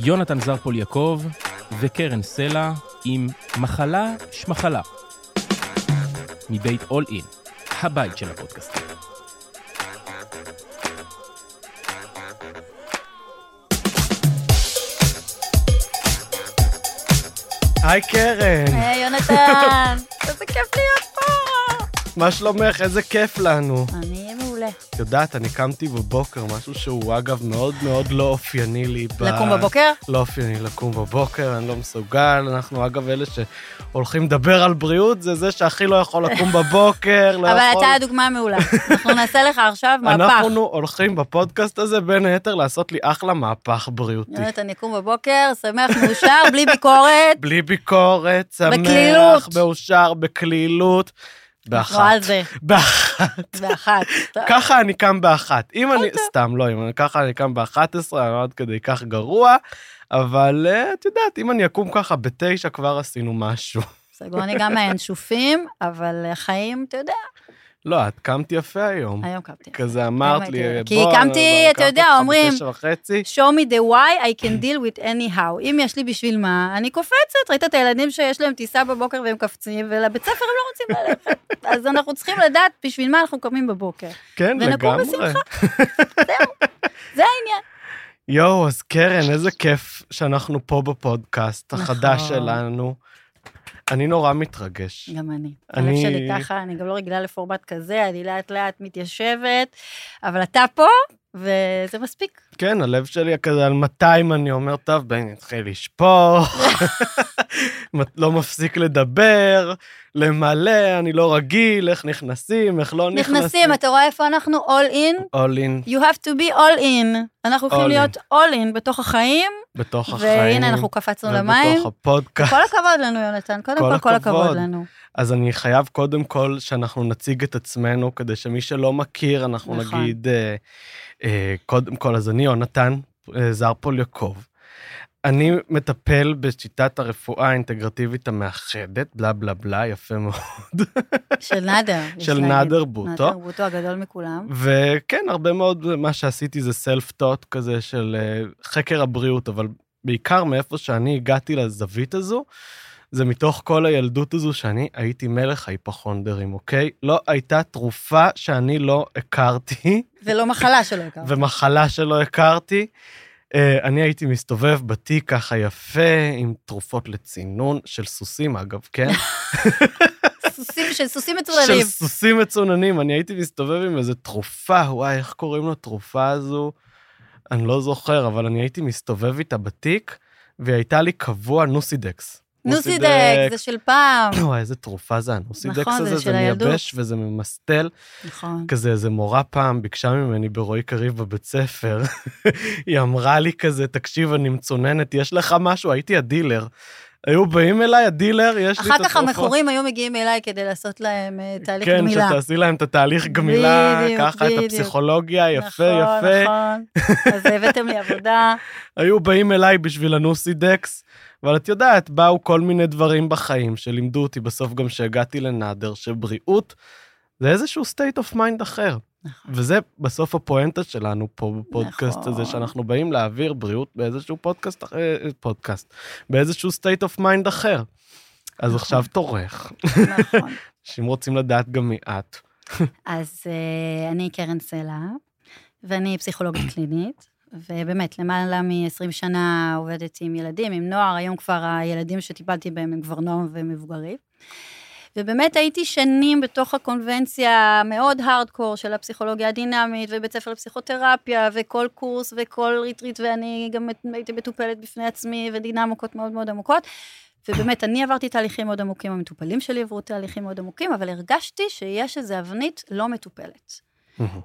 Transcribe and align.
יונתן 0.00 0.40
זרפול 0.40 0.76
יעקב 0.76 1.22
וקרן 1.80 2.22
סלע 2.22 2.72
עם 3.04 3.26
מחלה 3.56 4.06
שמחלה. 4.32 4.80
מבית 6.50 6.80
אול 6.90 7.04
אין, 7.08 7.24
הבית 7.82 8.18
של 8.18 8.30
הפודקאסטים. 8.30 8.82
היי 17.82 18.00
קרן, 18.02 18.74
היי, 18.74 19.04
יונתן, 19.04 19.96
איזה 20.28 20.46
כיף 20.46 20.76
להיות 20.76 21.04
פה. 21.14 21.20
מה 22.16 22.30
שלומך? 22.30 22.80
איזה 22.80 23.02
כיף 23.02 23.38
לנו. 23.38 23.86
אני 23.94 24.25
יודעת, 24.98 25.36
אני 25.36 25.48
קמתי 25.48 25.88
בבוקר, 25.88 26.44
משהו 26.56 26.74
שהוא 26.74 27.18
אגב 27.18 27.40
מאוד 27.44 27.74
מאוד 27.82 28.10
לא 28.10 28.22
אופייני 28.24 28.84
לי. 28.86 29.06
ב- 29.18 29.22
לקום 29.22 29.50
בבוקר? 29.50 29.92
לא 30.08 30.18
אופייני 30.18 30.60
לקום 30.60 30.92
בבוקר, 30.92 31.56
אני 31.58 31.68
לא 31.68 31.76
מסוגל. 31.76 32.44
אנחנו 32.48 32.86
אגב 32.86 33.08
אלה 33.08 33.24
שהולכים 33.26 34.24
לדבר 34.24 34.62
על 34.62 34.74
בריאות, 34.74 35.22
זה 35.22 35.34
זה 35.34 35.50
שהכי 35.52 35.86
לא 35.86 35.96
יכול 35.96 36.24
לקום 36.26 36.52
בבוקר, 36.52 37.36
לא 37.36 37.50
אבל 37.52 37.60
יכול... 37.70 37.84
אתה 37.84 37.92
הדוגמה 37.94 38.26
המעולה. 38.26 38.56
אנחנו 38.90 39.12
נעשה 39.14 39.42
לך 39.42 39.58
עכשיו 39.58 39.98
מהפך. 40.02 40.20
אנחנו 40.20 40.60
הולכים 40.60 41.16
בפודקאסט 41.16 41.78
הזה 41.78 42.00
בין 42.00 42.26
היתר 42.26 42.54
לעשות 42.54 42.92
לי 42.92 42.98
אחלה 43.02 43.34
מהפך 43.34 43.88
בריאותי. 43.92 44.30
יונתן 44.34 44.70
יקום 44.70 44.94
בבוקר, 44.94 45.52
שמח, 45.62 45.90
מאושר, 46.02 46.42
בלי 46.52 46.66
ביקורת. 46.66 47.40
בלי 47.40 47.62
ביקורת, 47.62 48.54
שמח, 48.58 48.68
בקלילות. 48.78 49.54
מאושר, 49.56 50.14
בקלילות. 50.14 51.12
אנחנו 51.72 52.00
על 52.00 52.18
באחת. 52.18 52.22
זה, 52.22 52.42
באחת. 52.62 53.60
באחת. 53.60 54.06
ככה 54.48 54.80
אני 54.80 54.94
קם 54.94 55.20
באחת. 55.20 55.72
אם 55.74 55.92
אני, 55.92 56.08
סתם 56.28 56.56
לא, 56.56 56.72
אם 56.72 56.82
אני 56.84 56.94
ככה 56.94 57.24
אני 57.24 57.34
קם 57.34 57.54
באחת 57.54 57.94
עשרה, 57.94 58.28
אני 58.28 58.42
עד 58.42 58.52
כדי 58.54 58.80
כך 58.80 59.02
גרוע, 59.02 59.56
אבל 60.10 60.66
אה, 60.70 60.92
את 60.92 61.04
יודעת, 61.04 61.38
אם 61.38 61.50
אני 61.50 61.66
אקום 61.66 61.90
ככה 61.92 62.16
בתשע, 62.16 62.68
כבר 62.68 62.98
עשינו 62.98 63.34
משהו. 63.34 63.82
סגור, 64.12 64.44
אני 64.44 64.54
גם 64.58 64.74
מהינשופים, 64.74 65.66
אבל 65.80 66.26
החיים, 66.32 66.84
אתה 66.88 66.96
יודע, 66.96 67.12
לא, 67.86 68.08
את 68.08 68.20
קמת 68.20 68.52
יפה 68.52 68.86
היום. 68.86 69.24
היום 69.24 69.40
קמתי. 69.42 69.72
כזה 69.72 70.06
אמרת 70.06 70.48
לי, 70.48 70.58
כי 70.86 70.94
בוא, 70.94 71.12
קמתי, 71.12 71.38
אני 71.38 71.70
אתה 71.70 71.84
יודע, 71.84 72.04
אומרים- 72.18 72.52
show 73.34 73.52
me 73.58 73.70
the 73.70 73.78
why 73.92 74.24
I 74.24 74.42
can 74.44 74.62
deal 74.62 74.78
with 74.98 75.02
anyhow. 75.02 75.60
אם 75.60 75.78
יש 75.80 75.96
לי 75.96 76.04
בשביל 76.04 76.38
מה, 76.38 76.74
אני 76.76 76.90
קופצת. 76.90 77.14
ראית 77.50 77.64
את 77.64 77.74
הילדים 77.74 78.10
שיש 78.10 78.40
להם 78.40 78.54
טיסה 78.54 78.84
בבוקר 78.84 79.20
והם 79.24 79.36
קפצים, 79.36 79.86
ולבית 79.90 80.22
ספר 80.22 80.30
הם 80.32 80.50
לא 80.56 80.62
רוצים 80.70 80.86
ללכת. 81.08 81.38
אז 81.76 81.86
אנחנו 81.86 82.14
צריכים 82.14 82.34
לדעת 82.46 82.72
בשביל 82.86 83.10
מה 83.10 83.20
אנחנו 83.20 83.40
קמים 83.40 83.66
בבוקר. 83.66 84.08
כן, 84.36 84.58
ונקום 84.60 84.70
לגמרי. 84.70 85.04
בשמחה. 85.04 85.38
זה 87.16 87.22
העניין. 87.22 87.62
יואו, 88.28 88.66
אז 88.68 88.82
קרן, 88.82 89.30
איזה 89.30 89.50
כיף 89.50 90.02
שאנחנו 90.10 90.66
פה 90.66 90.82
בפודקאסט 90.84 91.72
החדש 91.72 92.22
נכון. 92.22 92.28
שלנו. 92.36 92.94
אני 93.90 94.06
נורא 94.06 94.32
מתרגש. 94.32 95.10
גם 95.16 95.30
אני. 95.30 95.50
אני- 95.76 95.88
הלב 95.90 95.96
שלי 96.02 96.28
ככה, 96.38 96.62
אני 96.62 96.74
גם 96.74 96.86
לא 96.86 96.92
רגילה 96.94 97.20
לפורמט 97.20 97.64
כזה, 97.64 98.08
אני 98.08 98.24
לאט 98.24 98.50
לאט 98.50 98.74
מתיישבת, 98.80 99.76
אבל 100.22 100.42
אתה 100.42 100.64
פה, 100.74 100.86
וזה 101.34 101.98
מספיק. 102.00 102.40
כן, 102.58 102.80
הלב 102.82 103.04
שלי 103.04 103.38
כזה 103.42 103.66
על 103.66 103.72
200, 103.72 104.32
אני 104.32 104.50
אומר, 104.50 104.76
טוב, 104.76 105.08
בני, 105.08 105.24
נתחיל 105.24 105.68
לשפוך, 105.68 106.56
לא 108.16 108.32
מפסיק 108.32 108.76
לדבר, 108.76 109.74
למלא, 110.14 110.98
אני 110.98 111.12
לא 111.12 111.34
רגיל, 111.34 111.88
איך 111.88 112.04
נכנסים, 112.04 112.80
איך 112.80 112.94
לא 112.94 113.10
נכנסים. 113.10 113.34
נכנסים, 113.36 113.72
אתה 113.74 113.88
רואה 113.88 114.06
איפה 114.06 114.26
אנחנו 114.26 114.58
all 114.58 114.92
in? 114.92 115.36
all 115.36 115.56
in 115.58 115.88
You 115.90 115.98
have 116.00 116.18
to 116.28 116.40
be 116.40 116.52
all 116.54 116.80
in. 116.80 117.16
אנחנו 117.44 117.68
הולכים. 117.68 117.88
להיות 117.88 118.16
all 118.16 118.54
in 118.54 118.74
בתוך 118.74 118.98
החיים, 118.98 119.52
בתוך 119.76 120.08
החיים. 120.08 120.40
והנה 120.40 120.68
אנחנו 120.68 120.88
קפצנו 120.88 121.32
למים. 121.32 121.72
ובתוך 121.72 121.86
הפודקאסט. 121.86 122.50
כל 122.50 122.62
הכבוד 122.62 123.00
לנו, 123.00 123.20
יונתן, 123.20 123.60
קודם 123.64 123.78
כל 123.78 123.90
כל, 123.92 123.98
כל 123.98 124.14
הכבוד. 124.14 124.40
הכבוד 124.40 124.56
לנו. 124.56 124.84
אז 125.14 125.32
אני 125.32 125.52
חייב 125.52 125.88
קודם 125.92 126.24
כל 126.24 126.58
שאנחנו 126.58 127.04
נציג 127.04 127.42
את 127.42 127.54
עצמנו, 127.54 128.14
כדי 128.14 128.36
שמי 128.36 128.60
שלא 128.60 128.92
מכיר, 128.92 129.44
אנחנו 129.44 129.76
נכון. 129.76 130.00
נגיד, 130.00 130.28
אה, 130.28 130.56
אה, 131.24 131.54
קודם 131.66 131.96
כל, 131.96 132.16
אז 132.16 132.28
אני 132.28 132.44
יונתן 132.44 132.96
אה, 133.36 133.52
זרפול 133.52 133.98
יעקב. 133.98 134.36
אני 135.26 135.50
מטפל 135.70 136.34
בשיטת 136.40 136.98
הרפואה 136.98 137.48
האינטגרטיבית 137.48 138.28
המאחדת, 138.28 139.06
בלה 139.14 139.32
בלה 139.32 139.54
בלה, 139.54 139.86
יפה 139.86 140.18
מאוד, 140.18 140.34
של 141.40 141.60
נאדר. 141.60 142.00
של. 142.18 142.38
נאדר 142.38 142.84
בוטו. 142.84 143.26
נאדר 143.26 143.38
בוטו 143.38 143.62
הגדול 143.62 143.94
מכולם. 143.94 144.46
וכן, 144.50 145.24
הרבה 145.28 145.52
מאוד 145.52 145.96
מה 145.96 146.12
שעשיתי 146.12 146.62
זה 146.62 146.72
סלף 146.72 147.12
טוט 147.12 147.44
כזה 147.50 147.80
של 147.80 148.16
אה, 148.18 148.42
חקר 148.64 149.02
הבריאות, 149.02 149.48
אבל 149.48 149.68
בעיקר 150.04 150.44
מאיפה 150.44 150.78
שאני 150.78 151.16
הגעתי 151.16 151.56
לזווית 151.56 152.14
הזו, 152.14 152.44
זה 153.10 153.24
מתוך 153.24 153.62
כל 153.64 153.86
הילדות 153.86 154.34
הזו 154.34 154.52
שאני 154.52 154.88
הייתי 154.94 155.28
מלך 155.28 155.68
ההיפוכונדרים, 155.68 156.54
אוקיי? 156.54 156.90
לא 157.02 157.20
הייתה 157.26 157.62
תרופה 157.62 158.26
שאני 158.34 158.78
לא 158.78 159.06
הכרתי, 159.16 160.02
ולא 160.22 160.46
מחלה 160.46 160.84
שלא 160.84 161.02
הכרת. 161.02 161.24
ומחלה 161.28 161.88
שלא 161.88 162.22
הכרתי. 162.22 162.86
אה, 163.54 163.78
אני 163.82 164.02
הייתי 164.02 164.26
מסתובב 164.26 164.80
בתיק 164.86 165.28
ככה 165.28 165.58
יפה, 165.58 166.30
עם 166.36 166.54
תרופות 166.64 167.08
לצינון, 167.08 167.80
של 167.84 168.04
סוסים 168.04 168.56
אגב, 168.56 168.80
כן? 168.92 169.08
סוסים 170.56 170.92
של 170.92 171.06
סוסים 171.08 171.36
של 171.36 171.42
מצוללים. 171.42 171.86
סוסים 171.86 172.38
מצוננים, 172.38 173.00
אני 173.00 173.12
הייתי 173.12 173.34
מסתובב 173.34 173.82
עם 173.86 173.98
איזה 173.98 174.14
תרופה, 174.14 174.82
וואי, 174.90 175.16
איך 175.16 175.32
קוראים 175.32 175.70
לתרופה 175.70 176.28
הזו? 176.28 176.72
אני 177.50 177.66
לא 177.66 177.80
זוכר, 177.80 178.26
אבל 178.26 178.46
אני 178.46 178.60
הייתי 178.60 178.80
מסתובב 178.80 179.38
איתה 179.38 179.56
בתיק, 179.56 180.18
והיא 180.58 180.74
הייתה 180.74 181.02
לי 181.02 181.12
קבוע 181.12 181.66
נוסידקס. 181.66 182.42
נוסידק, 182.66 183.48
זה 183.50 183.58
של 183.58 183.76
פעם. 183.84 184.32
וואי, 184.46 184.60
איזה 184.60 184.76
תרופה 184.76 185.20
זה 185.20 185.32
הנוסידקס 185.34 185.78
נכון, 185.78 186.04
זה 186.04 186.14
הזה, 186.14 186.16
זה 186.16 186.38
הילדות. 186.38 186.68
מייבש 186.68 186.92
וזה 186.96 187.16
ממסטל. 187.16 187.88
נכון. 188.24 188.64
כזה 188.68 188.90
איזה 188.90 189.10
מורה 189.10 189.42
פעם 189.42 189.82
ביקשה 189.82 190.12
ממני 190.12 190.48
ברועי 190.48 190.82
קריב 190.82 191.16
בבית 191.16 191.44
ספר, 191.44 192.02
היא 192.86 193.00
אמרה 193.00 193.40
לי 193.40 193.52
כזה, 193.52 193.86
תקשיב, 193.86 194.32
אני 194.32 194.48
מצוננת, 194.48 195.14
יש 195.14 195.32
לך 195.32 195.56
משהו? 195.60 195.92
הייתי 195.92 196.16
הדילר. 196.16 196.66
היו 197.26 197.46
באים 197.46 197.82
אליי, 197.82 198.04
הדילר, 198.06 198.54
יש 198.58 198.80
לי 198.80 198.84
את 198.84 198.90
אחר 198.90 199.04
כך 199.04 199.16
התרופות. 199.16 199.28
המכורים 199.28 199.68
היו 199.68 199.82
מגיעים 199.82 200.16
אליי 200.16 200.40
כדי 200.42 200.64
לעשות 200.64 201.00
להם 201.00 201.40
אה, 201.40 201.56
תהליך 201.64 201.88
כן, 201.88 201.98
גמילה. 201.98 202.28
שתעשי 202.28 202.56
להם 202.56 202.74
את 202.74 202.82
התהליך 202.82 203.26
גמילה, 203.26 204.02
בדיוק, 204.04 204.20
ככה 204.20 204.46
את 204.46 204.52
בדיוק. 204.52 204.64
הפסיכולוגיה, 204.64 205.52
יפה, 205.52 206.00
נכון, 206.00 206.18
יפה. 206.18 206.42
נכון. 206.42 206.84
אז 207.34 207.46
הבאתם 207.46 207.86
לי 207.86 207.96
עבודה. 207.98 208.54
היו 208.96 209.20
באים 209.20 209.52
אליי 209.52 209.78
בשביל 209.78 210.14
הנוסידקס, 210.14 211.04
אבל 211.42 211.56
את 211.56 211.68
יודעת, 211.68 212.10
באו 212.10 212.44
כל 212.44 212.60
מיני 212.60 212.86
דברים 212.86 213.28
בחיים 213.28 213.76
שלימדו 213.76 214.22
אותי 214.22 214.40
בסוף 214.40 214.74
גם 214.74 214.88
שהגעתי 214.88 215.40
לנאדר, 215.40 215.94
שבריאות 215.94 216.74
זה 217.40 217.50
איזשהו 217.50 217.82
state 217.82 218.22
of 218.22 218.34
mind 218.34 218.62
אחר. 218.62 218.98
נכון. 219.24 219.52
וזה 219.54 219.78
בסוף 219.98 220.34
הפואנטה 220.34 220.84
שלנו 220.84 221.28
פה 221.34 221.54
בפודקאסט 221.58 222.18
נכון. 222.18 222.32
הזה, 222.32 222.44
שאנחנו 222.44 222.84
באים 222.84 223.12
להעביר 223.12 223.52
בריאות 223.52 223.88
באיזשהו 223.94 224.36
פודקאסט, 224.36 224.84
אה, 224.84 225.16
פודקאסט, 225.40 225.94
באיזשהו 226.30 226.70
state 226.70 227.06
of 227.08 227.20
mind 227.20 227.48
אחר. 227.48 227.82
אז 228.58 228.74
נכון. 228.74 228.76
עכשיו 228.76 229.04
תורך, 229.12 229.72
נכון. 229.84 230.50
אנשים 230.86 231.06
רוצים 231.06 231.36
לדעת 231.36 231.70
גם 231.70 231.88
מי 231.88 231.98
את. 232.08 232.36
אז 233.06 233.42
אה, 233.46 234.10
אני 234.10 234.30
קרן 234.30 234.60
סלע, 234.60 235.00
ואני 235.82 236.18
פסיכולוגית 236.18 236.72
קלינית, 236.74 237.28
ובאמת, 237.70 238.18
למעלה 238.18 238.62
מ-20 238.62 239.10
שנה 239.10 239.74
עובדת 239.78 240.18
עם 240.20 240.34
ילדים, 240.34 240.72
עם 240.72 240.88
נוער, 240.88 241.14
היום 241.14 241.36
כבר 241.36 241.64
הילדים 241.64 242.20
שטיפלתי 242.20 242.70
בהם 242.70 242.92
הם 242.92 243.02
כבר 243.02 243.20
נוער 243.20 243.46
ומבוגרים. 243.52 244.16
ובאמת 245.16 245.56
הייתי 245.56 245.84
שנים 245.84 246.40
בתוך 246.40 246.74
הקונבנציה 246.74 247.80
המאוד 247.80 248.20
הארדקור 248.20 248.76
של 248.76 248.92
הפסיכולוגיה 248.92 249.48
הדינמית, 249.48 250.10
ובית 250.12 250.32
ספר 250.32 250.52
לפסיכותרפיה, 250.52 251.48
וכל 251.52 251.88
קורס 251.94 252.32
וכל 252.36 252.78
retreat, 252.82 253.20
ואני 253.20 253.70
גם 253.72 253.88
הייתי 254.14 254.32
מטופלת 254.32 254.80
בפני 254.80 255.06
עצמי, 255.06 255.50
ודינמיקות 255.54 256.14
מאוד 256.14 256.32
מאוד 256.32 256.50
עמוקות. 256.50 256.86
ובאמת, 257.48 257.84
אני 257.84 258.02
עברתי 258.02 258.28
תהליכים 258.28 258.66
מאוד 258.66 258.80
עמוקים, 258.80 259.12
המטופלים 259.12 259.60
שלי 259.60 259.82
עברו 259.82 260.00
תהליכים 260.00 260.42
מאוד 260.42 260.58
עמוקים, 260.60 260.92
אבל 260.92 261.08
הרגשתי 261.08 261.62
שיש 261.68 262.18
איזו 262.18 262.38
אבנית 262.38 262.84
לא 262.90 263.08
מטופלת. 263.08 263.80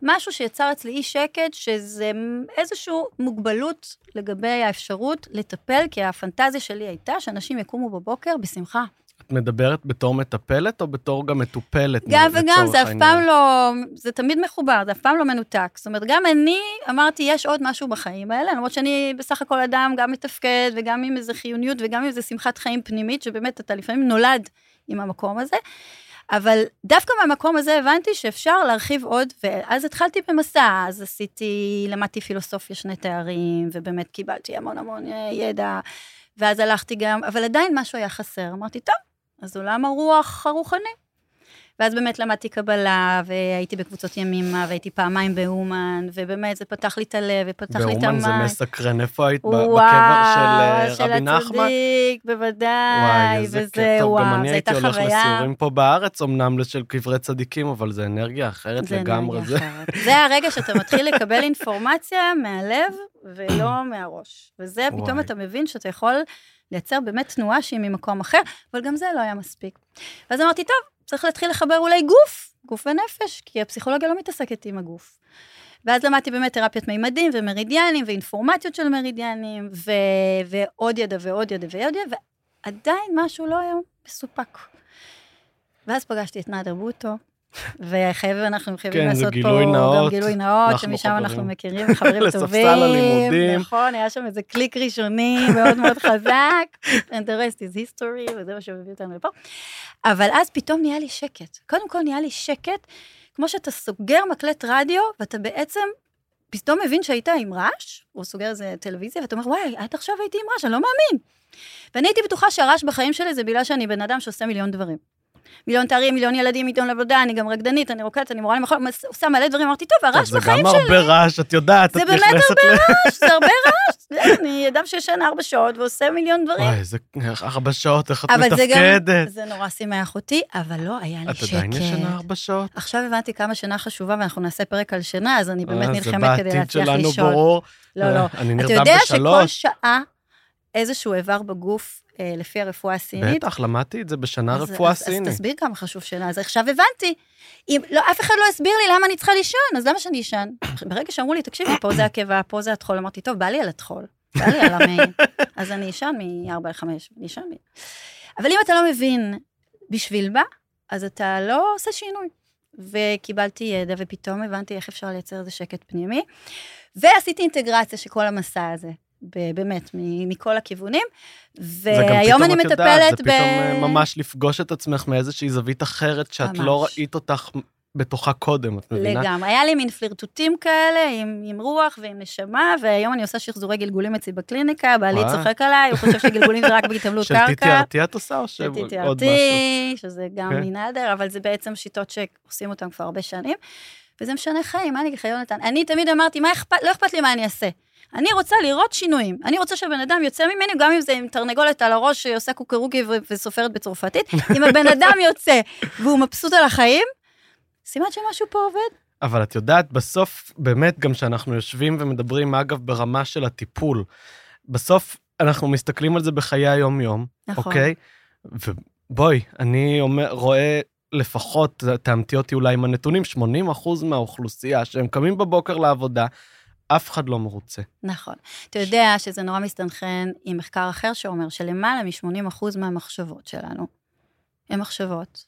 משהו 0.02 0.32
שיצר 0.32 0.72
אצלי 0.72 0.92
אי 0.92 1.04
שקט, 1.04 1.54
שזה 1.54 2.12
איזושהי 2.58 2.94
מוגבלות 3.20 3.96
לגבי 4.16 4.48
האפשרות 4.48 5.28
לטפל, 5.32 5.86
כי 5.92 6.04
הפנטזיה 6.04 6.62
שלי 6.62 6.88
הייתה 6.88 7.14
שאנשים 7.20 7.60
יקומו 7.60 7.90
בבוקר 7.90 8.38
בשמחה. 8.38 8.84
את 9.28 9.32
מדברת 9.32 9.86
בתור 9.86 10.14
מטפלת 10.14 10.82
או 10.82 10.88
בתור 10.88 11.28
גם 11.28 11.38
מטופלת? 11.38 12.04
גם 12.10 12.32
וגם, 12.34 12.66
זה 12.72 12.82
אף? 12.82 12.90
פעם 13.00 13.22
לא, 13.22 13.72
זה 13.96 14.12
תמיד 14.12 14.40
מחובר, 14.40 14.82
זה 14.86 14.92
אף 14.92 15.00
פעם 15.00 15.18
לא 15.18 15.26
מנותק. 15.26 15.70
זאת 15.76 15.88
אומרת, 15.88 16.04
גם 16.08 16.24
אני 16.32 16.60
אמרתי, 16.90 17.24
יש 17.24 17.46
עוד 17.46 17.60
משהו 17.64 17.88
בחיים 17.88 18.32
האלה, 18.32 18.54
למרות 18.54 18.72
שאני 18.72 19.14
בסך 19.18 19.42
הכל 19.42 19.60
אדם 19.60 19.94
גם 19.98 20.12
מתפקד, 20.12 20.72
וגם 20.76 21.04
עם 21.04 21.18
איזו 21.18 21.34
חיוניות, 21.34 21.78
וגם 21.82 22.02
עם 22.02 22.08
איזו 22.08 22.22
שמחת 22.22 22.58
חיים 22.58 22.82
פנימית, 22.82 23.22
שבאמת 23.24 23.60
אתה 23.60 23.76
לפעמים 23.76 24.08
נולד 24.08 24.50
עם 24.88 25.00
המקום 25.00 25.38
הזה. 25.38 25.58
אבל 26.32 26.64
דווקא 26.86 27.14
מהמקום 27.20 27.58
הזה 27.58 27.80
הבנתי 27.80 28.14
שאפשר 28.14 28.64
להרחיב 28.64 29.06
עוד, 29.06 29.34
ואז 29.44 29.86
התחלתי 29.86 30.20
במסע, 30.28 30.86
אז 30.88 31.02
עשיתי, 31.02 31.86
למדתי 31.90 32.22
פילוסופיה 32.22 32.76
שני 32.76 32.96
תארים, 32.96 33.70
ובאמת 33.72 34.08
קיבלתי 34.08 34.58
המון 34.58 34.78
המון 34.78 35.12
אה, 35.12 35.30
ידע, 35.34 35.80
ואז 36.38 36.60
הלכתי 36.60 36.96
גם, 36.96 37.24
אבל 37.24 37.44
עדיין 37.44 37.80
משהו 37.80 37.98
היה 37.98 38.10
חסר. 38.10 38.48
אמרתי, 38.54 38.80
טוב, 38.80 38.96
אז 39.42 39.58
עולם 39.58 39.86
הרוח 39.86 40.48
הרוחני. 40.48 40.90
ואז 41.82 41.94
באמת 41.96 42.20
למדתי 42.20 42.50
קבלה, 42.50 43.22
והייתי 43.26 43.76
בקבוצות 43.76 44.18
ימימה, 44.18 44.66
והייתי 44.68 44.90
פעמיים 44.90 45.36
באומן, 45.36 46.08
ובאמת 46.14 46.58
זה 46.58 46.66
פתח 46.66 46.98
לי 46.98 47.04
את 47.04 47.16
הלב, 47.16 47.48
ופתח 47.50 47.80
לי 47.80 47.84
את 47.84 48.04
המים. 48.04 48.22
באומן 48.22 48.22
זה 48.22 48.46
מסקרן, 48.46 49.02
איפה 49.02 49.28
היית? 49.28 49.42
בקבר 49.42 50.24
של 50.34 50.40
אה, 50.40 50.96
של 50.96 51.04
רבי 51.04 51.22
נחמן? 51.22 51.60
הצדיק, 51.60 52.26
בוודאי, 52.26 53.02
וואי, 53.02 53.44
וזה, 53.44 53.66
קטע. 53.72 54.08
וואו, 54.08 54.24
גם 54.24 54.34
אני 54.34 54.48
זו 54.48 54.54
הייתי 54.54 54.72
הייתה 54.72 54.88
הולך 54.88 54.96
חוויה. 54.96 55.24
לסיורים 55.34 55.56
פה 55.56 55.70
בארץ, 55.70 56.22
אמנם 56.22 56.64
של 56.64 56.84
קברי 56.88 57.20
צדיקים, 57.20 57.68
אבל 57.68 57.92
זה 57.92 58.06
אנרגיה 58.06 58.50
אחרת 58.50 58.88
זה 58.88 59.00
לגמרי. 59.00 59.38
אנרגיה 59.38 59.58
זה 59.58 59.68
אחרת. 59.68 60.04
זה 60.04 60.18
הרגע 60.18 60.52
שאתה 60.52 60.74
מתחיל 60.74 61.08
לקבל 61.16 61.44
אינפורמציה 61.44 62.34
מהלב 62.44 62.94
ולא 63.36 63.84
מהראש. 63.90 64.52
וזה 64.60 64.88
פתאום 64.92 65.10
וואי. 65.10 65.20
אתה 65.20 65.36
מבין 65.36 65.68
שאתה 65.68 65.90
יכול 65.90 66.14
לייצר 66.72 67.00
באמת 67.06 67.30
תנועה 67.36 67.62
שהיא 67.62 67.80
ממקום 67.80 68.20
אחר, 68.20 68.42
אבל 68.74 68.82
גם 68.82 68.96
זה 68.96 69.06
לא 69.16 69.22
היה 69.22 69.34
מספיק. 69.34 69.80
ואז 70.30 70.42
אמרתי, 70.42 70.64
טוב, 70.64 70.91
צריך 71.12 71.26
להתחיל 71.26 71.50
לחבר 71.50 71.78
אולי 71.78 72.02
גוף, 72.02 72.54
גוף 72.66 72.88
ונפש, 72.88 73.42
כי 73.46 73.62
הפסיכולוגיה 73.62 74.10
לא 74.10 74.18
מתעסקת 74.18 74.66
עם 74.66 74.78
הגוף. 74.78 75.20
ואז 75.86 76.04
למדתי 76.04 76.32
באמת 76.32 76.54
תרפיית 76.54 76.88
מימדים 76.88 77.32
ומרידיאנים 77.34 78.06
ואינפורמציות 78.08 78.76
של 78.76 78.90
מרידיאנים, 78.90 79.70
ו... 79.74 79.92
ועוד 80.46 81.00
ידע 81.00 81.18
ועוד 81.20 81.52
ידע 81.52 81.68
ועוד 81.72 81.96
ידע, 81.96 82.18
ועדיין 82.66 83.12
משהו 83.16 83.46
לא 83.46 83.60
היה 83.60 83.74
מסופק. 84.08 84.58
ואז 85.88 86.06
פגשתי 86.06 86.40
את 86.40 86.50
נאדר 86.50 86.74
בוטו, 86.76 87.18
וחייב, 87.80 88.38
אנחנו 88.38 88.78
חייבים 88.78 89.02
כן, 89.02 89.08
לעשות 89.08 89.34
פה 89.42 89.66
נאות. 89.66 89.98
גם 89.98 90.10
גילוי 90.10 90.36
נאות, 90.36 90.80
שמשם 90.80 91.10
חברים. 91.10 91.18
אנחנו 91.18 91.44
מכירים, 91.44 91.94
חברים 91.96 92.22
לספסל 92.28 92.40
טובים. 92.40 92.68
הלימודים. 92.68 93.60
נכון, 93.60 93.96
היה 93.96 94.10
שם 94.10 94.26
איזה 94.26 94.42
קליק 94.42 94.78
ראשוני 94.78 95.48
מאוד 95.56 95.78
מאוד 95.78 95.98
חזק, 95.98 96.88
and 97.14 97.26
the 97.26 97.36
rest 97.42 97.58
is 97.58 97.76
history, 97.76 98.32
וזה 98.38 98.54
מה 98.54 98.62
שמביא 98.62 98.92
אותנו 98.92 99.16
לפה. 99.16 99.28
אבל 100.06 100.30
אז 100.34 100.50
פתאום 100.50 100.82
נהיה 100.82 101.00
לי 101.00 101.10
שקט. 101.10 101.58
קודם 101.70 101.90
כל 101.90 102.00
נהיה 102.04 102.22
לי 102.22 102.32
שקט, 102.32 102.88
כמו 103.36 103.50
שאתה 103.50 103.72
סוגר 103.72 104.22
מקלט 104.32 104.66
רדיו, 104.68 105.02
ואתה 105.20 105.38
בעצם 105.38 105.88
פתאום 106.50 106.80
מבין 106.86 107.04
שהיית 107.04 107.30
עם 107.38 107.54
רעש, 107.54 108.02
או 108.16 108.26
סוגר 108.26 108.50
איזה 108.50 108.76
טלוויזיה, 108.80 109.22
ואתה 109.22 109.36
אומר, 109.36 109.48
וואי, 109.48 109.76
עד 109.78 109.90
עכשיו 109.94 110.16
הייתי 110.20 110.38
עם 110.38 110.50
רעש, 110.54 110.66
אני 110.66 110.72
לא 110.72 110.80
מאמין. 110.80 111.24
ואני 111.96 112.08
הייתי 112.08 112.22
בטוחה 112.26 112.52
שהרעש 112.52 112.84
בחיים 112.84 113.14
שלי 113.14 113.34
זה 113.34 113.44
בגלל 113.44 113.64
שאני 113.64 113.88
בן 113.88 114.02
אדם 114.02 114.20
שעושה 114.20 114.46
מיליון 114.46 114.72
דברים. 114.72 114.98
מיליון 115.68 115.88
תארים, 115.88 116.14
מיליון 116.14 116.36
ילדים, 116.36 116.66
מיליון 116.66 116.90
עבודה, 116.90 117.24
אני 117.24 117.34
גם 117.34 117.50
רקדנית, 117.50 117.92
אני 117.92 118.04
רוקדת, 118.04 118.32
אני 118.32 118.42
מורה 118.42 118.56
למחול, 118.56 118.78
עושה 119.08 119.30
מלא 119.30 119.48
דברים, 119.48 119.68
אמרתי, 119.68 119.86
טוב, 119.86 120.14
הרעש 120.14 120.30
זה 120.30 120.38
בחיים 120.38 120.66
גם 120.66 120.72
שלי, 120.72 120.82
הרבה 120.82 121.00
רעש, 121.00 121.40
את 121.40 121.54
יודעת, 121.54 121.94
זה 121.94 122.02
את 122.02 122.08
באמת 122.08 122.20
ל... 122.20 122.24
רעש, 122.70 123.20
זה 123.20 123.34
הרבה 123.34 123.48
רעש. 123.66 124.02
אני 124.40 124.68
אדם 124.68 124.84
שישן 124.86 125.20
ארבע 125.22 125.44
שעות 125.44 125.78
ועושה 125.78 126.10
מיליון 126.10 126.46
דברים. 126.46 126.66
וואי, 126.66 126.80
איזה 126.80 126.98
ארבע 127.44 127.74
שעות, 127.74 128.12
איך 128.12 128.26
את 128.26 128.30
זה 128.40 128.48
גם, 128.48 128.54
מתפקדת. 128.54 129.30
זה 129.32 129.46
נורא 129.46 129.70
שימח 129.70 130.16
אותי, 130.16 130.42
אבל 130.54 130.80
לא, 130.80 130.98
היה 131.02 131.20
לי 131.26 131.32
את 131.32 131.36
שקט. 131.36 131.54
עדיין 131.54 131.74
ישנה 131.74 132.16
ארבע 132.16 132.36
שעות? 132.36 132.70
עכשיו 132.76 133.02
הבנתי 133.02 133.34
כמה 133.34 133.56
שינה 133.56 133.78
חשובה, 133.78 134.16
ואנחנו 134.20 134.42
נעשה 134.42 134.66
פרק 134.66 134.94
על 134.94 135.02
שינה, 135.02 135.40
אז 135.40 135.50
אני 135.50 135.66
באמת 135.66 135.88
אה, 135.88 135.94
נלחמת 135.94 136.40
כדי 136.40 136.52
זה 136.52 136.58
להצליח 136.58 136.86
בעתיד 136.86 137.06
לישון. 137.06 137.14
שלנו 137.14 137.30
ברור. 137.32 137.62
לא, 137.96 138.06
אה, 138.06 138.14
לא. 138.14 138.26
אני 138.38 138.66
אתה 138.66 138.74
יודע 138.74 138.98
שכל. 139.06 139.48
שעה 139.48 140.02
איזשהו 140.76 141.14
איבר 141.14 141.42
בגוף, 141.42 142.01
אה, 142.01 142.01
לפי 142.20 142.62
הרפואה 142.62 142.96
הסינית, 142.96 143.44
בטח, 143.44 143.60
למדתי 143.60 144.02
את 144.02 144.10
זה 144.10 144.18
בשנה 144.18 144.56
אז- 144.56 144.62
רפואה 144.62 144.92
אז- 144.92 144.98
סינית. 144.98 145.28
אז 145.28 145.34
תסביר 145.34 145.54
כמה 145.58 145.76
חשוב 145.76 146.04
שינה. 146.04 146.30
אז 146.30 146.38
עכשיו 146.38 146.64
הבנתי. 146.64 147.14
אם, 147.70 147.82
לא, 147.92 148.02
אף 148.12 148.20
אחד 148.22 148.34
לא 148.40 148.44
הסביר 148.50 148.72
לי 148.78 148.96
למה 148.96 149.06
אני 149.06 149.16
צריכה 149.16 149.34
לישון, 149.34 149.60
אז 149.78 149.88
למה 149.88 150.00
שאני 150.00 150.22
אשן? 150.22 150.50
ברגע 150.86 151.12
שאמרו 151.12 151.34
לי, 151.34 151.42
תקשיבי, 151.42 151.72
פה 151.82 151.94
זה 151.94 152.06
הקיבה, 152.06 152.42
פה 152.48 152.62
זה 152.62 152.74
הטחול, 152.74 152.98
אמרתי, 152.98 153.22
טוב, 153.22 153.38
בא 153.38 153.46
לי 153.46 153.62
על 153.62 153.70
הטחול, 153.70 154.06
בא 154.36 154.46
לי 154.46 154.60
על 154.60 154.74
המעי, 154.74 154.98
אז 155.56 155.72
אני 155.72 155.90
אשן 155.90 156.12
מ-4 156.20 156.68
ל-5, 156.70 156.84
אני 157.18 157.26
אשן 157.26 157.42
מ... 157.42 157.54
אבל 158.40 158.48
אם 158.52 158.58
אתה 158.66 158.74
לא 158.74 158.90
מבין 158.90 159.40
בשביל 159.90 160.30
מה, 160.30 160.44
אז 160.90 161.04
אתה 161.04 161.42
לא 161.42 161.74
עושה 161.76 161.92
שינוי. 161.92 162.28
וקיבלתי 162.92 163.64
ידע, 163.64 163.94
ופתאום 163.98 164.42
הבנתי 164.44 164.76
איך 164.76 164.90
אפשר 164.90 165.08
לייצר 165.08 165.40
איזה 165.40 165.52
שקט 165.52 165.84
פנימי. 165.88 166.22
ועשיתי 166.96 167.42
אינטגרציה 167.42 167.98
של 167.98 168.10
כל 168.10 168.26
המסע 168.28 168.70
הזה, 168.72 168.90
באמת, 169.22 169.90
מכל 169.94 170.58
הכיוונים. 170.58 171.08
זה 171.54 171.92
גם 171.92 172.08
והיום 172.08 172.44
פתאום, 172.44 172.44
אני 172.44 172.54
את 172.54 172.72
יודעת, 172.72 172.80
מטפלת 172.80 173.18
זה 173.18 173.24
ב... 173.24 173.28
פתאום 173.28 173.50
אה, 173.50 173.80
ממש 173.88 174.18
לפגוש 174.18 174.62
את 174.62 174.72
עצמך 174.72 175.08
מאיזושהי 175.08 175.50
זווית 175.50 175.84
אחרת 175.84 176.34
שאת 176.34 176.58
לא 176.58 176.80
ממש. 176.80 176.98
ראית 176.98 177.16
אותך 177.16 177.50
בתוכה 177.96 178.34
קודם, 178.34 178.80
את 178.80 178.92
מבינה? 178.92 179.22
לגמרי. 179.22 179.50
היה 179.50 179.66
לי 179.66 179.76
מין 179.76 179.90
פלירטוטים 179.90 180.56
כאלה 180.62 181.10
עם, 181.22 181.42
עם 181.46 181.62
רוח 181.62 182.00
ועם 182.02 182.20
נשמה, 182.20 182.76
והיום 182.82 183.14
אני 183.14 183.22
עושה 183.22 183.40
שחזורי 183.40 183.78
גלגולים 183.78 184.16
אצלי 184.16 184.34
בקליניקה, 184.34 184.98
בעלי. 184.98 185.22
צוחק 185.32 185.62
עליי, 185.62 185.92
הוא 185.92 186.00
חושב 186.00 186.20
שגלגולים 186.20 186.64
זה 186.68 186.76
רק 186.76 186.88
בהתעמלות 186.88 187.26
של 187.26 187.34
קרקע. 187.34 187.82
TTRT 187.82 188.04
את 188.04 188.14
עושה 188.14 188.40
או 188.40 188.48
של 188.48 188.64
שעוד 188.64 188.78
TTRT, 188.78 189.26
משהו? 189.26 189.98
שזה 190.10 190.28
גם 190.36 190.50
כן. 190.50 190.62
מנאדר, 190.62 191.14
אבל 191.14 191.30
זה 191.30 191.40
בעצם 191.40 191.76
שיטות 191.76 192.10
שעושים 192.10 192.70
אותן 192.70 192.90
כבר 192.90 193.06
הרבה 193.06 193.22
שנים, 193.22 193.58
וזה 194.22 194.34
משנה 194.34 194.64
חיים, 194.64 194.94
מה 194.94 195.00
אני 195.00 195.08
אגיד 195.08 195.20
לך, 195.20 195.26
יונתן? 195.26 195.62
אני 195.64 195.86
תמיד 195.86 196.10
אמרתי, 196.10 196.40
מה 196.40 196.52
אכפת, 196.52 196.78
לא 196.84 196.92
אכפת 196.92 197.14
לי 197.14 197.22
מה 197.22 197.34
אני 197.34 197.44
אעשה. 197.44 197.70
אני 198.16 198.34
רוצה 198.34 198.56
לראות 198.64 198.94
שינויים. 198.94 199.38
אני 199.46 199.58
רוצה 199.58 199.76
שהבן 199.76 200.00
אדם 200.00 200.22
יוצא 200.24 200.46
ממני, 200.46 200.74
גם 200.80 200.92
אם 200.92 201.02
זה 201.02 201.14
עם 201.14 201.28
תרנגולת 201.28 201.82
על 201.82 201.92
הראש 201.92 202.24
שעושה 202.24 202.54
קוקרוקי 202.54 203.04
וסופרת 203.30 203.74
בצרפתית, 203.74 204.26
אם 204.58 204.64
הבן 204.64 204.88
אדם 204.88 205.14
יוצא 205.28 205.62
והוא 206.00 206.20
מבסוט 206.20 206.54
על 206.54 206.64
החיים, 206.64 207.04
סימן 207.86 208.06
שמשהו 208.12 208.46
פה 208.50 208.60
עובד. 208.60 208.96
אבל 209.22 209.44
את 209.44 209.56
יודעת, 209.56 209.92
בסוף, 209.92 210.52
באמת, 210.58 211.00
גם 211.00 211.14
כשאנחנו 211.14 211.56
יושבים 211.56 211.98
ומדברים, 212.00 212.56
אגב, 212.56 212.78
ברמה 212.78 213.26
של 213.26 213.46
הטיפול, 213.46 214.04
בסוף 214.70 215.18
אנחנו 215.40 215.68
מסתכלים 215.68 216.16
על 216.16 216.24
זה 216.24 216.32
בחיי 216.32 216.68
היום-יום, 216.68 217.26
נכון. 217.48 217.64
אוקיי? 217.66 217.94
ובואי, 218.46 219.42
אני 219.60 220.02
אומר, 220.02 220.32
רואה 220.32 220.82
לפחות, 221.14 221.84
תאמתי 222.04 222.36
אותי 222.36 222.56
אולי 222.56 222.74
עם 222.74 222.86
הנתונים, 222.86 223.26
80 223.26 223.70
אחוז 223.70 224.04
מהאוכלוסייה 224.04 224.86
שהם 224.86 225.08
קמים 225.08 225.38
בבוקר 225.38 225.78
לעבודה, 225.78 226.26
אף 226.96 227.10
אחד 227.12 227.30
לא 227.30 227.40
מרוצה. 227.40 227.82
נכון. 228.04 228.36
אתה 228.70 228.80
יודע 228.80 229.16
שזה 229.18 229.42
נורא 229.42 229.60
מסתנכרן 229.60 230.28
עם 230.46 230.58
מחקר 230.58 230.90
אחר 230.90 231.14
שאומר 231.14 231.50
שלמעלה 231.50 232.04
מ-80% 232.04 232.80
מהמחשבות 232.80 233.48
שלנו 233.48 233.88
הן 234.70 234.80
מחשבות 234.80 235.46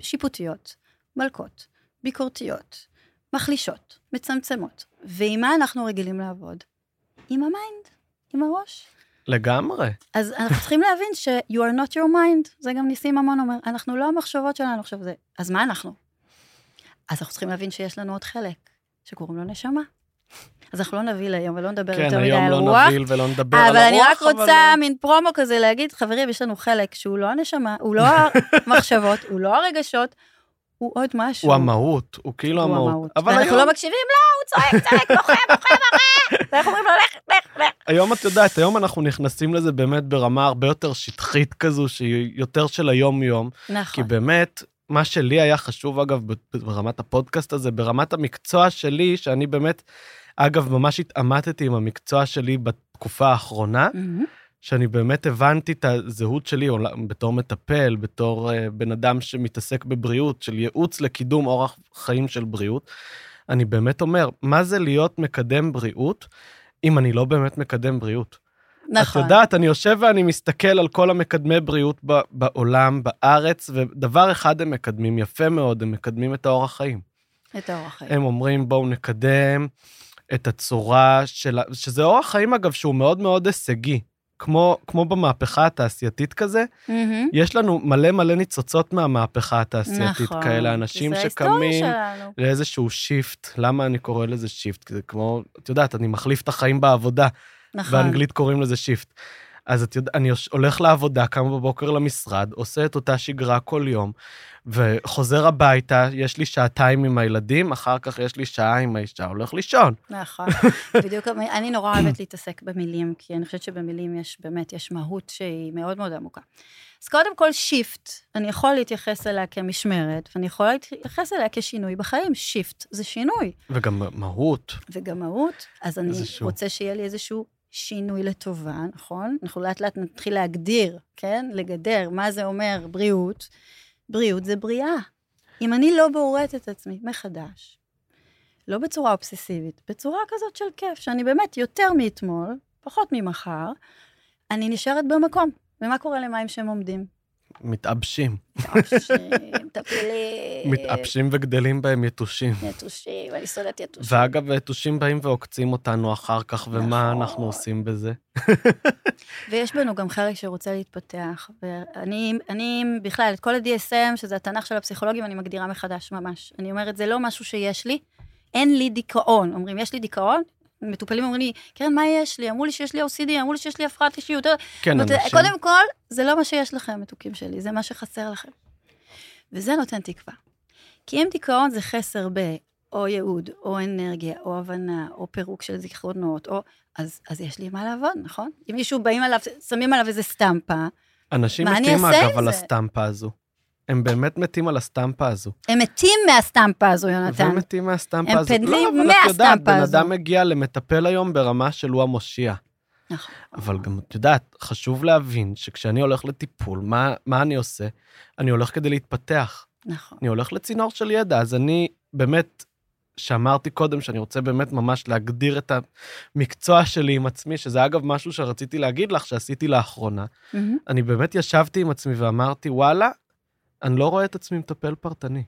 שיפוטיות, 0.00 0.76
מלקות, 1.16 1.66
ביקורתיות, 2.04 2.86
מחלישות, 3.32 3.98
מצמצמות. 4.12 4.84
ועם 5.04 5.40
מה 5.40 5.54
אנחנו 5.54 5.84
רגילים 5.84 6.20
לעבוד? 6.20 6.64
עם 7.28 7.40
ה 7.40 7.48
mind, 7.48 7.88
עם 8.34 8.42
הראש. 8.42 8.86
לגמרי. 9.28 9.90
אז 10.14 10.32
אנחנו 10.32 10.56
צריכים 10.56 10.80
להבין 10.80 11.08
ש- 11.14 11.28
you 11.28 11.56
are 11.56 11.74
not 11.76 11.90
your 11.90 12.08
mind, 12.14 12.50
זה 12.58 12.72
גם 12.72 12.88
ניסים 12.88 13.14
ממון 13.14 13.40
אומר, 13.40 13.56
אנחנו 13.66 13.96
לא 13.96 14.08
המחשבות 14.08 14.56
שלנו 14.56 14.80
עכשיו 14.80 15.02
זה, 15.02 15.14
אז 15.38 15.50
מה 15.50 15.62
אנחנו? 15.62 15.94
אז 17.08 17.18
אנחנו 17.20 17.30
צריכים 17.32 17.48
להבין 17.48 17.70
שיש 17.70 17.98
לנו 17.98 18.12
עוד 18.12 18.24
חלק, 18.24 18.70
שקוראים 19.04 19.36
לו 19.38 19.44
נשמה. 19.44 19.80
אז 20.72 20.80
אנחנו 20.80 20.96
לא 20.96 21.02
נביא 21.02 21.34
היום 21.34 21.56
ולא 21.56 21.70
נדבר 21.70 21.96
כן, 21.96 22.04
יותר 22.04 22.18
מדי 22.18 22.26
היום 22.32 22.44
על 22.44 22.50
לא 22.50 22.56
רוח, 22.56 22.86
נביל 22.86 23.04
ולא 23.08 23.28
נדבר 23.28 23.58
על 23.58 23.66
אבל 23.68 23.76
הרוח, 23.76 23.88
אני 23.88 24.00
רק 24.00 24.22
אבל- 24.22 24.30
רוצה 24.40 24.74
מין 24.78 24.96
פרומו 25.00 25.28
כזה 25.34 25.58
להגיד, 25.58 25.92
חברים, 25.92 26.28
יש 26.28 26.42
לנו 26.42 26.56
חלק 26.56 26.94
שהוא 26.94 27.18
לא 27.18 27.26
הנשמה, 27.26 27.76
הוא 27.80 27.94
לא 27.94 28.02
המחשבות, 28.66 29.18
הוא 29.28 29.40
לא 29.40 29.56
הרגשות, 29.56 30.14
הוא 30.78 30.92
עוד 30.94 31.10
משהו. 31.14 31.48
הוא 31.48 31.54
המהות, 31.54 32.18
הוא 32.22 32.32
כאילו 32.38 32.62
הוא 32.62 32.70
המהות. 32.76 33.10
אבל 33.16 33.32
ואנחנו 33.32 33.56
היום, 33.56 33.58
לא 33.66 33.70
מקשיבים, 33.72 33.96
לא, 34.10 34.56
הוא 34.60 34.70
צועק, 34.70 34.88
צועק, 34.88 35.10
בוכה, 35.20 35.32
בוכה, 35.48 35.74
בוכה, 35.74 36.44
ואנחנו 36.52 36.70
אומרים 36.70 36.84
לו, 36.84 36.90
לך, 36.90 37.16
לך, 37.30 37.56
לך. 37.56 37.72
היום 37.86 38.12
את 38.12 38.24
יודעת, 38.24 38.58
היום 38.58 38.76
אנחנו 38.76 39.02
נכנסים 39.02 39.54
לזה 39.54 39.72
באמת 39.72 40.04
ברמה 40.04 40.46
הרבה 40.46 40.66
יותר 40.66 40.92
שטחית 40.92 41.54
כזו, 41.54 41.88
שהיא 41.88 42.32
יותר 42.34 42.66
של 42.66 42.88
היום-יום. 42.88 43.50
כי 43.66 43.72
נכון, 43.72 44.08
באמת, 44.08 44.62
מה 44.94 45.04
שלי 45.04 45.40
היה 45.40 45.56
חשוב, 45.56 46.00
אגב, 46.00 46.20
ברמת 46.54 47.00
הפודקאסט 47.00 47.52
הזה, 47.52 47.70
ברמת 47.70 48.12
המקצוע 48.12 48.70
שלי, 48.70 49.16
שאני 49.16 49.46
באמת, 49.46 49.82
אגב, 50.36 50.72
ממש 50.72 51.00
התעמתתי 51.00 51.66
עם 51.66 51.74
המקצוע 51.74 52.26
שלי 52.26 52.58
בתקופה 52.58 53.26
האחרונה, 53.26 53.88
מהמם. 53.94 54.24
שאני 54.60 54.86
באמת 54.86 55.26
הבנתי 55.26 55.72
את 55.72 55.84
הזהות 55.84 56.46
שלי 56.46 56.68
בתור 57.06 57.32
מטפל, 57.32 57.96
בתור 57.96 58.50
uh, 58.50 58.54
בן 58.72 58.92
אדם 58.92 59.20
שמתעסק 59.20 59.84
בבריאות, 59.84 60.42
של 60.42 60.58
ייעוץ 60.58 61.00
לקידום 61.00 61.46
אורח 61.46 61.78
חיים 61.94 62.28
של 62.28 62.44
בריאות. 62.44 62.90
אני 63.48 63.64
באמת 63.64 64.00
אומר, 64.00 64.28
מה 64.42 64.64
זה 64.64 64.78
להיות 64.78 65.18
מקדם 65.18 65.72
בריאות, 65.72 66.28
אם 66.84 66.98
אני 66.98 67.12
לא 67.12 67.24
באמת 67.24 67.58
מקדם 67.58 68.00
בריאות? 68.00 68.43
נכון. 68.90 69.22
את 69.22 69.26
יודעת, 69.26 69.54
אני 69.54 69.66
יושב 69.66 69.98
ואני 70.00 70.22
מסתכל 70.22 70.78
על 70.78 70.88
כל 70.88 71.10
המקדמי 71.10 71.60
בריאות 71.60 72.00
ב- 72.06 72.20
בעולם, 72.30 73.02
בארץ, 73.02 73.70
ודבר 73.74 74.32
אחד 74.32 74.60
הם 74.60 74.70
מקדמים 74.70 75.18
יפה 75.18 75.48
מאוד, 75.48 75.82
הם 75.82 75.90
מקדמים 75.90 76.34
את 76.34 76.46
האורח 76.46 76.76
חיים. 76.76 77.00
את 77.58 77.70
האורח 77.70 77.94
חיים. 77.98 78.12
הם 78.12 78.24
אומרים, 78.24 78.68
בואו 78.68 78.86
נקדם 78.86 79.66
את 80.34 80.46
הצורה 80.46 81.22
של... 81.26 81.58
שזה 81.72 82.02
אורח 82.02 82.30
חיים, 82.30 82.54
אגב, 82.54 82.72
שהוא 82.72 82.94
מאוד 82.94 83.20
מאוד 83.20 83.46
הישגי. 83.46 84.00
כמו, 84.38 84.78
כמו 84.86 85.04
במהפכה 85.04 85.66
התעשייתית 85.66 86.34
כזה, 86.34 86.64
מהמם. 86.88 87.28
יש 87.32 87.56
לנו 87.56 87.80
מלא 87.84 88.10
מלא 88.10 88.34
ניצוצות 88.34 88.92
מהמהפכה 88.92 89.60
התעשייתית 89.60 90.20
נכון. 90.20 90.42
כאלה, 90.42 90.74
אנשים 90.74 91.12
שקמים. 91.22 91.84
לאיזשהו 92.38 92.90
shift. 92.90 93.48
למה 93.56 93.86
אני 93.86 93.98
קורא 93.98 94.26
לזה 94.26 94.48
shift? 94.48 94.84
כי 94.84 94.94
זה 94.94 95.02
כמו, 95.02 95.42
את 95.58 95.68
יודעת, 95.68 95.94
אני 95.94 96.06
מחליף 96.06 96.40
את 96.40 96.48
החיים 96.48 96.80
בעבודה, 96.80 97.28
נכון. 97.74 97.92
באנגלית 97.92 98.32
קוראים 98.32 98.60
לזה 98.60 98.76
shift. 98.76 99.14
אז 99.66 99.82
את 99.82 99.96
יודעת, 99.96 100.14
אני 100.16 100.30
הולך 100.50 100.80
לעבודה, 100.80 101.26
קם 101.26 101.44
בבוקר 101.44 101.90
למשרד, 101.90 102.52
עושה 102.52 102.84
את 102.84 102.94
אותה 102.94 103.18
שגרה 103.18 103.60
כל 103.60 103.84
יום, 103.88 104.12
וחוזר 104.66 105.46
הביתה, 105.46 106.08
יש 106.12 106.36
לי 106.36 106.46
שעתיים 106.46 107.04
עם 107.04 107.18
הילדים, 107.18 107.72
אחר 107.72 107.98
כך 107.98 108.18
יש 108.18 108.36
לי 108.36 108.46
שעה 108.46 108.78
עם 108.78 108.96
האישה, 108.96 109.26
הולך 109.26 109.54
לישון. 109.54 109.94
נכון. 110.10 110.46
בדיוק, 111.04 111.28
אני 111.28 111.70
נורא 111.70 112.00
אוהבת 112.00 112.18
להתעסק 112.18 112.62
במילים, 112.62 113.14
כי 113.18 113.34
אני 113.34 113.44
חושבת 113.44 113.62
שבמילים 113.62 114.18
יש, 114.18 114.38
באמת, 114.40 114.72
יש 114.72 114.92
מהות 114.92 115.28
שהיא 115.28 115.72
מאוד 115.72 115.98
מאוד 115.98 116.12
עמוקה. 116.12 116.40
אז 117.02 117.08
קודם 117.08 117.36
כל, 117.36 117.52
shift, 117.52 118.10
אני 118.34 118.48
יכול 118.48 118.74
להתייחס 118.74 119.26
אליה 119.26 119.46
כמשמרת, 119.46 120.28
ואני 120.34 120.46
יכולה 120.46 120.72
להתייחס 120.72 121.32
אליה 121.32 121.46
כשינוי 121.52 121.96
בחיים. 121.96 122.34
shift 122.34 122.86
זה 122.90 123.04
שינוי. 123.04 123.52
וגם 123.70 124.02
מהות. 124.12 124.74
וגם 124.90 125.18
מהות, 125.18 125.66
אז 125.82 125.98
אני 125.98 126.08
איזשהו. 126.08 126.46
רוצה 126.46 126.68
שיהיה 126.68 126.94
לי 126.94 127.02
איזשהו 127.02 127.53
שינוי 127.76 128.22
לטובה, 128.22 128.76
נכון? 128.94 129.36
אנחנו 129.42 129.60
לאט 129.60 129.80
לאט 129.80 129.96
נתחיל 129.96 130.34
להגדיר, 130.34 130.98
כן? 131.16 131.50
לגדר, 131.52 132.10
מה 132.10 132.30
זה 132.32 132.44
אומר 132.44 132.86
בריאות. 132.90 133.48
בריאות 134.08 134.44
זה 134.44 134.56
בריאה. 134.56 134.96
אם 135.60 135.72
אני 135.72 135.92
לא 135.96 136.08
בוראת 136.08 136.54
את 136.54 136.68
עצמי 136.68 137.00
מחדש, 137.02 137.78
לא 138.68 138.78
בצורה 138.78 139.12
אובססיבית, 139.12 139.80
בצורה 139.88 140.18
כזאת 140.28 140.56
של 140.56 140.64
כיף, 140.76 140.98
שאני 140.98 141.24
באמת 141.24 141.56
יותר 141.56 141.92
מאתמול, 141.96 142.58
פחות 142.80 143.08
ממחר, 143.12 143.72
אני 144.50 144.68
נשארת 144.68 145.04
במקום. 145.08 145.50
ומה 145.80 145.98
קורה 145.98 146.20
למים 146.20 146.48
שהם 146.48 146.66
עומדים? 146.66 147.06
מתאבשים. 147.60 148.36
מתאבשים, 148.56 149.68
טפילים, 149.72 150.70
מתאבשים 150.70 151.28
וגדלים 151.32 151.82
בהם 151.82 152.04
יתושים. 152.04 152.54
יתושים, 152.62 153.34
אני 153.34 153.46
שונאת 153.46 153.80
יתושים. 153.80 154.18
ואגב, 154.18 154.50
יתושים 154.50 154.98
באים 154.98 155.20
ועוקצים 155.22 155.72
אותנו 155.72 156.12
אחר 156.12 156.42
כך, 156.42 156.68
ומה 156.70 157.10
נכון. 157.10 157.22
אנחנו 157.22 157.44
עושים 157.44 157.84
בזה? 157.84 158.12
ויש 159.50 159.74
בנו 159.76 159.94
גם 159.94 160.08
חלק 160.08 160.34
שרוצה 160.34 160.74
להתפתח. 160.74 161.50
ואני, 161.62 162.32
אני 162.48 162.84
בכלל, 163.02 163.30
את 163.34 163.40
כל 163.40 163.54
ה-DSM, 163.54 164.16
שזה 164.16 164.36
התנ"ך 164.36 164.66
של 164.66 164.76
הפסיכולוגים, 164.76 165.24
אני 165.24 165.34
מגדירה 165.34 165.66
מחדש 165.66 166.12
ממש. 166.12 166.52
אני 166.58 166.70
אומרת, 166.70 166.96
זה 166.96 167.06
לא 167.06 167.20
משהו 167.20 167.44
שיש 167.44 167.86
לי, 167.86 167.98
אין 168.54 168.78
לי 168.78 168.90
דיכאון. 168.90 169.52
אומרים, 169.54 169.78
יש 169.78 169.92
לי 169.92 170.00
דיכאון? 170.00 170.42
מטופלים 170.90 171.24
אומרים 171.24 171.40
לי, 171.40 171.52
קרן, 171.74 171.94
מה 171.94 172.06
יש 172.06 172.40
לי? 172.40 172.50
אמרו 172.50 172.64
לי 172.64 172.72
שיש 172.72 172.94
לי 172.94 173.02
OCD, 173.02 173.30
אמרו 173.40 173.52
לי 173.52 173.58
שיש 173.58 173.78
לי 173.78 173.84
הפרעת 173.84 174.16
אישיות. 174.16 174.46
כן, 174.82 174.90
אמרתי, 174.90 175.14
אנשים... 175.14 175.30
קודם 175.30 175.58
כל, 175.58 175.82
זה 176.10 176.24
לא 176.24 176.36
מה 176.36 176.44
שיש 176.44 176.74
לכם, 176.74 177.00
מתוקים 177.00 177.34
שלי, 177.34 177.60
זה 177.60 177.72
מה 177.72 177.82
שחסר 177.82 178.30
לכם. 178.30 178.48
וזה 179.52 179.76
נותן 179.76 180.00
תקווה. 180.00 180.34
כי 181.06 181.16
אם 181.16 181.26
דיכאון 181.30 181.70
זה 181.70 181.80
חסר 181.80 182.28
ב... 182.32 182.56
או 182.92 183.08
ייעוד, 183.08 183.50
או 183.62 183.78
אנרגיה, 183.78 184.34
או 184.44 184.58
הבנה, 184.58 185.08
או 185.10 185.26
פירוק 185.30 185.62
של 185.62 185.76
זיכרונות, 185.76 186.48
או... 186.48 186.62
אז, 186.98 187.20
אז 187.30 187.40
יש 187.40 187.58
לי 187.58 187.68
מה 187.68 187.84
לעבוד, 187.84 188.12
נכון? 188.22 188.50
אם 188.70 188.74
מישהו 188.74 189.02
באים 189.02 189.22
עליו, 189.22 189.38
שמים 189.68 189.92
עליו 189.92 190.06
איזה 190.08 190.22
סטמפה, 190.22 190.86
אנשים 191.32 191.64
מה 191.64 191.76
אני 191.76 191.94
מתים, 191.94 192.04
אעשה 192.04 192.20
אגב, 192.20 192.30
עם 192.30 192.38
על 192.38 192.44
זה? 192.44 192.50
הסטמפה 192.50 193.04
הזו. 193.04 193.30
הם 193.88 194.04
באמת 194.04 194.38
מתים 194.38 194.68
על 194.68 194.76
הסטמפה 194.76 195.28
הזו. 195.28 195.52
הם 195.68 195.78
מתים 195.78 196.18
מהסטמפה 196.26 196.90
הזו, 196.90 197.08
יונתן. 197.08 197.44
והם 197.44 197.56
מתים 197.56 197.86
מהסטמפה 197.86 198.32
הם 198.32 198.38
הזו. 198.38 198.48
פדלים 198.54 198.70
לא, 198.70 199.02
אבל 199.02 199.10
את 199.10 199.26
יודעת, 199.26 199.26
מהסטמפה 199.26 199.72
בן 199.72 199.80
הזו. 199.80 199.98
אדם 199.98 200.08
מגיע 200.08 200.44
למטפל 200.44 201.06
היום 201.06 201.32
ברמה 201.32 201.72
של 201.72 201.90
הוא 201.90 202.02
המושיע. 202.02 202.54
נכון. 203.10 203.34
אבל 203.54 203.78
גם, 203.78 203.98
את 203.98 204.14
יודעת, 204.14 204.56
חשוב 204.60 205.04
להבין 205.04 205.56
שכשאני 205.56 206.00
הולך 206.00 206.24
לטיפול, 206.24 206.78
מה, 206.78 207.14
מה 207.26 207.42
אני 207.42 207.54
עושה? 207.54 207.88
אני 208.38 208.50
הולך 208.50 208.74
כדי 208.74 208.90
להתפתח. 208.90 209.66
נכון. 209.86 210.18
אני 210.22 210.28
הולך 210.28 210.52
לצינור 210.52 210.90
של 210.90 211.10
ידע, 211.10 211.40
אז 211.40 211.54
אני 211.54 211.88
באמת, 212.12 212.64
שאמרתי 213.16 213.70
קודם 213.70 214.00
שאני 214.00 214.18
רוצה 214.18 214.40
באמת 214.40 214.72
ממש 214.72 215.08
להגדיר 215.08 215.58
את 215.58 215.72
המקצוע 216.36 216.86
שלי 216.86 217.16
עם 217.16 217.26
עצמי, 217.26 217.56
שזה 217.56 217.84
אגב 217.84 218.00
משהו 218.04 218.32
שרציתי 218.32 218.78
להגיד 218.78 219.12
לך 219.12 219.26
שעשיתי 219.26 219.68
לאחרונה. 219.68 220.24
מהמם. 220.52 220.76
אני 220.88 221.02
באמת 221.02 221.34
ישבתי 221.34 221.80
עם 221.80 221.90
עצמי 221.90 222.14
ואמרתי, 222.14 222.68
וואלה, 222.68 223.10
אני 223.84 223.96
לא 223.96 224.08
רואה 224.08 224.24
את 224.24 224.34
עצמי 224.34 224.58
מטפל 224.58 224.94
פרטני. 224.94 225.44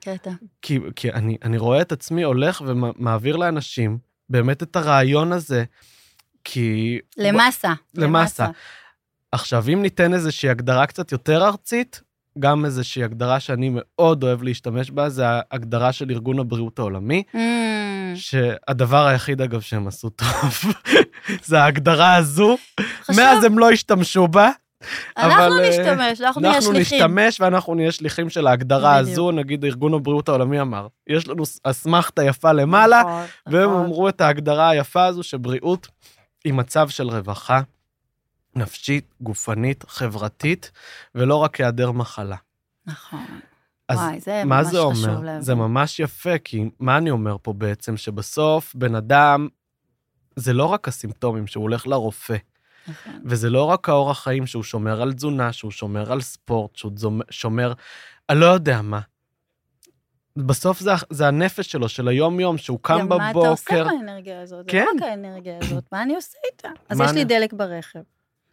קטע. 0.00 0.30
כי, 0.62 0.78
כי 0.96 1.12
אני, 1.12 1.36
אני 1.44 1.58
רואה 1.58 1.80
את 1.80 1.92
עצמי 1.92 2.22
הולך 2.22 2.62
ומעביר 2.66 3.36
לאנשים 3.36 3.98
באמת 4.30 4.62
את 4.62 4.76
הרעיון 4.76 5.32
הזה, 5.32 5.64
כי... 6.44 6.98
למסה. 7.16 7.72
למסה. 7.94 8.46
עכשיו, 9.32 9.64
אם 9.72 9.82
ניתן 9.82 10.14
איזושהי 10.14 10.48
הגדרה 10.48 10.86
קצת 10.86 11.12
יותר 11.12 11.46
ארצית, 11.46 12.02
גם 12.38 12.64
איזושהי 12.64 13.04
הגדרה 13.04 13.40
שאני 13.40 13.70
מאוד 13.72 14.22
אוהב 14.22 14.42
להשתמש 14.42 14.90
בה, 14.90 15.08
זה 15.08 15.24
ההגדרה 15.26 15.92
של 15.92 16.10
ארגון 16.10 16.38
הבריאות 16.38 16.78
העולמי, 16.78 17.22
Mm, 17.34 17.38
שהדבר 18.14 19.06
היחיד, 19.06 19.40
אגב, 19.40 19.60
שהם 19.60 19.88
עשו 19.88 20.10
טוב, 20.10 20.28
זה 21.44 21.62
ההגדרה 21.62 22.14
הזו. 22.14 22.56
חשוב. 23.02 23.16
מאז 23.16 23.44
הם 23.44 23.58
לא 23.58 23.70
השתמשו 23.70 24.28
בה. 24.28 24.50
אנחנו 25.16 25.44
אבל, 25.44 25.64
אה, 25.64 25.68
נשתמש, 25.68 26.20
אנחנו 26.20 26.40
נהיה 26.40 26.54
אנחנו 26.54 26.72
שליחים. 26.72 26.98
נשתמש 26.98 27.40
ואנחנו 27.40 27.74
נהיה 27.74 27.92
שליחים 27.92 28.30
של 28.30 28.46
ההגדרה 28.46 28.94
בדיוק. 29.02 29.12
הזו, 29.12 29.30
נגיד 29.30 29.64
ארגון 29.64 29.94
הבריאות 29.94 30.28
העולמי 30.28 30.60
אמר. 30.60 30.86
יש 31.06 31.28
לנו 31.28 31.42
אסמכתה 31.62 32.24
יפה 32.24 32.52
למעלה, 32.52 33.00
נכון, 33.00 33.24
והם 33.46 33.70
נכון. 33.70 33.84
אמרו 33.84 34.08
את 34.08 34.20
ההגדרה 34.20 34.68
היפה 34.68 35.06
הזו 35.06 35.22
שבריאות 35.22 35.88
היא 36.44 36.52
מצב 36.52 36.88
של 36.88 37.08
רווחה 37.08 37.60
נפשית, 38.56 39.04
גופנית, 39.20 39.84
חברתית, 39.88 40.70
ולא 41.14 41.36
רק 41.36 41.60
היעדר 41.60 41.92
מחלה. 41.92 42.36
נכון. 42.86 43.24
אז 43.88 43.98
וואי, 43.98 44.20
זה 44.20 44.42
מה 44.44 44.56
ממש 44.56 44.66
זה 44.66 44.78
חשוב 44.78 45.04
אומר? 45.04 45.20
להבין. 45.20 45.40
זה 45.40 45.54
ממש 45.54 46.00
יפה, 46.00 46.38
כי 46.38 46.70
מה 46.80 46.96
אני 46.96 47.10
אומר 47.10 47.36
פה 47.42 47.52
בעצם? 47.52 47.96
שבסוף 47.96 48.74
בן 48.74 48.94
אדם, 48.94 49.48
זה 50.36 50.52
לא 50.52 50.64
רק 50.64 50.88
הסימפטומים 50.88 51.46
שהוא 51.46 51.62
הולך 51.62 51.86
לרופא, 51.86 52.36
נכון. 52.88 53.20
וזה 53.24 53.50
לא 53.50 53.64
רק 53.64 53.88
האורח 53.88 54.22
חיים 54.24 54.46
שהוא 54.46 54.62
שומר 54.62 55.02
על 55.02 55.12
תזונה, 55.12 55.52
שהוא 55.52 55.70
שומר 55.70 56.12
על 56.12 56.20
ספורט, 56.20 56.76
שהוא 56.76 56.92
שומר, 57.30 57.72
אני 58.30 58.40
לא 58.40 58.46
יודע 58.46 58.82
מה. 58.82 59.00
בסוף 60.36 60.80
זה, 60.80 60.90
זה 61.10 61.28
הנפש 61.28 61.72
שלו, 61.72 61.88
של 61.88 62.08
היום-יום, 62.08 62.58
שהוא 62.58 62.78
קם 62.82 62.98
גם 63.10 63.18
מה 63.18 63.30
אתה 63.30 63.38
עושה 63.38 63.74
בבוקר. 63.74 63.94
מהאנרגיה 63.96 64.42
הזאת? 64.42 64.64
זה 64.64 64.70
כן. 64.70 64.84
לא 64.84 65.04
רק 65.04 65.10
האנרגיה 65.10 65.58
הזאת, 65.62 65.84
מה 65.92 66.02
אני 66.02 66.14
עושה 66.14 66.36
איתה? 66.52 66.68
אז 66.88 67.00
יש 67.00 67.06
לי 67.06 67.12
אני- 67.12 67.24
דלק 67.24 67.52
ברכב, 67.52 68.00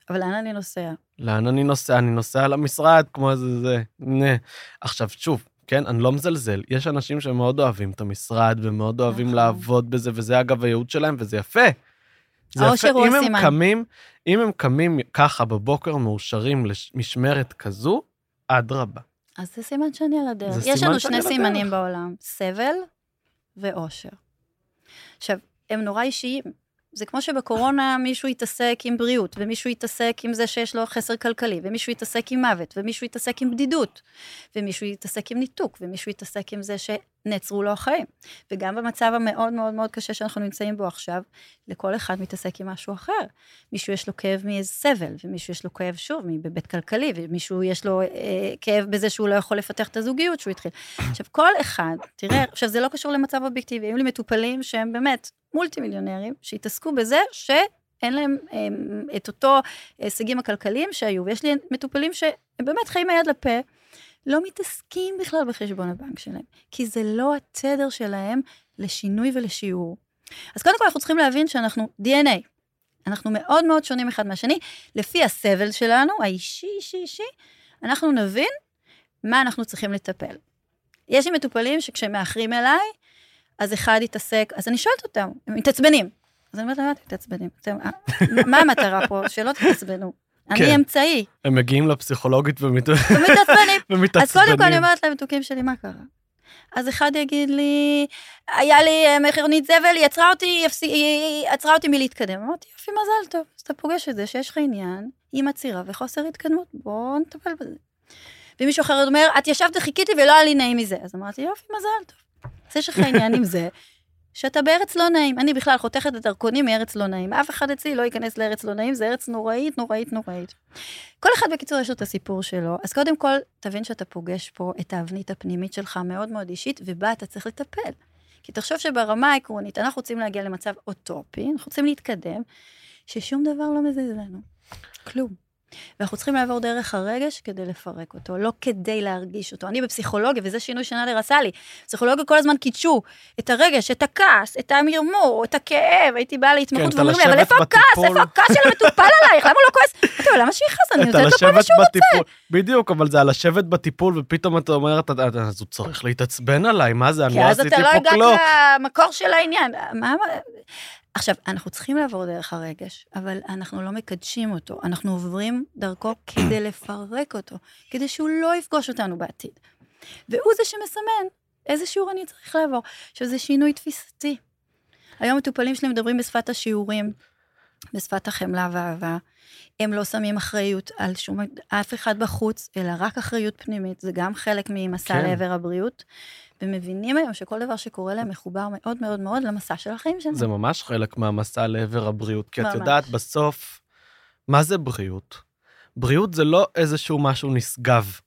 אבל 0.09 0.19
לאן 0.19 0.33
אני 0.33 0.53
נוסע? 0.53 0.91
לאן 1.19 1.47
אני 1.47 1.63
נוסע? 1.63 1.97
אני 1.97 2.11
נוסע 2.11 2.47
למשרד, 2.47 3.05
כמו 3.13 3.31
איזה 3.31 3.59
זה. 3.61 3.83
נה. 3.99 4.35
עכשיו, 4.81 5.09
שוב, 5.09 5.45
כן, 5.67 5.85
אני 5.87 6.03
לא 6.03 6.11
מזלזל. 6.11 6.61
יש 6.69 6.87
אנשים 6.87 7.21
שמאוד 7.21 7.59
אוהבים 7.59 7.91
את 7.91 8.01
המשרד 8.01 8.59
ומאוד 8.61 9.01
אוהבים 9.01 9.25
נכון. 9.25 9.35
לעבוד 9.35 9.89
בזה, 9.89 10.11
וזה 10.13 10.39
אגב 10.39 10.63
הייעוד 10.63 10.89
שלהם, 10.89 11.15
וזה 11.19 11.37
יפה. 11.37 11.65
האושר. 12.61 12.91
הוא 12.91 13.07
אם 13.07 13.15
הם 13.15 13.21
הסימן. 13.21 13.41
קמים, 13.41 13.85
אם 14.27 14.39
הם 14.39 14.51
קמים 14.51 14.99
ככה 15.13 15.45
בבוקר 15.45 15.97
מאושרים 15.97 16.65
למשמרת 16.65 17.53
כזו, 17.53 18.01
אדרבה. 18.47 19.01
אז 19.37 19.55
זה 19.55 19.63
סימן 19.63 19.93
שאני 19.93 20.19
על 20.19 20.27
הדרך. 20.27 20.55
יש 20.65 20.83
לנו 20.83 20.99
שני 20.99 21.21
סימנים 21.21 21.67
הדרך. 21.67 21.79
בעולם, 21.79 22.15
סבל 22.21 22.75
ואושר. 23.57 24.09
עכשיו, 25.17 25.37
הם 25.69 25.81
נורא 25.81 26.03
אישיים. 26.03 26.43
זה 26.93 27.05
כמו 27.05 27.21
שבקורונה 27.21 27.97
מישהו 27.97 28.29
יתעסק 28.29 28.79
עם 28.83 28.97
בריאות, 28.97 29.35
ומישהו 29.39 29.69
יתעסק 29.69 30.17
עם 30.23 30.33
זה 30.33 30.47
שיש 30.47 30.75
לו 30.75 30.85
חסר 30.85 31.17
כלכלי, 31.17 31.59
ומישהו 31.63 31.91
יתעסק 31.91 32.31
עם 32.31 32.41
מוות, 32.41 32.73
ומישהו 32.77 33.05
יתעסק 33.05 33.41
עם 33.41 33.51
בדידות, 33.51 34.01
ומישהו 34.55 34.85
יתעסק 34.85 35.31
עם 35.31 35.39
ניתוק, 35.39 35.77
ומישהו 35.81 36.11
יתעסק 36.11 36.53
עם 36.53 36.61
זה 36.61 36.77
שנעצרו 37.25 37.63
לו 37.63 37.71
החיים. 37.71 38.05
וגם 38.51 38.75
במצב 38.75 39.11
המאוד 39.15 39.53
מאוד 39.53 39.73
מאוד 39.73 39.91
קשה 39.91 40.13
שאנחנו 40.13 40.41
נמצאים 40.41 40.77
בו 40.77 40.87
עכשיו, 40.87 41.21
לכל 41.67 41.95
אחד 41.95 42.21
מתעסק 42.21 42.61
עם 42.61 42.67
משהו 42.67 42.93
אחר. 42.93 43.21
מישהו 43.71 43.93
יש 43.93 44.07
לו 44.07 44.17
כאב 44.17 44.41
מאיזה 44.45 44.69
סבל, 44.69 45.15
ומישהו 45.23 45.51
יש 45.51 45.63
לו 45.63 45.73
כאב 45.73 45.95
שוב 45.95 46.21
מבית 46.25 46.67
כלכלי, 46.67 47.13
ומישהו 47.15 47.63
יש 47.63 47.85
לו 47.85 48.01
אה, 48.01 48.07
כאב 48.61 48.85
בזה 48.85 49.09
שהוא 49.09 49.27
לא 49.27 49.35
יכול 49.35 49.57
לפתח 49.57 49.87
את 49.87 49.97
הזוגיות 49.97 50.39
שהוא 50.39 50.51
התחיל. 50.51 50.71
עכשיו, 51.11 51.25
כל 51.31 51.51
אחד, 51.61 51.95
תראה, 52.15 52.43
עכשיו 52.43 52.69
זה 52.69 52.79
לא 52.79 52.87
קשור 52.87 53.11
למצב 53.11 53.41
אובייקטיבי, 53.43 53.87
היו 53.87 53.97
לי 53.97 54.03
מטופלים 54.03 54.63
שהם 54.63 54.93
באמת 54.93 55.31
מולטי 55.53 55.81
מיליונרים, 55.81 56.33
שהתעסקו 56.41 56.95
בזה 56.95 57.19
שאין 57.31 58.13
להם 58.13 58.37
אה, 58.53 58.67
את 59.15 59.27
אותו 59.27 59.59
הישגים 59.99 60.39
הכלכליים 60.39 60.89
שהיו, 60.91 61.25
ויש 61.25 61.43
לי 61.43 61.53
מטופלים 61.71 62.13
שהם 62.13 62.65
באמת 62.65 62.87
חיים 62.87 63.07
מהיד 63.07 63.27
לפה, 63.27 63.59
לא 64.25 64.39
מתעסקים 64.43 65.15
בכלל 65.19 65.39
בחשבון 65.47 65.89
הבנק 65.89 66.19
שלהם, 66.19 66.41
כי 66.71 66.85
זה 66.85 67.01
לא 67.03 67.35
התדר 67.35 67.89
שלהם 67.89 68.41
לשינוי 68.79 69.31
ולשיעור. 69.35 69.97
אז 70.55 70.61
קודם 70.63 70.75
כל 70.77 70.85
אנחנו 70.85 70.99
צריכים 70.99 71.17
להבין 71.17 71.47
שאנחנו 71.47 71.89
DNA. 72.01 72.39
אנחנו 73.07 73.31
מאוד 73.31 73.65
מאוד 73.65 73.83
שונים 73.83 74.07
אחד 74.07 74.27
מהשני, 74.27 74.59
לפי 74.95 75.23
הסבל 75.23 75.71
שלנו, 75.71 76.13
האישי, 76.21 76.67
אישי, 76.77 76.97
אישי, 76.97 77.23
אנחנו 77.83 78.11
נבין 78.11 78.49
מה 79.23 79.41
אנחנו 79.41 79.65
צריכים 79.65 79.91
לטפל. 79.91 80.35
יש 81.09 81.25
לי 81.27 81.31
מטופלים 81.31 81.81
שכשהם 81.81 82.11
מאחרים 82.11 82.53
אליי, 82.53 82.79
אז 83.59 83.73
אחד 83.73 83.99
יתעסק, 84.03 84.53
אז 84.55 84.67
אני 84.67 84.77
שואלת 84.77 85.03
אותם, 85.03 85.29
הם 85.47 85.55
מתעצבנים. 85.55 86.09
אז 86.53 86.59
אני 86.59 86.63
אומרת 86.63 86.77
להם, 86.77 86.93
תתעצבנים. 86.93 87.49
אתם- 87.61 87.77
אה, 87.85 87.89
מה 88.47 88.57
המטרה 88.57 89.07
פה? 89.07 89.29
שלא 89.29 89.51
תתעצבנו. 89.51 90.24
כן. 90.55 90.63
אני 90.63 90.75
אמצעי, 90.75 91.25
הם 91.45 91.55
מגיעים 91.55 91.87
לפסיכולוגית 91.87 92.61
ומת- 92.61 92.89
ומתעצבנים. 93.89 94.21
אז 94.21 94.31
קודם 94.31 94.57
כל 94.57 94.63
אני 94.63 94.77
אומרת 94.77 95.03
להם, 95.03 95.13
מתוקים 95.13 95.43
שלי, 95.43 95.61
מה 95.61 95.75
קרה? 95.75 95.91
אז 96.75 96.89
אחד 96.89 97.11
יגיד 97.15 97.49
לי, 97.49 98.07
היה 98.57 98.83
לי 98.83 99.05
אה, 99.07 99.19
מכירונית 99.19 99.65
זבל, 99.65 99.95
היא 99.95 100.05
עצרה 100.05 100.29
אותי, 100.29 100.65
היא 100.81 101.47
עצרה 101.49 101.73
אותי 101.73 101.87
מלהתקדם. 101.87 102.41
אמרתי, 102.41 102.67
יופי, 102.73 102.91
מזל 102.91 103.29
טוב. 103.31 103.41
אז 103.57 103.61
אתה 103.61 103.73
פוגש 103.73 104.09
את 104.09 104.15
זה 104.15 104.27
שיש 104.27 104.49
לך 104.49 104.57
עניין 104.57 105.09
עם 105.33 105.47
עצירה 105.47 105.81
וחוסר 105.85 106.27
התקדמות, 106.27 106.67
בוא 106.73 107.19
נטפל 107.19 107.53
בזה. 107.59 107.75
ומישהו 108.59 108.81
אחר 108.81 109.03
אומר, 109.07 109.27
את 109.37 109.47
ישבת 109.47 109.77
וחיכיתי 109.77 110.11
ולא 110.17 110.33
היה 110.33 110.43
לי 110.43 110.55
נעים 110.55 110.77
מזה. 110.77 110.95
אז 111.03 111.15
אמרתי, 111.15 111.41
יופי, 111.41 111.63
מזל 111.77 112.05
טוב. 112.07 112.17
אז 112.71 112.75
יש 112.77 112.89
לך 112.89 112.99
עניין 112.99 113.33
עם 113.35 113.43
זה, 113.43 113.67
שאתה 114.35 114.61
בארץ 114.61 114.95
לא 114.95 115.09
נעים. 115.09 115.39
אני 115.39 115.53
בכלל 115.53 115.77
חותכת 115.77 116.07
את 116.07 116.15
הדרכונים 116.15 116.65
מארץ 116.65 116.95
לא 116.95 117.07
נעים. 117.07 117.33
אף 117.33 117.49
אחד 117.49 117.71
אצלי 117.71 117.95
לא 117.95 118.01
ייכנס 118.01 118.37
לארץ 118.37 118.63
לא 118.63 118.73
נעים, 118.73 118.93
זה 118.93 119.07
ארץ 119.07 119.27
נוראית, 119.27 119.77
נוראית, 119.77 120.13
נוראית. 120.13 120.53
כל 121.19 121.29
אחד 121.37 121.47
בקיצור 121.51 121.79
יש 121.79 121.89
לו 121.89 121.95
את 121.95 122.01
הסיפור 122.01 122.43
שלו, 122.43 122.77
אז 122.83 122.93
קודם 122.93 123.17
כל, 123.17 123.37
תבין 123.59 123.83
שאתה 123.83 124.05
פוגש 124.05 124.49
פה 124.49 124.73
את 124.79 124.93
האבנית 124.93 125.31
הפנימית 125.31 125.73
שלך 125.73 125.97
המאוד 125.97 126.31
מאוד 126.31 126.49
אישית, 126.49 126.79
ובה 126.85 127.11
אתה 127.11 127.25
צריך 127.25 127.47
לטפל. 127.47 127.91
כי 128.43 128.51
תחשוב 128.51 128.77
שברמה 128.77 129.31
העקרונית, 129.31 129.77
אנחנו 129.77 129.99
רוצים 129.99 130.19
להגיע 130.19 130.43
למצב 130.43 130.73
אוטופי, 130.87 131.49
אנחנו 131.51 131.69
רוצים 131.69 131.85
להתקדם, 131.85 132.41
ששום 133.05 133.43
דבר 133.43 133.69
לא 133.69 133.83
מזיז 133.83 134.09
לנו. 134.11 134.39
כלום. 135.03 135.44
ואנחנו 135.99 136.17
צריכים 136.17 136.35
לעבור 136.35 136.59
דרך 136.59 136.95
הרגש 136.95 137.41
כדי 137.41 137.65
לפרק 137.65 138.13
אותו, 138.13 138.37
לא 138.37 138.53
כדי 138.61 139.01
להרגיש 139.01 139.51
אותו. 139.51 139.67
אני 139.67 139.81
בפסיכולוגיה, 139.81 140.43
וזה 140.45 140.59
שינוי 140.59 140.83
שנאדר 140.83 141.17
עשה 141.17 141.41
לי, 141.41 141.51
פסיכולוגיה 141.87 142.25
כל 142.25 142.37
הזמן 142.37 142.57
קידשו 142.57 143.01
את 143.39 143.49
הרגש, 143.49 143.91
את 143.91 144.03
הכעס, 144.03 144.57
את 144.59 144.71
המרמור, 144.71 145.43
את 145.43 145.55
הכאב, 145.55 146.15
הייתי 146.15 146.37
באה 146.37 146.55
להתמחות 146.55 146.93
כן, 146.93 146.97
ואומרים 146.99 147.17
לי, 147.19 147.25
אבל 147.25 147.39
איפה 147.39 147.55
הכעס? 147.61 147.81
בטיפול." 147.91 148.07
איפה 148.07 148.21
הכעס 148.21 148.47
של 148.47 148.59
המטופל 148.65 149.09
עלייך? 149.21 149.45
שיכעס? 150.55 150.91
אני 150.95 151.05
נותנת 151.05 151.23
לו 151.23 151.37
כל 151.39 151.51
מה 151.51 151.63
שהוא 151.63 151.77
רוצה. 151.77 151.89
בטיפול, 151.89 152.23
בדיוק, 152.51 152.91
אבל 152.91 153.11
זה 153.11 153.21
על 153.21 153.29
לשבת 153.29 153.63
בטיפול, 153.63 154.19
ופתאום 154.19 154.57
אתה 154.57 154.71
אומר, 154.71 154.99
"אתה- 154.99 155.13
אתה- 155.27 155.41
אז 155.41 155.59
הוא 155.61 155.67
צריך 155.71 156.05
להתעצבן 156.05 156.65
עליי, 156.65 156.93
מה 156.93 157.13
זה, 157.13 157.25
אני 157.25 157.33
כי 157.33 157.39
לא 157.39 157.45
אז 157.45 157.59
עשיתי 157.59 157.75
אתה 157.75 157.83
לא 157.83 157.91
פה 157.91 157.97
הגעת 157.97 158.13
כלום. 158.13 158.37
למקור 158.79 159.11
של 159.11 159.33
העניין. 159.33 159.71
מה... 159.93 160.13
עכשיו, 161.13 161.35
אנחנו 161.47 161.71
צריכים 161.71 161.97
לעבור 161.97 162.25
דרך 162.25 162.53
הרגש, 162.53 163.05
אבל 163.15 163.37
אנחנו 163.49 163.81
לא 163.81 163.91
מקדשים 163.91 164.51
אותו. 164.51 164.79
אנחנו 164.83 165.11
עוברים 165.11 165.65
דרכו 165.77 166.13
כדי 166.27 166.59
לפרק 166.59 167.35
אותו, 167.35 167.55
כדי 167.91 168.07
שהוא 168.07 168.29
לא 168.41 168.55
יפגוש 168.55 168.89
אותנו 168.89 169.17
בעתיד. 169.17 169.51
והוא 170.29 170.51
זה 170.57 170.63
שמסמן 170.65 171.27
איזה 171.67 171.85
שיעור 171.85 172.11
אני 172.11 172.25
צריך 172.25 172.55
לעבור. 172.55 172.81
עכשיו, 173.11 173.27
זה 173.27 173.39
שינוי 173.39 173.73
תפיסתי. 173.73 174.37
היום 175.19 175.37
מטופלים 175.37 175.75
שלי 175.75 175.87
מדברים 175.89 176.17
בשפת 176.17 176.49
השיעורים, 176.49 177.13
בשפת 177.93 178.27
החמלה 178.27 178.69
והאהבה. 178.71 179.17
הם 179.79 179.93
לא 179.93 180.03
שמים 180.03 180.37
אחריות 180.37 180.91
על 180.97 181.15
שום, 181.15 181.39
אף 181.67 181.93
אחד 181.93 182.19
בחוץ, 182.19 182.69
אלא 182.77 182.91
רק 182.99 183.17
אחריות 183.17 183.61
פנימית. 183.63 184.01
זה 184.01 184.11
גם 184.11 184.35
חלק 184.35 184.65
ממסע 184.69 185.13
כן. 185.13 185.23
לעבר 185.23 185.51
הבריאות. 185.51 186.03
ומבינים 186.61 187.17
היום 187.17 187.33
שכל 187.33 187.65
דבר 187.65 187.75
שקורה 187.75 188.13
להם 188.13 188.29
מחובר 188.29 188.67
מאוד 188.71 188.97
מאוד 189.01 189.19
מאוד 189.19 189.43
למסע 189.43 189.77
של 189.77 189.91
החיים 189.91 190.21
שלהם. 190.21 190.35
זה 190.35 190.47
ממש 190.47 190.83
חלק 190.83 191.17
מהמסע 191.17 191.67
לעבר 191.67 192.07
הבריאות, 192.07 192.49
כי 192.49 192.61
את 192.61 192.65
ממש. 192.65 192.75
יודעת, 192.75 193.09
בסוף, 193.09 193.81
מה 194.47 194.63
זה 194.63 194.77
בריאות? 194.77 195.37
בריאות 195.97 196.33
זה 196.33 196.43
לא 196.43 196.67
איזשהו 196.75 197.19
משהו 197.19 197.53
נשגב, 197.53 198.19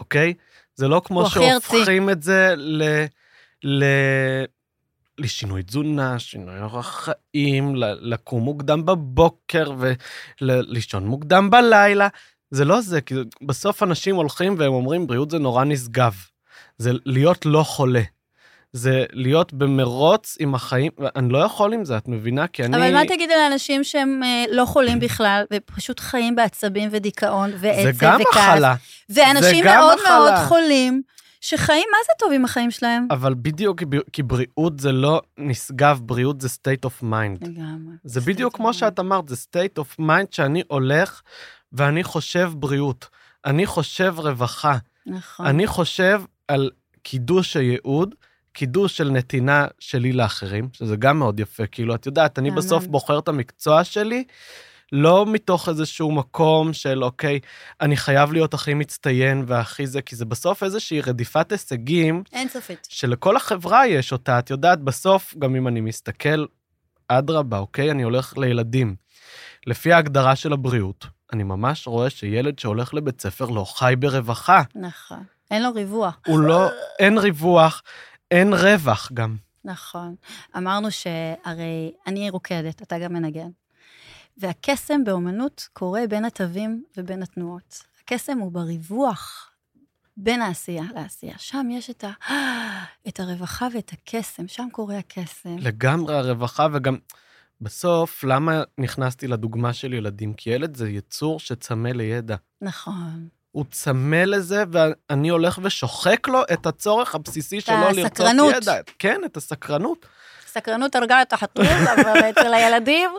אוקיי? 0.00 0.34
זה 0.74 0.88
לא 0.88 1.02
כמו. 1.04 1.30
שהופכים 1.30 2.10
את 2.10 2.22
זה 2.22 2.54
ל... 2.56 2.82
ל... 3.64 3.84
לשינוי 5.18 5.62
תזונה, 5.62 6.18
שינוי 6.18 6.60
אורח 6.60 7.08
חיים, 7.34 7.72
לקום 7.76 8.42
מוקדם 8.42 8.86
בבוקר 8.86 9.72
ולישון 10.40 11.06
מוקדם 11.06 11.50
בלילה. 11.50 12.08
זה 12.50 12.64
לא 12.64 12.80
זה, 12.80 13.00
כי 13.00 13.14
בסוף 13.42 13.82
אנשים 13.82 14.16
הולכים 14.16 14.54
והם 14.58 14.72
אומרים, 14.72 15.06
בריאות 15.06 15.30
זה 15.30 15.38
נורא 15.38 15.64
נשגב. 15.64 16.14
זה 16.78 16.90
להיות 17.04 17.46
לא 17.46 17.62
חולה. 17.62 18.02
זה 18.72 19.04
להיות 19.12 19.52
במרוץ 19.52 20.36
עם 20.40 20.54
החיים, 20.54 20.92
ואני 20.98 21.32
לא 21.32 21.38
יכול 21.38 21.72
עם 21.72 21.84
זה, 21.84 21.96
את 21.96 22.08
מבינה? 22.08 22.46
כי 22.46 22.64
אני... 22.64 22.76
אבל 22.76 22.94
מה 22.94 23.04
תגידי 23.04 23.34
לאנשים 23.36 23.84
שהם 23.84 24.20
אה, 24.24 24.44
לא 24.50 24.64
חולים 24.64 25.00
בכלל, 25.00 25.44
ופשוט 25.52 26.00
חיים 26.00 26.36
בעצבים 26.36 26.88
ודיכאון, 26.92 27.50
ועצב 27.58 27.82
זה 27.82 27.90
גם 27.98 28.20
וכעס, 28.20 28.36
מחלה, 28.36 28.74
ואנשים 29.08 29.64
מאוד 29.64 29.98
מחלה. 29.98 30.18
מאוד 30.18 30.34
חולים, 30.48 31.02
שחיים 31.44 31.86
מה 31.90 31.98
זה 32.06 32.12
טוב 32.18 32.32
עם 32.32 32.44
החיים 32.44 32.70
שלהם? 32.70 33.06
אבל 33.10 33.34
בדיוק 33.34 33.82
כי 34.12 34.22
בריאות 34.22 34.80
זה 34.80 34.92
לא 34.92 35.22
נשגב, 35.38 36.00
בריאות 36.02 36.40
זה 36.40 36.48
state 36.48 36.86
of 36.86 37.02
mind. 37.02 37.48
לגמרי. 37.48 37.94
זה 38.04 38.20
בדיוק 38.20 38.56
כמו 38.56 38.74
שאת 38.74 39.00
אמרת, 39.00 39.28
זה 39.28 39.36
state 39.36 39.82
of 39.82 40.00
mind 40.00 40.26
שאני 40.30 40.62
הולך 40.68 41.22
ואני 41.72 42.04
חושב 42.04 42.52
בריאות. 42.56 43.08
אני 43.44 43.66
חושב 43.66 44.14
רווחה. 44.16 44.76
נכון. 45.06 45.46
אני 45.46 45.66
חושב 45.66 46.22
על 46.48 46.70
קידוש 47.02 47.56
הייעוד, 47.56 48.14
קידוש 48.52 48.96
של 48.96 49.10
נתינה 49.10 49.66
שלי 49.78 50.12
לאחרים, 50.12 50.68
שזה 50.72 50.96
גם 50.96 51.18
מאוד 51.18 51.40
יפה. 51.40 51.66
כאילו, 51.66 51.94
את 51.94 52.06
יודעת, 52.06 52.38
אני 52.38 52.50
מהמם. 52.50 52.62
בסוף 52.62 52.86
בוחר 52.86 53.18
את 53.18 53.28
המקצוע 53.28 53.84
שלי, 53.84 54.24
לא 54.92 55.26
מתוך 55.26 55.68
איזשהו 55.68 56.12
מקום 56.12 56.72
של, 56.72 57.04
אוקיי, 57.04 57.40
אני 57.80 57.96
חייב 57.96 58.32
להיות 58.32 58.54
הכי 58.54 58.74
מצטיין 58.74 59.44
והכי 59.46 59.86
זה, 59.86 60.02
כי 60.02 60.16
זה 60.16 60.24
בסוף 60.24 60.62
איזושהי 60.62 61.00
רדיפת 61.00 61.52
הישגים 61.52 62.22
אין 62.32 62.48
סופית. 62.48 62.88
שלכל 62.90 63.36
החברה 63.36 63.86
יש 63.86 64.12
אותה. 64.12 64.38
את 64.38 64.50
יודעת, 64.50 64.80
בסוף, 64.80 65.34
גם 65.38 65.56
אם 65.56 65.68
אני 65.68 65.80
מסתכל, 65.80 66.44
אדרבה, 67.08 67.58
אוקיי? 67.58 67.90
אני 67.90 68.02
הולך 68.02 68.38
לילדים. 68.38 68.94
לפי 69.66 69.92
ההגדרה 69.92 70.36
של 70.36 70.52
הבריאות, 70.52 71.06
אני 71.32 71.42
ממש 71.42 71.86
רואה 71.86 72.10
שילד 72.10 72.58
שהולך 72.58 72.94
לבית 72.94 73.20
ספר 73.20 73.44
לא 73.46 73.64
חי 73.64 73.94
ברווחה. 73.98 74.62
נכון. 74.74 75.22
אין 75.50 75.62
לו 75.62 75.72
ריווח. 75.72 76.18
הוא 76.26 76.40
לא, 76.40 76.68
אין 76.98 77.18
ריווח, 77.18 77.82
אין 78.30 78.54
רווח 78.54 79.10
גם. 79.14 79.36
נכון. 79.64 80.14
אמרנו 80.56 80.90
שהרי 80.90 81.92
אני 82.06 82.30
רוקדת, 82.30 82.82
אתה 82.82 82.98
גם 82.98 83.12
מנגן. 83.12 83.48
והקסם 84.36 85.04
באומנות 85.04 85.68
קורה 85.72 86.02
בין 86.08 86.24
התווים 86.24 86.84
ובין 86.96 87.22
התנועות. 87.22 87.82
הקסם 88.02 88.38
הוא 88.38 88.52
בריווח 88.52 89.50
בין 90.16 90.42
העשייה 90.42 90.84
לעשייה. 90.94 91.38
שם 91.38 91.68
יש 91.70 91.90
את, 91.90 92.04
ה... 92.04 92.12
את 93.08 93.20
הרווחה 93.20 93.68
ואת 93.74 93.92
הקסם, 93.92 94.48
שם 94.48 94.68
קורה 94.72 94.98
הקסם. 94.98 95.56
לגמרי 95.58 96.14
הרווחה, 96.14 96.66
וגם 96.72 96.96
בסוף, 97.60 98.24
למה 98.24 98.62
נכנסתי 98.78 99.28
לדוגמה 99.28 99.72
של 99.72 99.92
ילדים? 99.92 100.34
כי 100.34 100.50
ילד 100.50 100.76
זה 100.76 100.90
יצור 100.90 101.40
שצמא 101.40 101.88
לידע. 101.88 102.36
נכון. 102.60 103.28
הוא 103.52 103.64
צמא 103.70 104.16
לזה, 104.16 104.64
ואני 104.72 105.28
הולך 105.28 105.60
ושוחק 105.62 106.28
לו 106.28 106.42
את 106.52 106.66
הצורך 106.66 107.14
הבסיסי 107.14 107.60
שלו 107.60 107.76
לרצות 107.76 108.20
הסקרנות. 108.20 108.54
ידע. 108.56 108.74
כן, 108.98 109.20
את 109.24 109.36
הסקרנות. 109.36 110.06
סקרנות 110.52 110.94
הרגה 110.94 111.22
את 111.22 111.32
החתול, 111.32 111.64
אבל 111.66 112.30
אצל 112.30 112.54
הילדים... 112.54 113.10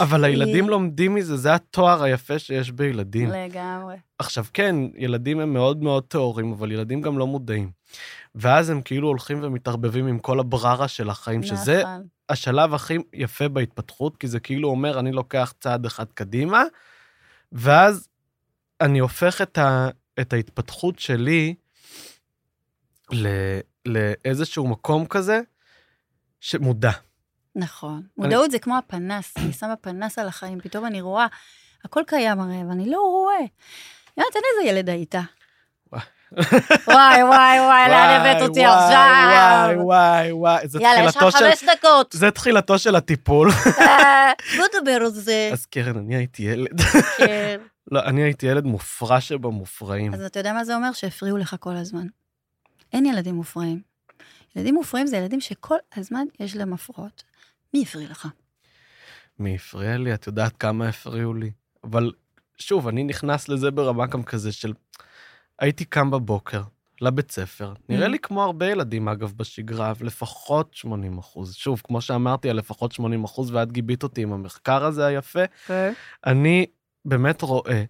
אבל 0.00 0.24
הילדים 0.24 0.68
לומדים 0.68 1.14
מזה, 1.14 1.36
זה 1.36 1.54
התואר 1.54 2.02
היפה 2.02 2.38
שיש 2.38 2.70
בילדים. 2.70 3.30
לגמרי. 3.30 3.96
עכשיו, 4.18 4.44
כן, 4.54 4.76
ילדים 4.96 5.40
הם 5.40 5.52
מאוד 5.52 5.82
מאוד 5.82 6.04
טהורים, 6.04 6.52
אבל 6.52 6.72
ילדים 6.72 7.00
גם 7.00 7.18
לא 7.18 7.26
מודעים. 7.26 7.70
ואז 8.34 8.70
הם 8.70 8.82
כאילו 8.82 9.08
הולכים 9.08 9.38
ומתערבבים 9.42 10.06
עם 10.06 10.18
כל 10.18 10.40
הבררה 10.40 10.88
של 10.88 11.10
החיים, 11.10 11.42
שזה 11.42 11.82
נכון. 11.82 12.06
השלב 12.28 12.74
הכי 12.74 12.98
יפה 13.12 13.48
בהתפתחות, 13.48 14.16
כי 14.16 14.28
זה 14.28 14.40
כאילו 14.40 14.68
אומר, 14.68 14.98
אני 14.98 15.12
לוקח 15.12 15.54
צעד 15.60 15.86
אחד 15.86 16.06
קדימה, 16.14 16.62
ואז 17.52 18.08
אני 18.80 18.98
הופך 18.98 19.42
את, 19.42 19.58
ה, 19.58 19.88
את 20.20 20.32
ההתפתחות 20.32 20.98
שלי 20.98 21.54
ל, 23.12 23.26
לאיזשהו 23.86 24.68
מקום 24.68 25.06
כזה 25.06 25.40
שמודע. 26.40 26.90
נכון. 27.56 28.02
מודעות 28.16 28.50
זה 28.50 28.58
כמו 28.58 28.78
הפנס, 28.78 29.34
אני 29.36 29.52
שמה 29.52 29.76
פנס 29.76 30.18
על 30.18 30.28
החיים, 30.28 30.60
פתאום 30.60 30.86
אני 30.86 31.00
רואה, 31.00 31.26
הכל 31.84 32.02
קיים 32.06 32.40
הרי, 32.40 32.64
ואני 32.68 32.90
לא 32.90 32.98
רואה. 33.00 33.46
יאללה, 34.16 34.30
תן 34.32 34.40
איזה 34.58 34.70
ילד 34.70 34.88
היית. 34.90 35.14
וואי. 35.92 37.22
וואי, 37.22 37.60
וואי, 37.60 37.88
לאן 37.88 38.20
הבאת 38.20 38.48
אותי 38.48 38.64
עכשיו? 38.64 39.70
וואי, 39.76 40.32
וואי, 40.32 40.32
וואי, 40.32 40.64
יאללה, 40.80 41.04
יש 41.08 41.16
לך. 41.16 41.22
חמש 41.22 41.64
דקות. 41.64 42.12
זה 42.12 42.30
תחילתו 42.30 42.78
של 42.78 42.96
הטיפול. 42.96 43.50
אה, 43.80 44.32
בוא 44.56 44.64
נדבר 44.74 44.92
על 44.92 45.10
זה. 45.10 45.50
אז 45.52 45.66
קרן, 45.66 45.96
אני 45.96 46.16
הייתי 46.16 46.42
ילד. 46.42 46.80
כן. 47.16 47.60
לא, 47.92 48.00
אני 48.00 48.22
הייתי 48.22 48.46
ילד 48.46 48.64
מופרע 48.64 49.20
שבמופרעים. 49.20 50.14
אז 50.14 50.24
אתה 50.24 50.40
יודע 50.40 50.52
מה 50.52 50.64
זה 50.64 50.74
אומר? 50.74 50.92
שהפריעו 50.92 51.36
לך 51.36 51.56
כל 51.60 51.76
הזמן. 51.76 52.06
אין 52.92 53.06
ילדים 53.06 53.34
מופרעים. 53.34 53.89
ילדים 54.56 54.74
מופרעים 54.74 55.06
זה 55.06 55.16
ילדים 55.16 55.40
שכל 55.40 55.76
הזמן 55.96 56.24
יש 56.40 56.56
להם 56.56 56.72
הפרעות. 56.72 57.22
מי 57.74 57.82
הפריע 57.82 58.10
לך? 58.10 58.28
מי 59.38 59.54
הפריע 59.54 59.98
לי? 59.98 60.14
את 60.14 60.26
יודעת 60.26 60.56
כמה 60.56 60.88
הפריעו 60.88 61.34
לי. 61.34 61.50
אבל 61.84 62.12
שוב, 62.58 62.88
אני 62.88 63.04
נכנס 63.04 63.48
לזה 63.48 63.70
ברמה 63.70 64.06
גם 64.06 64.22
כזה 64.22 64.52
של... 64.52 64.72
הייתי 65.58 65.84
קם 65.84 66.10
בבוקר, 66.10 66.62
לבית 67.00 67.30
ספר. 67.30 67.72
נראה 67.88 68.06
Mm. 68.06 68.10
לי 68.10 68.18
כמו 68.18 68.42
הרבה 68.42 68.66
ילדים, 68.70 69.08
אגב, 69.08 69.32
בשגרה, 69.36 69.92
לפחות 70.00 70.74
80 70.74 71.18
אחוז. 71.18 71.54
שוב, 71.54 71.80
כמו 71.84 72.00
שאמרתי, 72.00 72.50
על 72.50 72.56
לפחות 72.56 72.92
80 72.92 73.24
אחוז, 73.24 73.50
ואת 73.54 73.72
גיבית 73.72 74.02
אותי 74.02 74.22
עם 74.22 74.32
המחקר 74.32 74.84
הזה 74.84 75.06
היפה. 75.06 75.46
כן. 75.66 75.92
אני 76.26 76.66
באמת 77.04 77.42
רואה 77.42 77.84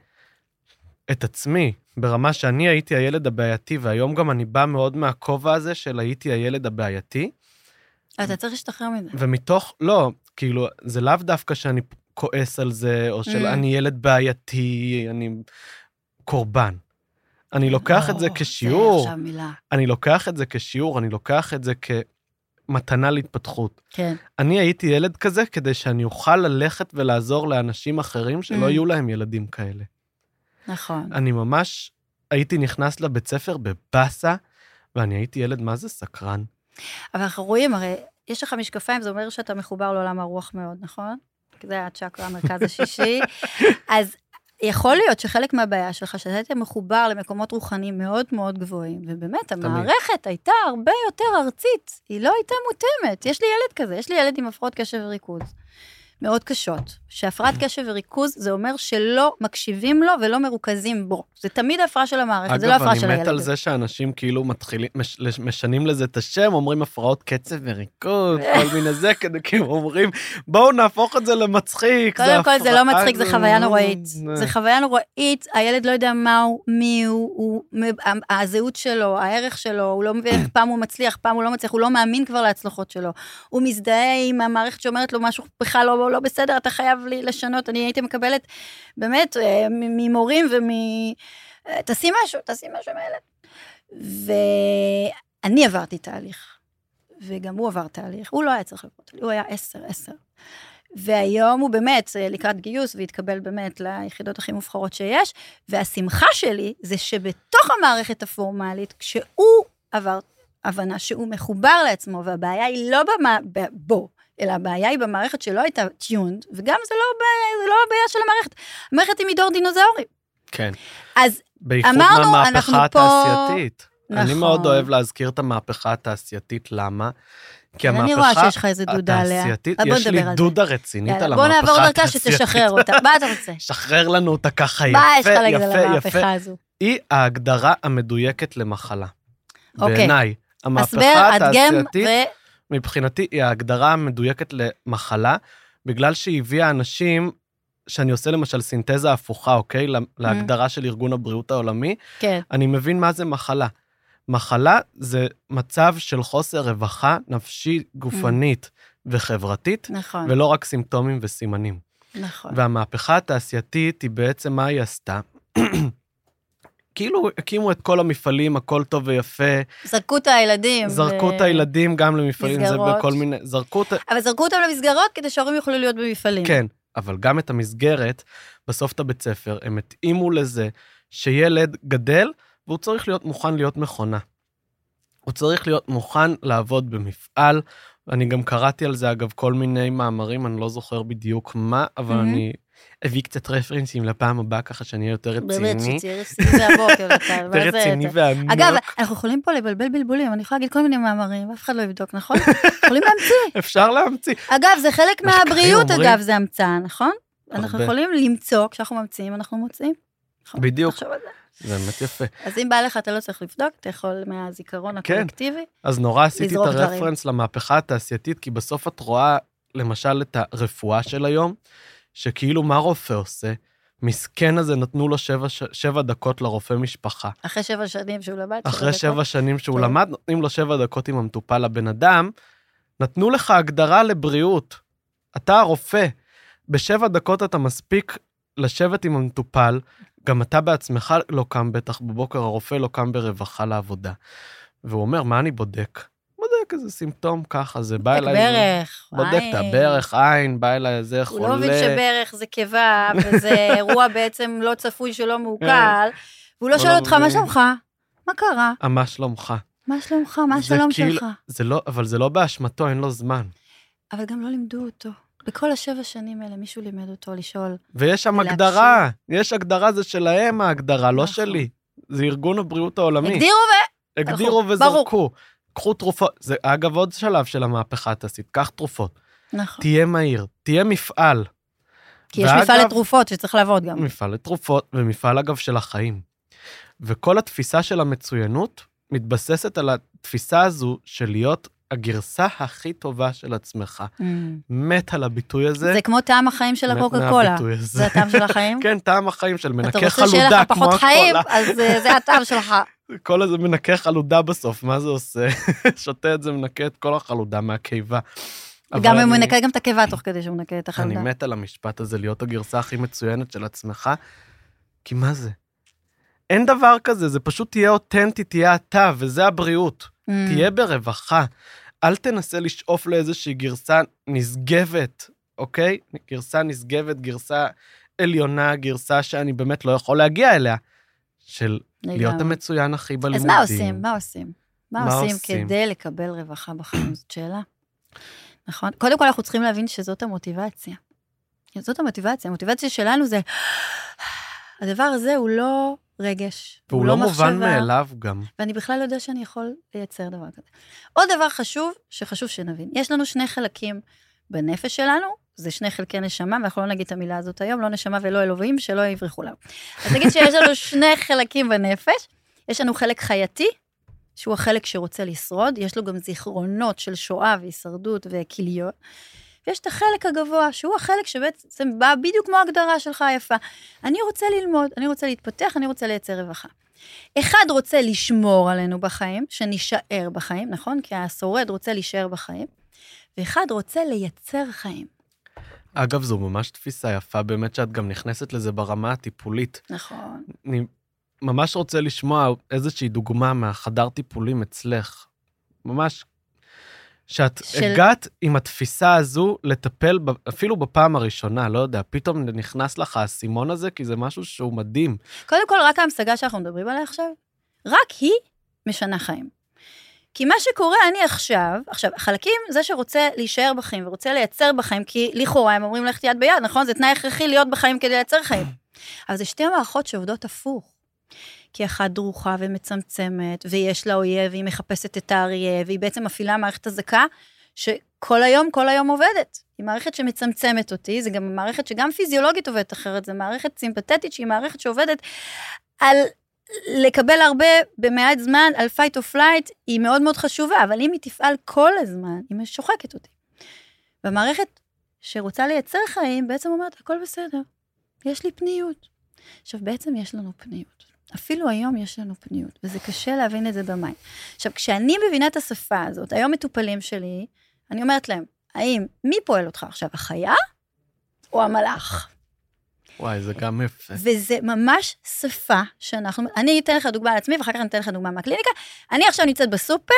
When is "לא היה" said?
98.45-98.65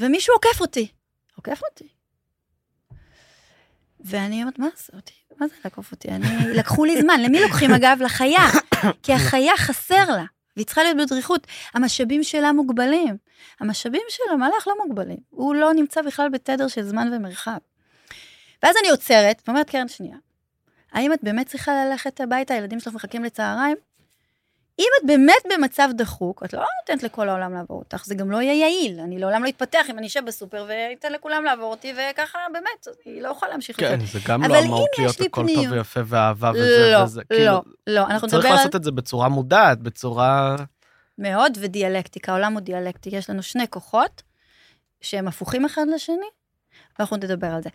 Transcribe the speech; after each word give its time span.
ומישהו 0.00 0.34
עוקף 0.34 0.60
אותי. 0.60 0.88
עוקף 1.36 1.60
אותי. 1.70 1.88
ואני 4.04 4.42
אומרת, 4.42 4.58
מה 4.58 4.68
זה 4.76 4.96
אותי? 4.96 5.12
מה 5.40 5.48
זה 5.48 5.54
לעקוף 5.64 5.92
אותי? 5.92 6.08
אני... 6.08 6.26
לקחו 6.58 6.84
לי 6.84 7.02
זמן. 7.02 7.20
למי 7.20 7.40
לוקחים, 7.40 7.74
אגב? 7.74 7.98
לחיה. 8.02 8.46
כי 9.02 9.12
החיה 9.12 9.56
חסר 9.56 10.10
לה, 10.10 10.24
והיא 10.56 10.66
צריכה 10.66 10.82
להיות 10.82 10.96
בדריכות. 10.96 11.46
המשאבים 11.74 12.24
שלה 12.24 12.52
מוגבלים. 12.52 13.16
המשאבים 13.60 14.02
של 14.08 14.22
המלאך 14.32 14.68
לא 14.68 14.74
מוגבלים. 14.86 15.18
הוא 15.30 15.54
לא 15.54 15.74
נמצא 15.74 16.02
בכלל 16.02 16.28
בתדר 16.28 16.68
של 16.68 16.82
זמן 16.82 17.10
ומרחב. 17.12 17.58
ואז 18.62 18.76
אני 18.80 18.90
עוצרת, 18.90 19.42
ואומרת, 19.46 19.70
קרן, 19.70 19.88
שנייה. 19.88 20.16
האם 20.92 21.12
את 21.12 21.18
באמת 21.22 21.46
צריכה 21.46 21.72
ללכת 21.84 22.20
הביתה, 22.20 22.54
הילדים 22.54 22.80
שלך 22.80 22.94
מחכים 22.94 23.24
לצהריים? 23.24 23.76
אם 24.78 24.86
את 25.00 25.06
באמת 25.06 25.42
במצב 25.52 25.88
דחוק, 25.94 26.42
את 26.44 26.52
לא 26.52 26.64
נותנת 26.80 27.02
לכל 27.02 27.28
העולם 27.28 27.54
לעבור 27.54 27.78
אותך, 27.78 28.04
זה 28.04 28.14
גם 28.14 28.30
לא 28.30 28.42
יהיה 28.42 28.54
יעיל. 28.54 29.00
אני 29.00 29.18
לעולם 29.18 29.44
לא 29.44 29.48
אתפתח 29.48 29.86
אם 29.90 29.98
אני 29.98 30.06
אשב 30.06 30.20
בסופר 30.26 30.66
ואתן 30.68 31.12
לכולם 31.12 31.44
לעבור 31.44 31.70
אותי, 31.70 31.94
וככה 31.96 32.38
באמת, 32.52 32.86
היא 33.04 33.22
לא 33.22 33.28
יכולה 33.28 33.50
להמשיך 33.50 33.80
כן, 33.80 34.00
זה. 34.00 34.06
זה 34.06 34.18
גם 34.28 34.42
לא 34.44 34.58
אמור 34.60 34.86
להיות 34.98 35.20
הכל 35.20 35.42
פניות- 35.42 35.64
טוב 35.64 35.72
ויפה 35.72 36.00
ואהבה 36.06 36.50
וזה 36.54 36.90
לא, 36.92 37.02
וזה. 37.02 37.22
כאילו, 37.24 37.44
לא, 37.44 37.62
לא, 37.86 38.06
אנחנו 38.06 38.28
צריך 38.28 38.44
נדבר 38.44 38.48
על 38.48 38.56
לעשות 38.56 38.76
את 38.76 38.84
זה 38.84 38.90
בצורה 38.90 39.28
מודעת, 39.28 39.78
בצורה... 39.78 40.56
מאוד 41.18 41.58
ודיאלקטיקה, 41.60 42.32
העולם 42.32 42.52
הוא 42.52 42.60
דיאלקטי, 42.60 43.10
יש 43.12 43.30
לנו 43.30 43.42
שני 43.42 43.68
כוחות 43.70 44.22
שהם 45.00 45.28
הפוכים 45.28 45.64
אחד 45.64 45.84
לשני, 45.94 46.26
ואנחנו 46.98 47.16
נדבר 47.16 47.46
על 47.46 47.62
זה. 47.62 47.68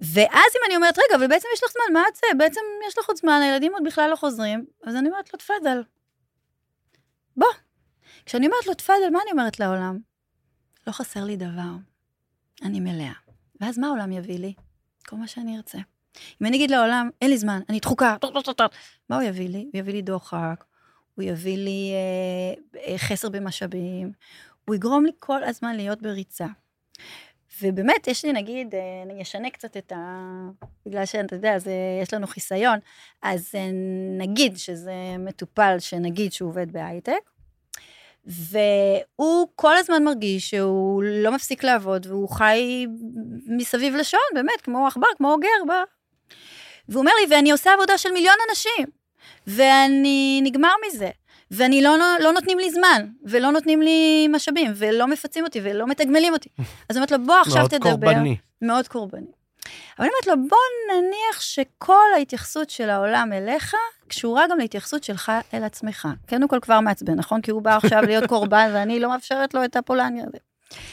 ואז 0.00 0.52
אם 0.56 0.60
אני 0.66 0.76
אומרת, 0.76 0.98
רגע, 0.98 1.16
אבל 1.16 1.26
בעצם 1.26 1.48
יש 1.54 1.62
לך 1.64 1.70
זמן, 1.72 1.92
מה 1.92 2.02
את 2.08 2.16
זה? 2.16 2.26
בעצם 2.38 2.60
יש 2.88 2.98
לך 2.98 3.08
עוד 3.08 3.16
זמן, 3.16 3.40
הילדים 3.42 3.72
עוד 3.72 3.82
בכלל 3.84 4.10
לא 4.10 4.16
חוזרים, 4.16 4.66
אז 4.86 4.96
אני 4.96 5.08
אומרת 5.08 5.32
לו, 5.32 5.38
תפאדל. 5.38 5.82
בוא. 7.36 7.48
כשאני 8.26 8.46
אומרת 8.46 8.66
לו, 8.66 8.74
תפאדל, 8.74 9.10
מה 9.12 9.18
אני 9.22 9.30
אומרת 9.32 9.60
לעולם? 9.60 9.98
לא 10.86 10.92
חסר 10.92 11.24
לי 11.24 11.36
דבר, 11.36 11.72
אני 12.62 12.80
מלאה. 12.80 13.12
ואז 13.60 13.78
מה 13.78 13.86
העולם 13.86 14.12
יביא 14.12 14.38
לי? 14.38 14.54
כל 15.06 15.16
מה 15.16 15.26
שאני 15.26 15.56
ארצה. 15.56 15.78
אם 16.42 16.46
אני 16.46 16.56
אגיד 16.56 16.70
לעולם, 16.70 17.10
אין 17.20 17.30
לי 17.30 17.38
זמן, 17.38 17.60
אני 17.68 17.80
דחוקה, 17.80 18.16
מה 19.08 19.16
הוא 19.16 19.22
יביא 19.22 19.48
לי? 19.48 19.68
הוא 19.72 19.80
יביא 19.80 19.92
לי 19.92 20.02
דוחק, 20.02 20.64
הוא 21.14 21.24
יביא 21.24 21.56
לי 21.56 21.92
אה, 21.94 22.82
אה, 22.92 22.98
חסר 22.98 23.28
במשאבים, 23.28 24.12
הוא 24.64 24.74
יגרום 24.74 25.04
לי 25.04 25.12
כל 25.18 25.44
הזמן 25.44 25.76
להיות 25.76 26.02
בריצה. 26.02 26.46
ובאמת, 27.62 28.08
יש 28.08 28.24
לי 28.24 28.32
נגיד, 28.32 28.74
אה, 28.74 28.80
אני 29.02 29.22
אשנה 29.22 29.50
קצת 29.50 29.76
את 29.76 29.92
ה... 29.92 29.96
בגלל 30.86 31.06
שאתה 31.06 31.36
יודע, 31.36 31.58
זה, 31.58 31.72
יש 32.02 32.14
לנו 32.14 32.26
חיסיון, 32.26 32.78
אז 33.22 33.50
אה, 33.54 33.70
נגיד 34.18 34.56
שזה 34.56 34.94
מטופל 35.18 35.76
שנגיד 35.78 36.32
שהוא 36.32 36.48
עובד 36.50 36.72
בהייטק, 36.72 37.30
והוא 38.26 39.48
כל 39.56 39.76
הזמן 39.76 40.04
מרגיש 40.04 40.50
שהוא 40.50 41.02
לא 41.02 41.32
מפסיק 41.32 41.64
לעבוד, 41.64 42.06
והוא 42.06 42.28
חי 42.28 42.86
מסביב 43.46 43.94
לשעון, 43.94 44.22
באמת, 44.34 44.60
כמו 44.62 44.86
עכבר, 44.86 45.06
כמו 45.16 45.32
אוגר. 45.32 45.48
ב... 45.68 45.72
והוא 46.88 47.00
אומר 47.00 47.12
לי, 47.20 47.34
ואני 47.34 47.50
עושה 47.50 47.72
עבודה 47.74 47.98
של 47.98 48.10
מיליון 48.12 48.34
אנשים, 48.50 48.86
ואני 49.46 50.40
נגמר 50.44 50.72
מזה, 50.86 51.10
ואני 51.50 51.82
לא, 51.82 51.96
לא 52.20 52.32
נותנים 52.32 52.58
לי 52.58 52.70
זמן, 52.70 53.06
ולא 53.24 53.50
נותנים 53.50 53.82
לי 53.82 54.28
משאבים, 54.28 54.72
ולא 54.76 55.06
מפצים 55.06 55.44
אותי, 55.44 55.60
ולא 55.62 55.86
מתגמלים 55.86 56.32
אותי. 56.32 56.48
אז 56.88 56.96
אומרת 56.96 57.10
לו, 57.10 57.18
בוא 57.26 57.34
עכשיו 57.34 57.58
מאוד 57.58 57.70
תדבר. 57.70 57.90
קורבני. 57.90 58.36
מאוד 58.62 58.88
קורבני. 58.88 59.26
אבל 59.98 60.06
אני 60.06 60.08
אומרת 60.08 60.26
לו, 60.26 60.48
בוא 60.48 60.58
נניח 60.94 61.40
שכל 61.40 62.14
ההתייחסות 62.16 62.70
של 62.70 62.90
העולם 62.90 63.32
אליך 63.32 63.74
קשורה 64.08 64.44
גם 64.50 64.58
להתייחסות 64.58 65.04
שלך 65.04 65.32
אל 65.54 65.64
עצמך. 65.64 66.08
קודם 66.28 66.48
כל 66.48 66.58
כבר 66.62 66.80
מעצבן, 66.80 67.14
נכון? 67.14 67.40
כי 67.40 67.50
הוא 67.50 67.62
בא 67.62 67.76
עכשיו 67.76 68.02
להיות 68.02 68.24
קורבן 68.24 68.70
ואני 68.74 69.00
לא 69.00 69.08
מאפשרת 69.08 69.54
לו 69.54 69.64
את 69.64 69.76
הפולניה 69.76 70.24
הזה. 70.28 70.38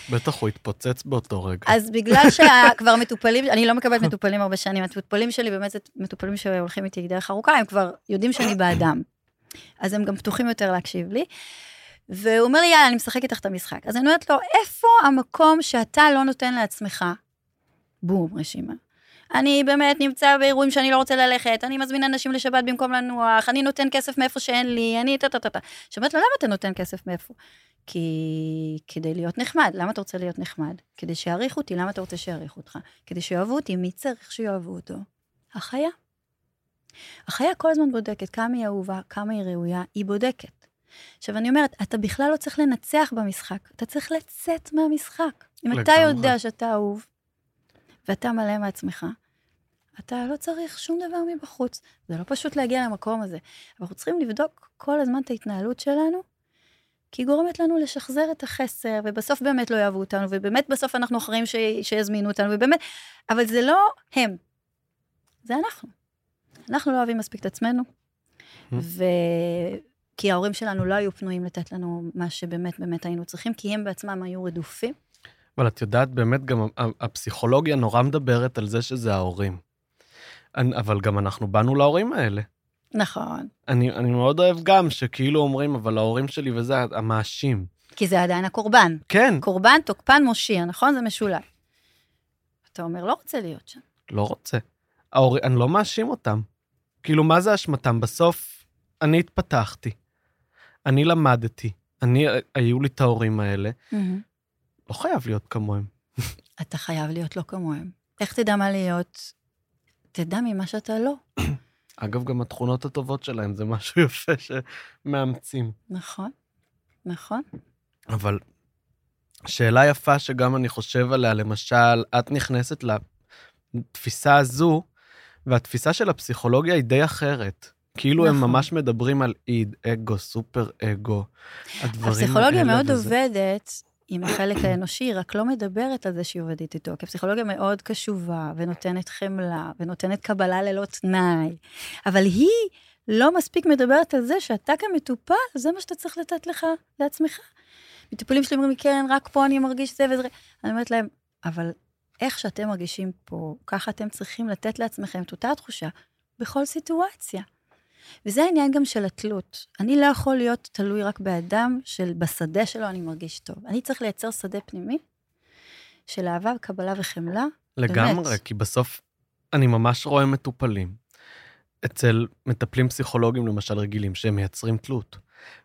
בטח 0.10 0.42
הוא 0.42 0.50
התפוצץ 0.50 1.04
באותו 1.04 1.44
רגע. 1.44 1.62
אז 1.68 1.92
בגלל 1.92 2.30
שכבר 2.38 2.96
מטופלים, 2.96 3.46
אני 3.50 3.66
לא 3.66 3.74
מקבלת 3.74 4.02
מטופלים 4.02 4.42
הרבה 4.42 4.58
שנים, 4.58 4.84
המטופלים 4.84 5.32
שלי 5.32 5.50
באמת 5.50 5.72
זה 5.72 5.80
מטופלים 5.96 6.38
שהולכים 6.38 6.86
איתי 6.86 7.08
דרך 7.08 7.32
ארוכה, 7.32 7.58
הם 7.58 7.66
כבר 7.66 7.92
יודעים 8.10 8.34
שאני 8.34 8.56
באדם. 8.56 9.02
אז 9.80 9.94
הם 9.94 10.06
גם 10.06 10.16
פתוחים 10.16 10.48
יותר 10.48 10.72
להקשיב 10.72 11.12
לי. 11.12 11.26
והוא 12.10 12.48
אומר 12.48 12.60
לי, 12.60 12.68
יאללה, 12.68 12.88
אני 12.88 12.96
משחק 12.96 13.24
איתך 13.24 13.40
את 13.40 13.46
המשחק. 13.46 13.88
אז 13.88 13.98
אני 13.98 14.06
אומרת 14.06 14.30
לו, 14.30 14.38
איפה 14.62 14.88
המקום 15.04 15.62
שאתה 15.62 16.12
לא 16.12 16.24
נותן 16.24 16.54
לעצמך? 16.54 17.06
בום, 18.04 18.40
רשימה. 18.40 18.74
אני 19.34 19.64
באמת 19.64 19.98
נמצא 20.00 20.38
באירועים 20.38 20.72
שאני 20.72 20.92
לא 20.92 20.98
רוצה 20.98 21.16
ללכת, 21.16 21.60
אני 21.64 21.78
מזמין 21.78 22.04
אנשים 22.04 22.32
לשבת 22.32 22.64
במקום 22.64 22.92
לנוח, 22.92 23.50
אני 23.50 23.62
נותן 23.62 23.88
כסף 23.92 24.18
מאיפה 24.18 24.40
שאין 24.40 24.76
לי, 24.76 24.98
אני 25.02 25.18
טה-טה-טה. 25.18 25.60
עכשיו, 25.88 26.02
אומרת 26.02 26.14
לו, 26.14 26.20
למה 26.20 26.28
אתה 26.38 26.48
נותן 26.48 26.72
כסף 26.76 27.08
מאיפה? 27.08 27.34
כי 27.88 28.80
כדי 28.88 29.14
להיות 29.14 29.38
נחמד. 29.38 29.72
למה 29.74 29.92
אתה 29.92 30.02
רוצה 30.02 30.18
להיות 30.18 30.40
נחמד? 30.40 30.76
כדי 30.98 31.16
שיעריכו 31.16 31.62
אותי, 31.62 31.76
למה 31.76 31.90
אתה 31.90 32.02
רוצה 32.02 32.18
שיעריכו 32.18 32.60
אותך? 32.60 32.80
כדי 33.06 33.22
שיאהבו 33.22 33.56
אותי, 33.56 33.76
מי 33.76 33.92
צריך 33.92 34.32
שיאהבו 34.32 34.76
אותו? 34.76 34.96
החיה. 35.54 35.90
החיה 37.28 37.56
כל 37.56 37.72
הזמן 37.72 37.92
בודקת 37.92 38.30
כמה 38.30 38.56
היא 38.58 38.66
אהובה, 38.66 39.00
כמה 39.10 39.34
היא 39.34 39.44
ראויה, 39.44 39.84
היא 39.96 40.06
בודקת. 40.06 40.68
עכשיו, 41.18 41.38
אני 41.38 41.50
אומרת, 41.50 41.76
אתה 41.82 41.98
בכלל 41.98 42.32
לא 42.32 42.38
צריך 42.38 42.60
לנצח 42.60 43.14
במשחק, 43.16 43.72
אתה 43.76 43.86
צריך 43.86 44.12
לצאת 44.12 44.74
מהמשחק. 44.74 45.46
אם 45.66 45.72
לגמרי. 45.72 45.84
אתה 45.84 45.92
יודע 46.02 46.40
שאתה 46.40 46.72
אהוב, 46.72 47.06
ואתה 48.08 48.32
מלא 48.32 48.58
מעצמך, 48.58 49.06
אתה 50.00 50.26
לא 50.26 50.38
צריך 50.38 50.80
שום 50.80 51.00
דבר 51.08 51.18
מבחוץ. 51.36 51.82
זה 52.08 52.18
לא 52.18 52.24
פשוט 52.28 52.56
להגיע 52.56 52.86
למקום 52.86 53.22
הזה. 53.22 53.38
אנחנו 53.82 53.96
צריכים 53.96 54.20
לבדוק 54.20 54.70
כל 54.78 55.00
הזמן 55.00 55.22
את 55.26 55.30
ההתנהלות 55.30 55.80
שלנו, 55.80 56.24
כי 57.12 57.22
היא 57.22 57.28
גורמת 57.28 57.60
לנו 57.60 57.78
לשחזר 57.78 58.32
את 58.32 58.44
החסר, 58.44 59.00
ובסוף 59.04 59.42
באמת 59.42 59.72
לא 59.72 59.78
יאהבו 59.78 60.00
אותנו, 60.00 60.28
ובאמת 60.30 60.70
בסוף 60.70 60.96
אנחנו 60.96 61.18
אחראים 61.18 61.46
ש... 61.46 61.56
שיזמינו 61.82 62.30
אותנו, 62.30 62.54
ובאמת, 62.54 62.80
אבל 63.30 63.46
זה 63.46 63.62
לא 63.62 63.88
הם, 64.14 64.38
זה 65.44 65.56
אנחנו. 65.66 65.97
אנחנו 66.70 66.92
לא 66.92 66.98
אוהבים 66.98 67.18
מספיק 67.18 67.42
את 67.42 67.46
עצמנו, 67.46 67.84
ו... 68.72 69.04
כי 70.18 70.32
ההורים 70.32 70.54
שלנו 70.54 70.86
לא 70.86 70.94
היו 70.94 71.12
פנויים 71.12 71.46
לתת 71.46 71.72
לנו 71.72 72.04
מה 72.16 72.30
שבאמת 72.30 72.80
באמת 72.80 73.06
היינו 73.06 73.26
צריכים, 73.26 73.54
כי 73.54 73.74
הם 73.74 73.84
בעצמם 73.84 74.24
היו 74.24 74.44
רדופים. 74.44 74.94
אבל 75.58 75.68
את 75.68 75.82
יודעת, 75.82 76.10
באמת 76.10 76.46
גם 76.46 76.68
הפסיכולוגיה 76.78 77.76
נורא 77.76 78.02
מדברת 78.02 78.58
על 78.58 78.68
זה 78.68 78.82
שזה 78.82 79.14
ההורים. 79.14 79.58
אבל 80.56 81.02
גם 81.02 81.20
אנחנו 81.20 81.48
באנו 81.48 81.76
להורים 81.76 82.14
האלה. 82.14 82.42
נכון. 82.94 83.48
אני, 83.68 83.92
אני 83.92 84.12
מאוד 84.12 84.40
אוהב 84.40 84.58
גם 84.64 84.90
שכאילו 84.90 85.40
אומרים, 85.40 85.76
אבל 85.76 85.98
ההורים 85.98 86.28
שלי 86.28 86.52
וזה 86.52 86.76
המאשים. 86.92 87.66
כי 87.96 88.08
זה 88.08 88.24
עדיין 88.24 88.46
הקורבן. 88.46 88.98
כן. 89.10 89.40
קורבן, 89.40 89.80
תוקפן, 89.86 90.24
מושיע, 90.26 90.66
נכון? 90.66 90.94
זה 90.94 91.02
משולב. 91.02 91.42
אתה 92.74 92.84
אומר, 92.84 93.06
לא 93.06 93.14
רוצה 93.14 93.42
להיות 93.42 93.68
שם. 93.68 93.80
לא 94.12 94.22
רוצה. 94.22 94.58
ההור... 95.14 95.38
אני 95.44 95.56
לא 95.56 95.70
מאשים 95.70 96.10
אותם. 96.10 96.42
כאילו, 97.08 97.24
מה 97.24 97.42
זה 97.42 97.56
אשמתם? 97.56 98.00
בסוף, 98.00 98.66
אני 99.02 99.20
התפתחתי. 99.20 99.92
אני 100.86 101.06
למדתי. 101.06 101.72
אני, 102.02 102.26
היו 102.56 102.82
לי 102.82 102.88
את 102.88 103.02
ההורים 103.02 103.40
האלה. 103.40 103.70
Mm-hmm. 103.70 103.96
לא 104.90 104.94
חייב 104.94 105.28
להיות 105.28 105.48
כמוהם. 105.48 105.86
אתה 106.62 106.78
חייב 106.78 107.12
להיות 107.12 107.36
לא 107.36 107.44
כמוהם. 107.48 107.92
איך 108.20 108.34
תדע 108.34 108.56
מה 108.56 108.72
להיות? 108.72 109.34
תדע 110.12 110.40
ממה 110.44 110.68
שאתה 110.68 111.00
לא. 111.00 111.14
אגב, 111.98 112.24
גם 112.24 112.42
התכונות 112.42 112.86
הטובות 112.86 113.24
שלהם 113.24 113.54
זה 113.54 113.66
משהו 113.66 114.02
יפה 114.02 114.32
שמאמצים. 114.38 115.72
נכון, 115.90 116.32
נכון. 117.06 117.42
אבל 118.10 118.40
שאלה 119.46 119.86
יפה 119.86 120.20
שגם 120.20 120.56
אני 120.56 120.70
חושב 120.70 121.12
עליה, 121.12 121.34
למשל, 121.34 122.04
את 122.20 122.32
נכנסת 122.32 122.84
לתפיסה 123.74 124.38
הזו, 124.38 124.84
והתפיסה 125.48 125.94
של 125.94 126.10
הפסיכולוגיה 126.10 126.74
היא 126.74 126.84
די 126.84 127.04
אחרת. 127.04 127.70
כאילו 127.98 128.26
נכון. 128.26 128.36
הם 128.38 128.42
ממש 128.42 128.74
מדברים 128.74 129.22
על 129.22 129.34
איד, 129.48 129.76
אגו, 129.88 130.18
סופר 130.18 130.70
אגו, 130.84 131.26
הדברים 131.82 132.04
האלה. 132.04 132.12
הפסיכולוגיה 132.12 132.64
מאוד 132.64 132.90
וזה... 132.90 132.94
עובדת 132.94 133.84
עם 134.08 134.24
החלק 134.24 134.66
האנושי, 134.66 135.14
רק 135.14 135.36
לא 135.36 135.46
מדברת 135.46 136.06
על 136.06 136.14
זה 136.14 136.24
שהיא 136.24 136.42
עובדת 136.42 136.74
איתו, 136.74 136.92
כי 137.00 137.06
הפסיכולוגיה 137.06 137.44
מאוד 137.44 137.82
קשובה, 137.82 138.52
ונותנת 138.56 139.10
חמלה, 139.10 139.72
ונותנת 139.80 140.22
קבלה 140.22 140.62
ללא 140.62 140.86
תנאי, 140.86 141.58
אבל 142.06 142.24
היא 142.26 142.70
לא 143.08 143.38
מספיק 143.38 143.66
מדברת 143.66 144.14
על 144.14 144.22
זה 144.22 144.36
שאתה 144.40 144.74
כמטופל, 144.80 145.34
זה 145.58 145.72
מה 145.72 145.82
שאתה 145.82 145.96
צריך 145.96 146.18
לתת 146.18 146.48
לך 146.48 146.66
לעצמך. 147.00 147.40
מטופלים 148.14 148.44
שלי 148.44 148.56
אומרים 148.56 148.70
לי, 148.70 148.78
כן, 148.78 149.06
רק 149.10 149.30
פה 149.32 149.46
אני 149.46 149.60
מרגיש 149.60 149.98
זה 149.98 150.06
וזה. 150.12 150.28
אני 150.64 150.72
אומרת 150.72 150.92
להם, 150.92 151.08
אבל 151.46 151.72
איך 152.22 152.40
שאתם 152.40 152.68
מרגישים 152.68 153.12
פה, 153.26 153.56
ככה 153.68 153.92
אתם 153.92 154.10
צריכים 154.10 154.50
לתת 154.50 154.80
לעצמכם 154.80 155.22
את 155.22 155.32
אותה 155.32 155.52
התחושה 155.52 155.90
בכל 156.40 156.66
סיטואציה. 156.66 157.42
וזה 158.26 158.44
העניין 158.44 158.72
גם 158.72 158.86
של 158.86 159.06
התלות. 159.06 159.66
אני 159.80 159.96
לא 159.96 160.06
יכול 160.06 160.36
להיות 160.36 160.70
תלוי 160.72 161.04
רק 161.04 161.20
באדם 161.20 161.80
של 161.86 162.14
בשדה 162.14 162.66
שלו 162.66 162.88
אני 162.88 163.02
מרגיש 163.02 163.40
טוב. 163.40 163.56
אני 163.66 163.82
צריך 163.82 164.02
לייצר 164.02 164.32
שדה 164.32 164.60
פנימי 164.62 164.98
של 166.08 166.28
אהבה, 166.28 166.54
קבלה 166.62 166.94
וחמלה. 166.98 167.46
לגמרי, 167.78 168.24
באמת. 168.24 168.42
כי 168.44 168.54
בסוף 168.54 169.02
אני 169.54 169.68
ממש 169.68 170.06
רואה 170.06 170.26
מטופלים. 170.26 171.08
אצל 171.86 172.28
מטפלים 172.46 172.90
פסיכולוגיים, 172.90 173.48
למשל, 173.48 173.78
רגילים, 173.80 174.16
שהם 174.16 174.36
מייצרים 174.36 174.78
תלות, 174.78 175.18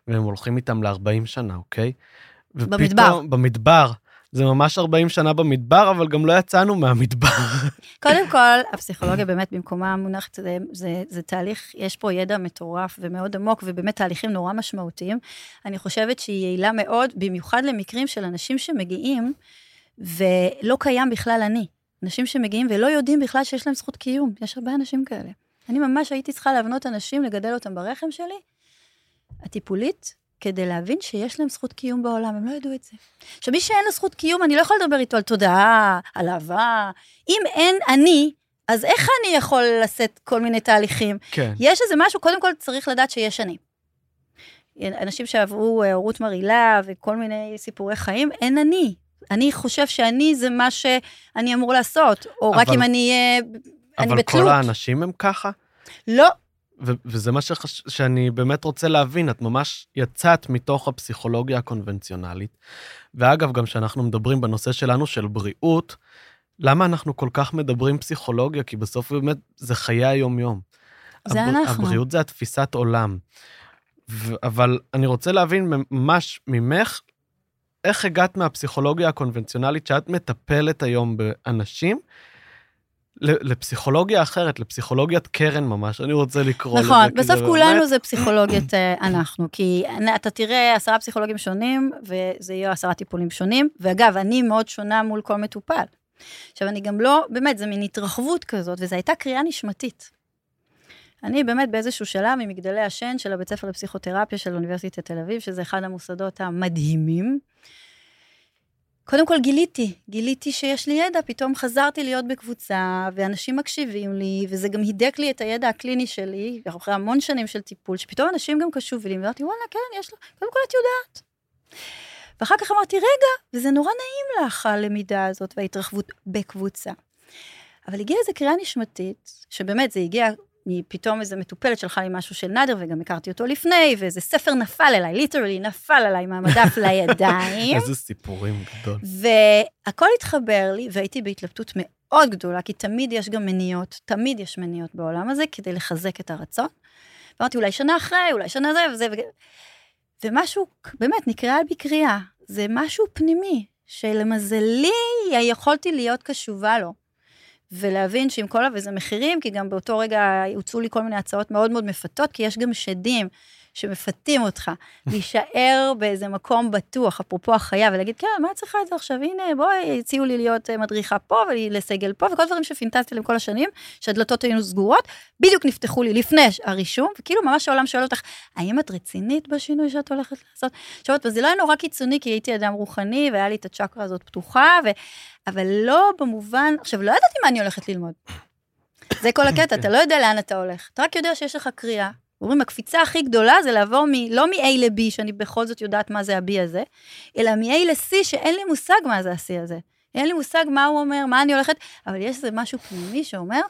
והם 0.07 0.23
הולכים 0.23 0.57
איתם 0.57 0.83
ל-40 0.83 1.25
שנה, 1.25 1.55
אוקיי? 1.55 1.93
במדבר. 2.53 3.21
במדבר. 3.29 3.91
זה 4.33 4.45
ממש 4.45 4.77
40 4.77 5.09
שנה 5.09 5.33
במדבר, 5.33 5.91
אבל 5.91 6.07
גם 6.07 6.25
לא 6.25 6.33
יצאנו 6.33 6.75
מהמדבר. 6.75 7.27
קודם 8.03 8.29
כל, 8.29 8.59
הפסיכולוגיה 8.73 9.25
באמת 9.25 9.53
במקומה 9.53 9.95
מונחת, 9.95 10.35
זה, 10.35 10.57
זה, 10.71 11.03
זה 11.09 11.21
תהליך, 11.21 11.75
יש 11.75 11.97
פה 11.97 12.13
ידע 12.13 12.37
מטורף 12.37 12.99
ומאוד 13.01 13.35
עמוק, 13.35 13.63
ובאמת 13.65 13.95
תהליכים 13.95 14.29
נורא 14.31 14.53
משמעותיים. 14.53 15.19
אני 15.65 15.77
חושבת 15.79 16.19
שהיא 16.19 16.45
יעילה 16.45 16.71
מאוד, 16.71 17.09
במיוחד 17.15 17.63
למקרים 17.65 18.07
של 18.07 18.23
אנשים 18.23 18.57
שמגיעים, 18.57 19.33
ולא 19.97 20.77
קיים 20.79 21.09
בכלל 21.09 21.41
אני. 21.45 21.67
אנשים 22.03 22.25
שמגיעים 22.25 22.67
ולא 22.69 22.87
יודעים 22.87 23.19
בכלל 23.19 23.43
שיש 23.43 23.67
להם 23.67 23.75
זכות 23.75 23.97
קיום, 23.97 24.33
יש 24.41 24.57
הרבה 24.57 24.75
אנשים 24.75 25.05
כאלה. 25.05 25.29
אני 25.69 25.79
ממש 25.79 26.11
הייתי 26.11 26.33
צריכה 26.33 26.53
להבנות 26.53 26.85
אנשים, 26.85 27.23
לגדל 27.23 27.53
אותם 27.53 27.75
ברחם 27.75 28.11
שלי, 28.11 28.39
הטיפולית, 29.43 30.22
כדי 30.43 30.65
להבין 30.65 30.97
שיש 31.01 31.39
להם 31.39 31.49
זכות 31.49 31.73
קיום 31.73 32.03
בעולם, 32.03 32.35
הם 32.35 32.45
לא 32.45 32.51
ידעו 32.51 32.73
את 32.73 32.83
זה. 32.83 32.91
עכשיו, 33.37 33.51
מי 33.51 33.59
שאין 33.59 33.85
לו 33.85 33.91
זכות 33.91 34.15
קיום, 34.15 34.43
אני 34.43 34.55
לא 34.55 34.61
יכולה 34.61 34.79
לדבר 34.83 34.99
איתו 34.99 35.17
על 35.17 35.23
תודעה, 35.23 35.99
על 36.15 36.29
אהבה. 36.29 36.91
אם 37.29 37.41
אין 37.53 37.75
אני, 37.87 38.31
אז 38.67 38.85
איך 38.85 39.07
אני 39.21 39.35
יכול 39.35 39.63
לשאת 39.83 40.19
כל 40.23 40.41
מיני 40.41 40.59
תהליכים? 40.59 41.17
כן. 41.31 41.53
יש 41.59 41.79
איזה 41.81 41.95
משהו, 41.97 42.19
קודם 42.19 42.41
כל 42.41 42.51
צריך 42.59 42.87
לדעת 42.87 43.11
שיש 43.11 43.39
אני. 43.39 43.57
אנשים 44.81 45.25
שעברו 45.25 45.83
אה, 45.83 45.93
הורות 45.93 46.19
מרעילה 46.19 46.81
וכל 46.85 47.17
מיני 47.17 47.53
סיפורי 47.57 47.95
חיים, 47.95 48.29
אין 48.41 48.57
אני. 48.57 48.95
אני 49.31 49.51
חושב 49.51 49.87
שאני 49.87 50.35
זה 50.35 50.49
מה 50.49 50.71
שאני 50.71 51.53
אמור 51.53 51.73
לעשות, 51.73 52.27
או 52.41 52.53
אבל, 52.53 52.61
רק 52.61 52.67
אם 52.69 52.81
אני 52.81 53.09
אהיה, 53.09 53.37
אני 53.99 54.15
בתלות. 54.15 54.35
אבל 54.35 54.43
כל 54.43 54.47
האנשים 54.47 55.03
הם 55.03 55.11
ככה? 55.19 55.51
לא, 56.07 56.29
ו- 56.81 56.91
וזה 57.05 57.31
מה 57.31 57.41
שחש- 57.41 57.83
שאני 57.87 58.31
באמת 58.31 58.63
רוצה 58.63 58.87
להבין, 58.87 59.29
את 59.29 59.41
ממש 59.41 59.87
יצאת 59.95 60.49
מתוך 60.49 60.87
הפסיכולוגיה 60.87 61.57
הקונבנציונלית. 61.57 62.57
ואגב, 63.13 63.51
גם 63.51 63.63
כשאנחנו 63.65 64.03
מדברים 64.03 64.41
בנושא 64.41 64.71
שלנו 64.71 65.07
של 65.07 65.27
בריאות, 65.27 65.95
למה 66.59 66.85
אנחנו 66.85 67.15
כל 67.15 67.29
כך 67.33 67.53
מדברים 67.53 67.97
פסיכולוגיה? 67.97 68.63
כי 68.63 68.77
בסוף 68.77 69.11
באמת 69.11 69.37
זה 69.57 69.75
חיי 69.75 70.05
היום-יום. 70.05 70.61
זה 71.27 71.43
הב- 71.43 71.49
אנחנו. 71.49 71.83
הבריאות 71.83 72.11
זה 72.11 72.19
התפיסת 72.19 72.73
עולם. 72.73 73.17
ו- 74.09 74.35
אבל 74.43 74.79
אני 74.93 75.05
רוצה 75.05 75.31
להבין 75.31 75.73
ממש 75.91 76.39
ממך, 76.47 76.99
איך 77.83 78.05
הגעת 78.05 78.37
מהפסיכולוגיה 78.37 79.09
הקונבנציונלית 79.09 79.87
שאת 79.87 80.09
מטפלת 80.09 80.83
היום 80.83 81.17
באנשים, 81.17 81.99
לפסיכולוגיה 83.21 84.21
אחרת, 84.21 84.59
לפסיכולוגיית 84.59 85.27
קרן 85.27 85.63
ממש, 85.63 86.01
אני 86.01 86.13
רוצה 86.13 86.43
לקרוא 86.43 86.79
נכון, 86.79 86.83
לזה. 86.83 87.07
נכון, 87.07 87.13
בסוף 87.13 87.39
כולנו 87.39 87.75
באמת... 87.75 87.89
זה 87.89 87.99
פסיכולוגיית 87.99 88.73
אה, 88.73 88.93
אנחנו, 89.01 89.47
כי 89.51 89.83
אתה 90.15 90.29
תראה 90.29 90.75
עשרה 90.75 90.99
פסיכולוגים 90.99 91.37
שונים, 91.37 91.91
וזה 92.03 92.53
יהיה 92.53 92.71
עשרה 92.71 92.93
טיפולים 92.93 93.29
שונים, 93.29 93.69
ואגב, 93.79 94.17
אני 94.17 94.41
מאוד 94.41 94.67
שונה 94.67 95.03
מול 95.03 95.21
כל 95.21 95.35
מטופל. 95.35 95.83
עכשיו, 96.51 96.67
אני 96.67 96.81
גם 96.81 97.01
לא, 97.01 97.25
באמת, 97.29 97.57
זה 97.57 97.65
מין 97.65 97.81
התרחבות 97.81 98.43
כזאת, 98.43 98.77
וזו 98.81 98.95
הייתה 98.95 99.15
קריאה 99.15 99.43
נשמתית. 99.43 100.11
אני 101.23 101.43
באמת 101.43 101.71
באיזשהו 101.71 102.05
שלב 102.05 102.35
ממגדלי 102.37 102.81
השן 102.81 103.17
של 103.17 103.33
הבית 103.33 103.49
ספר 103.49 103.69
לפסיכותרפיה 103.69 104.37
של 104.37 104.55
אוניברסיטת 104.55 105.05
תל 105.05 105.17
אביב, 105.17 105.41
שזה 105.41 105.61
אחד 105.61 105.83
המוסדות 105.83 106.41
המדהימים, 106.41 107.39
קודם 109.05 109.25
כל 109.25 109.39
גיליתי, 109.39 109.93
גיליתי 110.09 110.51
שיש 110.51 110.87
לי 110.87 110.93
ידע, 110.93 111.19
פתאום 111.25 111.55
חזרתי 111.55 112.03
להיות 112.03 112.27
בקבוצה, 112.27 113.09
ואנשים 113.15 113.55
מקשיבים 113.55 114.13
לי, 114.13 114.45
וזה 114.49 114.69
גם 114.69 114.81
הידק 114.81 115.19
לי 115.19 115.31
את 115.31 115.41
הידע 115.41 115.69
הקליני 115.69 116.07
שלי, 116.07 116.61
אחרי 116.65 116.93
המון 116.93 117.21
שנים 117.21 117.47
של 117.47 117.61
טיפול, 117.61 117.97
שפתאום 117.97 118.29
אנשים 118.33 118.59
גם 118.59 118.71
קשובים 118.71 119.11
לי, 119.11 119.17
ואמרתי, 119.17 119.43
וואלה, 119.43 119.63
כן, 119.71 119.99
יש 119.99 120.11
לו, 120.11 120.17
קודם 120.39 120.51
כל 120.51 120.59
את 120.67 120.73
יודעת. 120.73 121.21
ואחר 122.41 122.55
כך 122.57 122.71
אמרתי, 122.71 122.95
רגע, 122.95 123.43
וזה 123.53 123.71
נורא 123.71 123.91
נעים 123.91 124.47
לך, 124.47 124.65
הלמידה 124.65 125.25
הזאת 125.25 125.53
וההתרחבות 125.57 126.11
בקבוצה. 126.27 126.91
אבל 127.87 127.99
הגיעה 127.99 128.19
איזו 128.19 128.31
קריאה 128.35 128.53
נשמתית, 128.61 129.45
שבאמת 129.49 129.91
זה 129.91 129.99
הגיע 129.99 130.27
פתאום 130.87 131.19
איזה 131.19 131.35
מטופלת 131.35 131.79
שלחה 131.79 132.01
לי 132.01 132.07
משהו 132.11 132.35
של 132.35 132.47
נאדר, 132.47 132.75
וגם 132.79 133.01
הכרתי 133.01 133.31
אותו 133.31 133.45
לפני, 133.45 133.95
ואיזה 133.97 134.21
ספר 134.21 134.53
נפל 134.53 134.93
אליי, 134.95 135.13
ליטרלי 135.13 135.59
נפל 135.59 135.93
עליי 135.93 136.25
מהמדף 136.25 136.77
לידיים. 136.77 137.75
איזה 137.75 137.95
סיפורים 137.95 138.63
גדול. 138.81 138.99
והכל 139.21 140.05
התחבר 140.17 140.71
לי, 140.75 140.87
והייתי 140.91 141.21
בהתלבטות 141.21 141.73
מאוד 141.75 142.29
גדולה, 142.29 142.61
כי 142.61 142.73
תמיד 142.73 143.13
יש 143.13 143.29
גם 143.29 143.45
מניות, 143.45 143.99
תמיד 144.05 144.39
יש 144.39 144.57
מניות 144.57 144.89
בעולם 144.93 145.29
הזה, 145.29 145.43
כדי 145.51 145.73
לחזק 145.73 146.19
את 146.19 146.31
הרצון. 146.31 146.67
ואמרתי, 147.39 147.57
אולי 147.57 147.71
שנה 147.71 147.97
אחרי, 147.97 148.31
אולי 148.31 148.49
שנה 148.49 148.73
זה 148.73 148.79
וזה, 148.93 149.07
וזה. 149.11 149.21
ומשהו, 150.23 150.67
באמת, 150.99 151.27
נקראה 151.27 151.57
בי 151.69 151.75
קריאה. 151.75 152.19
זה 152.47 152.65
משהו 152.69 153.05
פנימי, 153.13 153.65
שלמזלי 153.85 154.89
יכולתי 155.41 155.91
להיות 155.91 156.23
קשובה 156.23 156.79
לו. 156.79 157.02
ולהבין 157.73 158.29
שעם 158.29 158.47
כל 158.47 158.63
וזה 158.73 158.91
מחירים, 158.91 159.39
כי 159.39 159.49
גם 159.49 159.69
באותו 159.69 159.97
רגע 159.97 160.43
הוצאו 160.55 160.79
לי 160.79 160.87
כל 160.89 161.01
מיני 161.01 161.15
הצעות 161.15 161.51
מאוד 161.51 161.71
מאוד 161.71 161.85
מפתות, 161.85 162.31
כי 162.31 162.43
יש 162.43 162.57
גם 162.57 162.73
שדים 162.73 163.27
שמפתים 163.73 164.41
אותך, 164.41 164.71
להישאר 165.07 165.93
באיזה 165.97 166.27
מקום 166.27 166.71
בטוח, 166.71 167.19
אפרופו 167.19 167.53
החיה, 167.53 167.89
ולהגיד, 167.93 168.15
כן, 168.17 168.27
מה 168.41 168.51
את 168.51 168.55
צריכה 168.55 168.77
את 168.81 168.87
זה 168.87 168.95
עכשיו? 168.95 169.17
הנה, 169.17 169.43
בואי, 169.57 169.99
הציעו 169.99 170.25
לי 170.25 170.37
להיות 170.37 170.69
אה, 170.69 170.77
מדריכה 170.77 171.19
פה 171.19 171.43
ולסגל 171.49 172.13
פה, 172.13 172.25
וכל 172.33 172.45
דברים 172.45 172.63
שפינטזתי 172.63 173.15
להם 173.15 173.23
כל 173.23 173.35
השנים, 173.35 173.69
שהדלתות 173.99 174.43
היו 174.43 174.63
סגורות, 174.63 175.07
בדיוק 175.39 175.65
נפתחו 175.65 176.03
לי 176.03 176.13
לפני 176.13 176.47
הרישום, 176.63 177.11
וכאילו 177.19 177.41
ממש 177.43 177.67
העולם 177.67 177.87
שואל 177.87 178.03
אותך, 178.03 178.21
האם 178.55 178.79
את 178.79 178.91
רצינית 178.91 179.47
בשינוי 179.47 179.89
שאת 179.89 180.11
הולכת 180.11 180.37
לעשות? 180.51 180.71
עכשיו, 180.99 181.15
זה 181.25 181.41
לא 181.41 181.47
היה 181.47 181.55
נורא 181.55 181.75
קיצוני, 181.75 182.19
כי 182.19 182.29
הייתי 182.29 182.55
אדם 182.55 182.73
רוחני, 182.73 183.29
והיה 183.33 183.49
לי 183.49 183.55
את 183.55 183.65
הצ'קרה 183.65 184.03
הזאת 184.03 184.23
פתוחה, 184.23 184.79
ו... 184.85 184.89
אבל 185.47 185.67
לא 185.85 186.11
במובן, 186.19 186.73
עכשיו, 186.81 187.01
לא 187.01 187.11
ידעתי 187.11 187.39
מה 187.43 187.49
אני 187.49 187.59
הולכת 187.59 187.89
ללמוד. 187.89 188.13
זה 189.21 189.31
כל 189.31 189.47
הקטע, 189.47 189.75
אתה 189.75 189.89
לא 189.89 189.97
יודע 189.97 190.19
לאן 190.19 190.39
אתה 190.39 190.55
הולך, 190.55 190.89
אתה 190.93 191.03
רק 191.03 191.15
יודע 191.15 191.35
שיש 191.35 191.55
לך 191.55 191.69
קריאה, 191.75 192.11
אומרים, 192.43 192.61
הקפיצה 192.61 193.01
הכי 193.01 193.21
גדולה 193.21 193.53
זה 193.63 193.71
לעבור 193.71 194.05
מ, 194.07 194.31
לא 194.31 194.47
מ-A 194.47 194.77
ל-B, 194.77 195.01
שאני 195.09 195.31
בכל 195.31 195.67
זאת 195.67 195.81
יודעת 195.81 196.09
מה 196.09 196.23
זה 196.23 196.37
ה-B 196.37 196.61
הזה, 196.63 196.83
אלא 197.37 197.55
מ-A 197.55 197.85
ל-C, 197.85 198.23
שאין 198.23 198.55
לי 198.55 198.63
מושג 198.63 198.99
מה 199.05 199.23
זה 199.23 199.31
ה-C 199.31 199.63
הזה. 199.63 199.79
אין 200.15 200.27
לי 200.27 200.33
מושג 200.33 200.65
מה 200.69 200.85
הוא 200.85 200.99
אומר, 200.99 201.25
מה 201.25 201.41
אני 201.41 201.53
הולכת, 201.53 201.75
אבל 202.07 202.21
יש 202.21 202.35
איזה 202.35 202.49
משהו 202.53 202.79
פנימי 202.79 203.23
שאומר, 203.23 203.61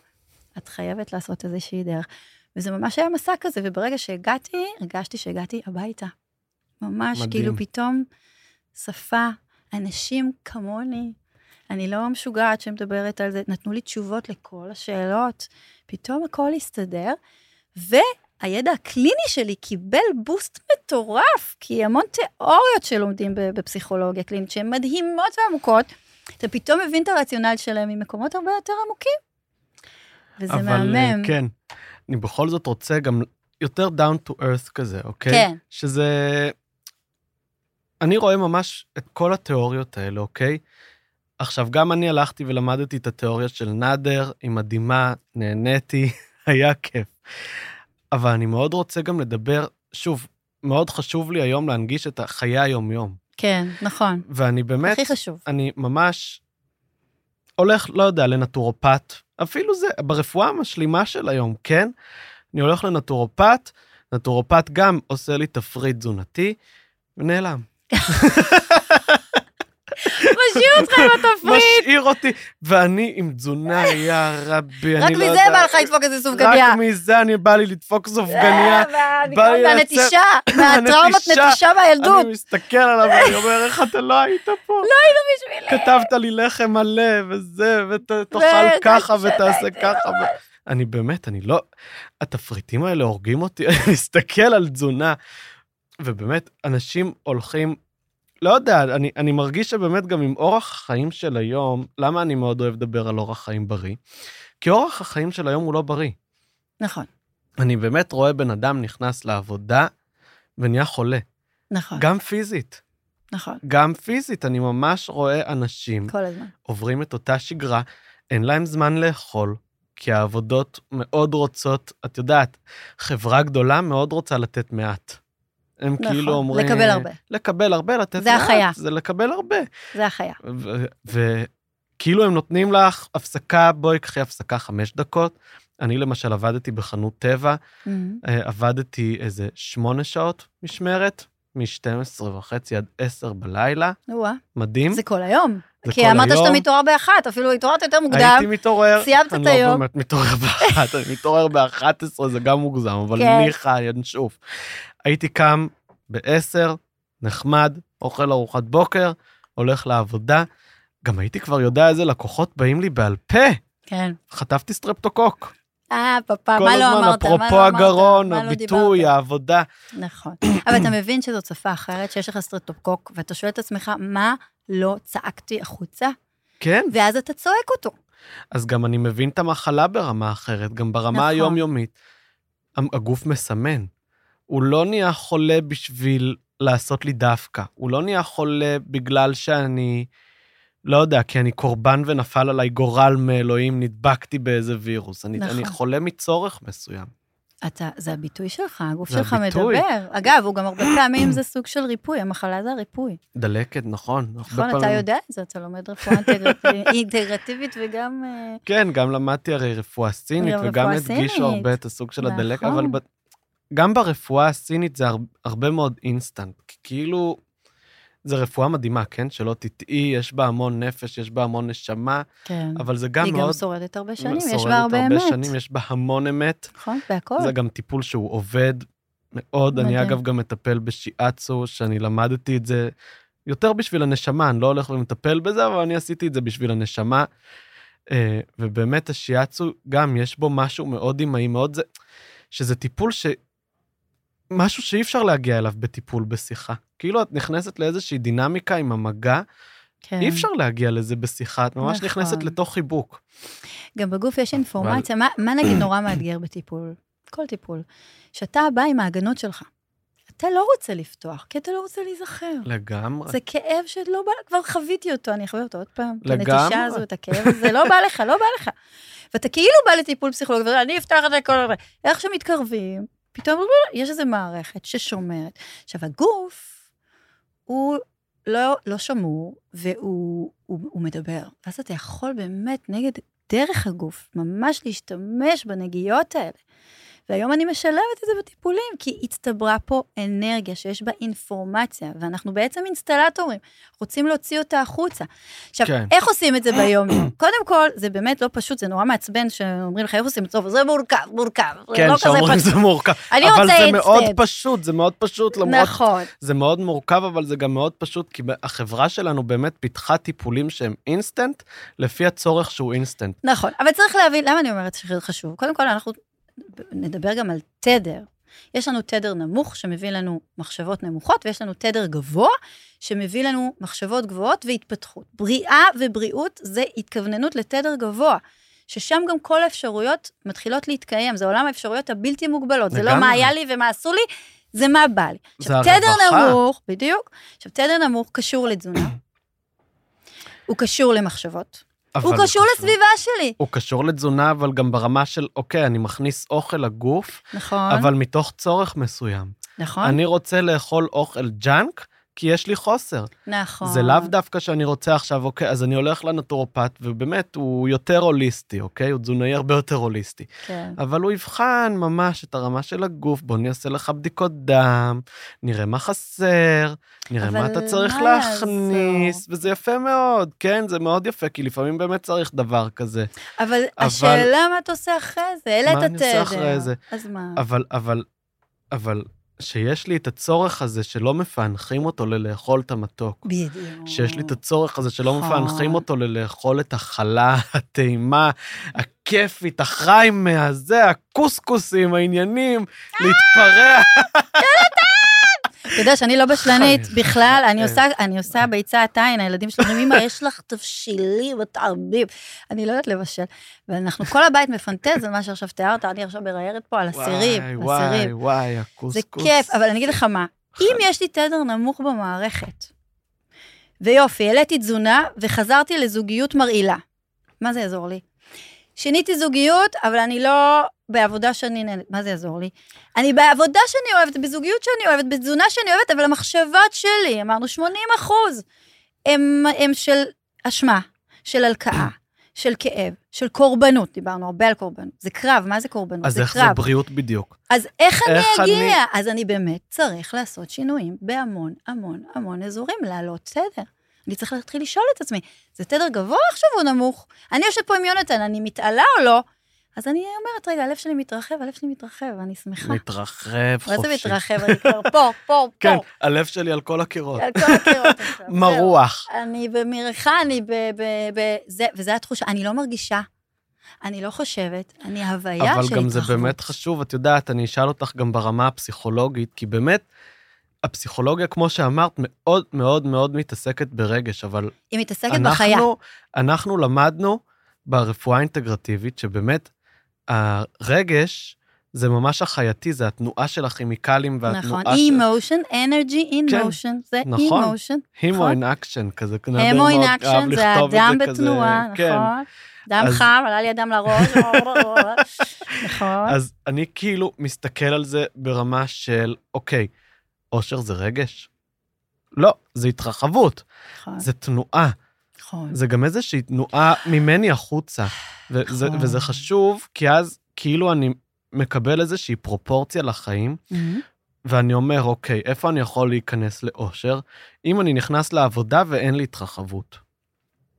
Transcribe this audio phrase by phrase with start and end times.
[0.57, 2.07] את חייבת לעשות איזושהי דרך.
[2.55, 6.05] וזה ממש היה מסע כזה, וברגע שהגעתי, הרגשתי שהגעתי הביתה.
[6.82, 7.32] ממש, מדהים.
[7.32, 8.03] כאילו פתאום
[8.84, 9.30] שפה,
[9.74, 11.13] אנשים כמוני,
[11.69, 15.47] אני לא משוגעת שמדברת על זה, נתנו לי תשובות לכל השאלות,
[15.86, 17.13] פתאום הכל הסתדר,
[17.78, 17.95] ו...
[18.43, 25.85] הידע הקליני שלי קיבל בוסט מטורף, כי המון תיאוריות שלומדים בפסיכולוגיה קלינית, שהן מדהימות ועמוקות,
[26.37, 29.19] אתה פתאום מבין את הרציונל שלהם ממקומות הרבה יותר עמוקים.
[30.39, 31.13] וזה אבל, מהמם.
[31.13, 31.45] אבל כן,
[32.09, 33.21] אני בכל זאת רוצה גם
[33.61, 35.31] יותר down to earth כזה, אוקיי?
[35.31, 35.55] כן.
[35.69, 36.49] שזה...
[38.01, 40.57] אני רואה ממש את כל התיאוריות האלה, אוקיי?
[41.39, 46.11] עכשיו, גם אני הלכתי ולמדתי את התיאוריה של נאדר, היא מדהימה, נהניתי,
[46.45, 47.07] היה כיף.
[48.14, 50.28] אבל אני מאוד רוצה גם לדבר, שוב,
[50.64, 53.16] מאוד חשוב לי היום להנגיש את החיי היום-יום.
[53.38, 54.22] כן, נכון.
[54.30, 54.91] ואני באמת...
[54.91, 55.39] הכי חשוב.
[55.47, 56.41] אני ממש
[57.55, 61.89] הולך, לא יודע, לנטורופט, אפילו זה, ברפואה המשלימה של היום, כן?
[62.53, 63.72] אני הולך לנטורופט,
[64.14, 66.53] נטורופט גם עושה לי תפריט תזונתי,
[67.18, 67.61] ונעלם.
[70.82, 71.63] משאיר אותך עם התפריט.
[71.82, 74.13] משאיר אותי, ואני עם תזונה, יא
[74.45, 75.32] רבי, אני לא יודע.
[75.32, 76.69] רק מזה בא לך לדפוק איזה סוף גניה.
[76.69, 78.84] רק מזה אני בא לי לדפוק סוף גניה.
[79.38, 80.21] מהנטישה,
[80.55, 82.26] מהטראומת נטישה מהילדות.
[82.26, 84.74] אני מסתכל עליו ואני אומר, איך אתה לא היית פה?
[84.74, 85.17] לא היית
[85.61, 85.82] בשבילי.
[85.84, 88.39] כתבת לי לחם מלא וזה, ותאכל
[88.82, 90.09] ככה ותעשה ככה.
[90.67, 91.61] אני באמת, אני לא...
[92.21, 95.13] התפריטים האלה הורגים אותי, אני מסתכל על תזונה,
[96.01, 97.76] ובאמת, אנשים הולכים
[98.43, 102.61] לא יודע, אני, אני מרגיש שבאמת גם עם אורח החיים של היום, למה אני מאוד
[102.61, 103.95] אוהב לדבר על אורח חיים בריא?
[104.61, 106.11] כי אורח החיים של היום הוא לא בריא.
[106.81, 107.05] נכון.
[107.59, 109.87] אני באמת רואה בן אדם נכנס לעבודה
[110.57, 111.19] ונהיה חולה.
[111.71, 111.97] נכון.
[112.01, 112.81] גם פיזית.
[113.31, 113.57] נכון.
[113.67, 116.09] גם פיזית, אני ממש רואה אנשים...
[116.09, 116.45] כל הזמן.
[116.61, 117.81] עוברים את אותה שגרה,
[118.31, 119.55] אין להם זמן לאכול,
[119.95, 122.57] כי העבודות מאוד רוצות, את יודעת,
[122.99, 125.22] חברה גדולה מאוד רוצה לתת מעט.
[125.80, 126.65] הם נכון, כאילו אומרים...
[126.65, 127.09] לקבל הרבה.
[127.32, 128.41] לקבל הרבה, לתת זה מעט.
[128.41, 128.71] החיה.
[128.76, 129.55] זה לקבל הרבה.
[129.93, 130.34] זה החיה.
[131.05, 135.39] וכאילו הם נותנים לך הפסקה, בואי קחי הפסקה חמש דקות.
[135.82, 137.89] אני למשל עבדתי בחנות טבע, mm-hmm.
[138.26, 143.91] עבדתי איזה שמונה שעות משמרת, מ-12 וחצי עד 10 בלילה.
[144.09, 144.32] וואה.
[144.55, 144.93] מדהים.
[144.93, 145.59] זה כל היום.
[145.86, 148.19] זה כי אמרת שאתה מתעורר באחת, אפילו התעוררת יותר מוקדם.
[148.19, 149.01] הייתי מתעורר.
[149.03, 149.47] סיימת את היום.
[149.47, 153.39] אני לא באמת מתעורר באחת, אני מתעורר ב-11, זה גם מוגזם, אבל כן.
[153.45, 154.39] ניחא, ינשוף.
[155.06, 155.68] הייתי קם
[156.10, 156.76] ב-10,
[157.22, 159.12] נחמד, אוכל ארוחת בוקר,
[159.54, 160.43] הולך לעבודה.
[161.06, 163.39] גם הייתי כבר יודע איזה לקוחות באים לי בעל פה.
[163.84, 164.14] כן.
[164.32, 165.54] חטפתי סטרפטוקוק.
[165.91, 167.22] אה, פאפה, מה לא אמרת?
[167.22, 169.64] כל הזמן, אפרופו הגרון, לא הביטוי, העבודה.
[169.97, 170.34] נכון.
[170.68, 174.36] אבל אתה מבין שזאת שפה אחרת, שיש לך סטרפטוקוק, ואתה שואל את עצמך, מה
[174.70, 176.10] לא צעקתי החוצה?
[176.60, 176.84] כן.
[176.93, 177.91] ואז אתה צועק אותו.
[178.51, 181.30] אז גם אני מבין את המחלה ברמה אחרת, גם ברמה נכון.
[181.30, 181.89] היומיומית.
[182.78, 183.86] הגוף מסמן.
[184.45, 187.63] הוא לא נהיה חולה בשביל לעשות לי דווקא.
[187.73, 190.05] הוא לא נהיה חולה בגלל שאני,
[190.85, 195.25] לא יודע, כי אני קורבן ונפל עליי גורל מאלוהים, נדבקתי באיזה וירוס.
[195.25, 195.55] אני, נכון.
[195.55, 197.23] אני חולה מצורך מסוים.
[197.67, 199.75] אתה, זה הביטוי שלך, הגוף שלך הביטוי.
[199.75, 200.07] מדבר.
[200.11, 203.17] אגב, הוא גם הרבה פעמים זה סוג של ריפוי, המחלה זה הריפוי.
[203.37, 204.31] דלקת, נכון.
[204.33, 206.15] נכון, אתה פעמים- יודע את זה, אתה לומד רפואה
[206.93, 208.23] אינטגרטיבית- וגם...
[208.25, 211.45] אה, כן, גם למדתי הרי רפואה סינית, גם וגם הדגישו.
[211.45, 213.01] הרבה את הסוג של הדלקת, אבל נכון.
[213.74, 216.55] גם ברפואה הסינית זה הר- הרבה מאוד אינסטנט.
[216.68, 217.38] כי כאילו,
[218.24, 219.30] זה רפואה מדהימה, כן?
[219.30, 222.70] שלא תטעי, יש בה המון נפש, יש בה המון נשמה, כן.
[222.80, 223.53] אבל זה גם היא גם מאוד...
[223.53, 225.22] שורדת הרבה שנים, יש שורדת בה הרבה אמת.
[225.30, 226.68] שנים, יש בה המון אמת.
[226.76, 227.36] נכון, בהכל.
[227.43, 228.74] זה גם טיפול שהוא עובד
[229.34, 229.80] מאוד.
[229.80, 230.07] אני מדהים.
[230.07, 232.89] אגב גם מטפל בשיאצו, שאני למדתי את זה
[233.47, 237.26] יותר בשביל הנשמה, אני לא הולך ומטפל בזה, אבל אני עשיתי את זה בשביל הנשמה.
[238.11, 241.82] אה, ובאמת השיאצו, גם יש בו משהו מאוד אמאי, מאוד זה,
[242.51, 243.26] שזה טיפול ש...
[244.58, 246.74] משהו שאי אפשר להגיע אליו בטיפול בשיחה.
[246.99, 249.41] כאילו את נכנסת לאיזושהי דינמיקה עם המגע,
[250.01, 250.22] כן.
[250.22, 252.06] אי אפשר להגיע לזה בשיחה, את ממש נכון.
[252.06, 253.22] נכנסת לתוך חיבוק.
[253.97, 255.16] גם בגוף יש אינפורמציה.
[255.16, 256.93] מה, מה נגיד נורא מאתגר בטיפול?
[257.30, 257.82] כל טיפול.
[258.34, 259.64] שאתה בא עם ההגנות שלך.
[260.38, 262.54] אתה לא רוצה לפתוח, כי אתה לא רוצה להיזכר.
[262.66, 263.32] לגמרי.
[263.32, 266.18] זה כאב שלא בא, כבר חוויתי אותו, אני אחווה אותו עוד פעם.
[266.22, 266.62] את לגמרי.
[266.64, 268.70] הנטישה הזו, את הכאב הזה, לא בא לך, לא בא לך.
[269.34, 271.76] ואתה כאילו בא לטיפול פסיכולוגי, ואני אפתח את זה כל הזמן.
[272.06, 275.59] איך שמתקרבים, פתאום יש איזו מערכת ששומרת.
[275.84, 276.89] עכשיו, הגוף,
[277.65, 277.97] הוא
[278.47, 281.43] לא, לא שמור, והוא הוא, הוא מדבר.
[281.65, 283.11] ואז אתה יכול באמת נגד,
[283.51, 286.51] דרך הגוף, ממש להשתמש בנגיעות האלה.
[287.30, 292.82] והיום אני משלבת את זה בטיפולים, כי הצטברה פה אנרגיה שיש בה אינפורמציה, ואנחנו בעצם
[292.86, 293.59] אינסטלטורים,
[293.99, 295.26] רוצים להוציא אותה החוצה.
[295.69, 296.05] עכשיו, כן.
[296.11, 297.07] איך עושים את זה ביום?
[297.38, 300.57] קודם כל, זה באמת לא פשוט, זה נורא מעצבן שאומרים לך איך עושים את זה,
[300.57, 301.63] טוב, זה מורכב, מורכב.
[301.95, 302.59] כן, לא שאומרים.
[302.59, 303.13] זה מורכב.
[303.32, 304.39] אני אבל רוצה זה מאוד אינסטנט.
[304.41, 306.24] פשוט, זה מאוד פשוט, למרות נכון.
[306.39, 310.93] זה מאוד מורכב, אבל זה גם מאוד פשוט, כי החברה שלנו באמת פיתחה טיפולים שהם
[311.07, 311.63] אינסטנט,
[311.99, 313.36] לפי הצורך שהוא אינסטנט.
[313.43, 315.55] נכון, אבל צריך להבין, למה אני אומרת שזה חשוב?
[315.55, 316.11] קודם כל, אנחנו
[316.91, 318.22] נדבר גם על תדר.
[318.74, 322.49] יש לנו תדר נמוך שמביא לנו מחשבות נמוכות, ויש לנו תדר גבוה
[322.99, 325.26] שמביא לנו מחשבות גבוהות והתפתחות.
[325.34, 328.38] בריאה ובריאות זה התכווננות לתדר גבוה,
[328.88, 333.20] ששם גם כל האפשרויות מתחילות להתקיים, זה עולם האפשרויות הבלתי מוגבלות, זה לא לגמרי.
[333.20, 334.22] מה היה לי ומה עשו לי,
[334.74, 335.38] זה מה בא לי.
[335.60, 336.49] זה עכשיו, תדר הרווחה.
[336.49, 339.10] נמוך, בדיוק, עכשיו, תדר נמוך קשור לתזונה,
[340.66, 341.84] הוא קשור למחשבות,
[342.22, 343.53] הוא קשור לסביבה שלי.
[343.57, 348.53] הוא קשור לתזונה, אבל גם ברמה של, אוקיי, אני מכניס אוכל לגוף, נכון, אבל מתוך
[348.57, 349.51] צורך מסוים.
[349.80, 353.25] נכון, אני רוצה לאכול אוכל ג'אנק, כי יש לי חוסר.
[353.47, 353.88] נכון.
[353.88, 358.81] זה לאו דווקא שאני רוצה עכשיו, אוקיי, אז אני הולך לנטורופט, ובאמת, הוא יותר הוליסטי,
[358.81, 359.09] אוקיי?
[359.09, 360.45] הוא תזונאי הרבה יותר הוליסטי.
[360.67, 360.93] כן.
[360.97, 365.21] אבל הוא יבחן ממש את הרמה של הגוף, בוא אני אעשה לך בדיקות דם,
[365.63, 366.93] נראה מה חסר,
[367.31, 369.55] נראה מה אבל אתה צריך מה להכניס, יעזור?
[369.55, 373.25] וזה יפה מאוד, כן, זה מאוד יפה, כי לפעמים באמת צריך דבר כזה.
[373.59, 376.41] אבל השאלה מה אתה עושה אחרי זה, העלית מה אני עושה.
[376.41, 376.93] אחרי זה?
[377.11, 377.47] אז מה?
[377.57, 378.23] אבל, אבל,
[378.91, 379.21] אבל,
[379.60, 383.45] שיש לי את הצורך הזה שלא מפענחים אותו ללאכול את המתוק.
[383.45, 383.74] בדיוק.
[384.06, 385.49] שיש לי את הצורך הזה שלא נכון.
[385.49, 388.51] מפענחים אותו ללאכול את החלה, הטעימה,
[388.95, 392.86] הכיפית, החיים מהזה, הקוסקוסים, העניינים,
[393.20, 394.01] להתפרע.
[395.93, 397.87] אתה יודע שאני לא בשלנית בכלל, אני כן.
[397.89, 402.27] עושה- אני עושה ביצת עין, הילדים שלי אומרים, אמא, יש לך תבשילים וטעמים.
[402.71, 403.43] אני לא יודעת לבשל.
[403.89, 408.05] ואנחנו כל הבית מפנטז על מה שעכשיו תיארת, אני עכשיו מראיירת פה על הסירים, וואי,
[408.05, 408.37] הסירים.
[408.41, 409.43] וואי, וואי, זה הקוסקוס.
[409.43, 410.45] כיף, אבל אני אגיד לך מה,
[410.81, 412.85] אם יש לי תדר נמוך במערכת,
[414.01, 416.95] ויופי, העליתי תזונה וחזרתי לזוגיות מרעילה,
[417.61, 418.19] מה זה יעזור לי?
[418.95, 422.69] שיניתי זוגיות, אבל אני לא בעבודה שאני נהנית, מה זה יעזור לי?
[423.17, 427.95] אני בעבודה שאני אוהבת, בזוגיות שאני אוהבת, בתזונה שאני אוהבת, אבל המחשבות שלי, אמרנו 80
[428.15, 428.63] אחוז,
[429.25, 430.23] הם, הם של
[430.63, 430.99] אשמה,
[431.43, 432.07] של הלקאה,
[432.55, 435.13] של כאב, של קורבנות, דיברנו הרבה על קורבנות.
[435.19, 436.25] זה קרב, מה זה קורבנות?
[436.25, 436.67] אז זה איך קרב.
[436.67, 437.57] זה בריאות בדיוק?
[437.69, 438.75] אז איך אני איך אגיע?
[438.77, 443.83] אני- אז אני באמת צריך לעשות שינויים בהמון המון המון אזורים, להעלות תדר.
[444.28, 445.39] אני צריך להתחיל לשאול את עצמי,
[445.76, 447.28] זה תדר גבוה עכשיו או נמוך?
[447.51, 449.43] אני יושבת פה עם יונתן, אני מתעלה או לא?
[449.97, 452.93] אז אני אומרת, רגע, הלב שלי מתרחב, הלב שלי מתרחב, אני שמחה.
[452.93, 453.91] מתרחב חופשי.
[453.91, 454.63] מה זה מתרחב?
[454.63, 456.03] אני כבר פה, פה, כן, פה.
[456.21, 457.41] הלב שלי על כל הקירות.
[457.41, 458.45] על כל הקירות עכשיו.
[458.61, 459.28] מרוח.
[459.43, 460.71] אני במרחה, אני ב...
[460.71, 461.03] ב,
[461.34, 463.21] ב זה, וזה התחושה, אני לא מרגישה,
[464.03, 465.97] אני לא חושבת, אני הוויה של אבל התרחבות.
[465.97, 470.03] גם זה באמת חשוב, את יודעת, אני אשאל אותך גם ברמה הפסיכולוגית, כי באמת,
[470.84, 475.73] הפסיכולוגיה, כמו שאמרת, מאוד מאוד מאוד מתעסקת ברגש, אבל היא מתעסקת בחיה.
[475.75, 475.97] אנחנו,
[476.38, 477.39] אנחנו למדנו
[477.86, 479.69] ברפואה האינטגרטיבית שבאמת
[480.27, 481.57] הרגש
[481.93, 485.61] זה ממש החייתי, זה התנועה של הכימיקלים והתנועה נכון, של...
[485.61, 487.63] emotion, energy in כן, motion, זה נכון.
[487.63, 487.97] emotion.
[488.21, 488.49] הימו נכון.
[488.49, 489.38] אין אקשן, כזה.
[489.47, 492.15] נדב המו מאוד אין אהב אקשן, זה לכתוב את הדם כזה, בתנועה, כן.
[492.15, 492.43] נכון.
[492.89, 494.27] דם אז- חם, עלה לי הדם לראש,
[495.86, 496.29] נכון.
[496.29, 499.88] אז אני כאילו מסתכל על זה ברמה של, אוקיי,
[500.54, 501.49] אושר זה רגש?
[502.38, 503.64] לא, זה התרחבות,
[503.99, 504.89] נכון, זה תנועה.
[505.39, 505.76] נכון.
[505.76, 508.08] זה גם איזושהי תנועה ממני החוצה.
[508.51, 508.99] וזה, נכון.
[509.01, 511.14] וזה חשוב, כי אז כאילו אני
[511.54, 513.56] מקבל איזושהי פרופורציה לחיים.
[514.45, 517.20] ואני אומר, אוקיי, איפה אני יכול להיכנס לאושר?
[517.66, 519.97] אם אני נכנס לעבודה ואין לי התרחבות.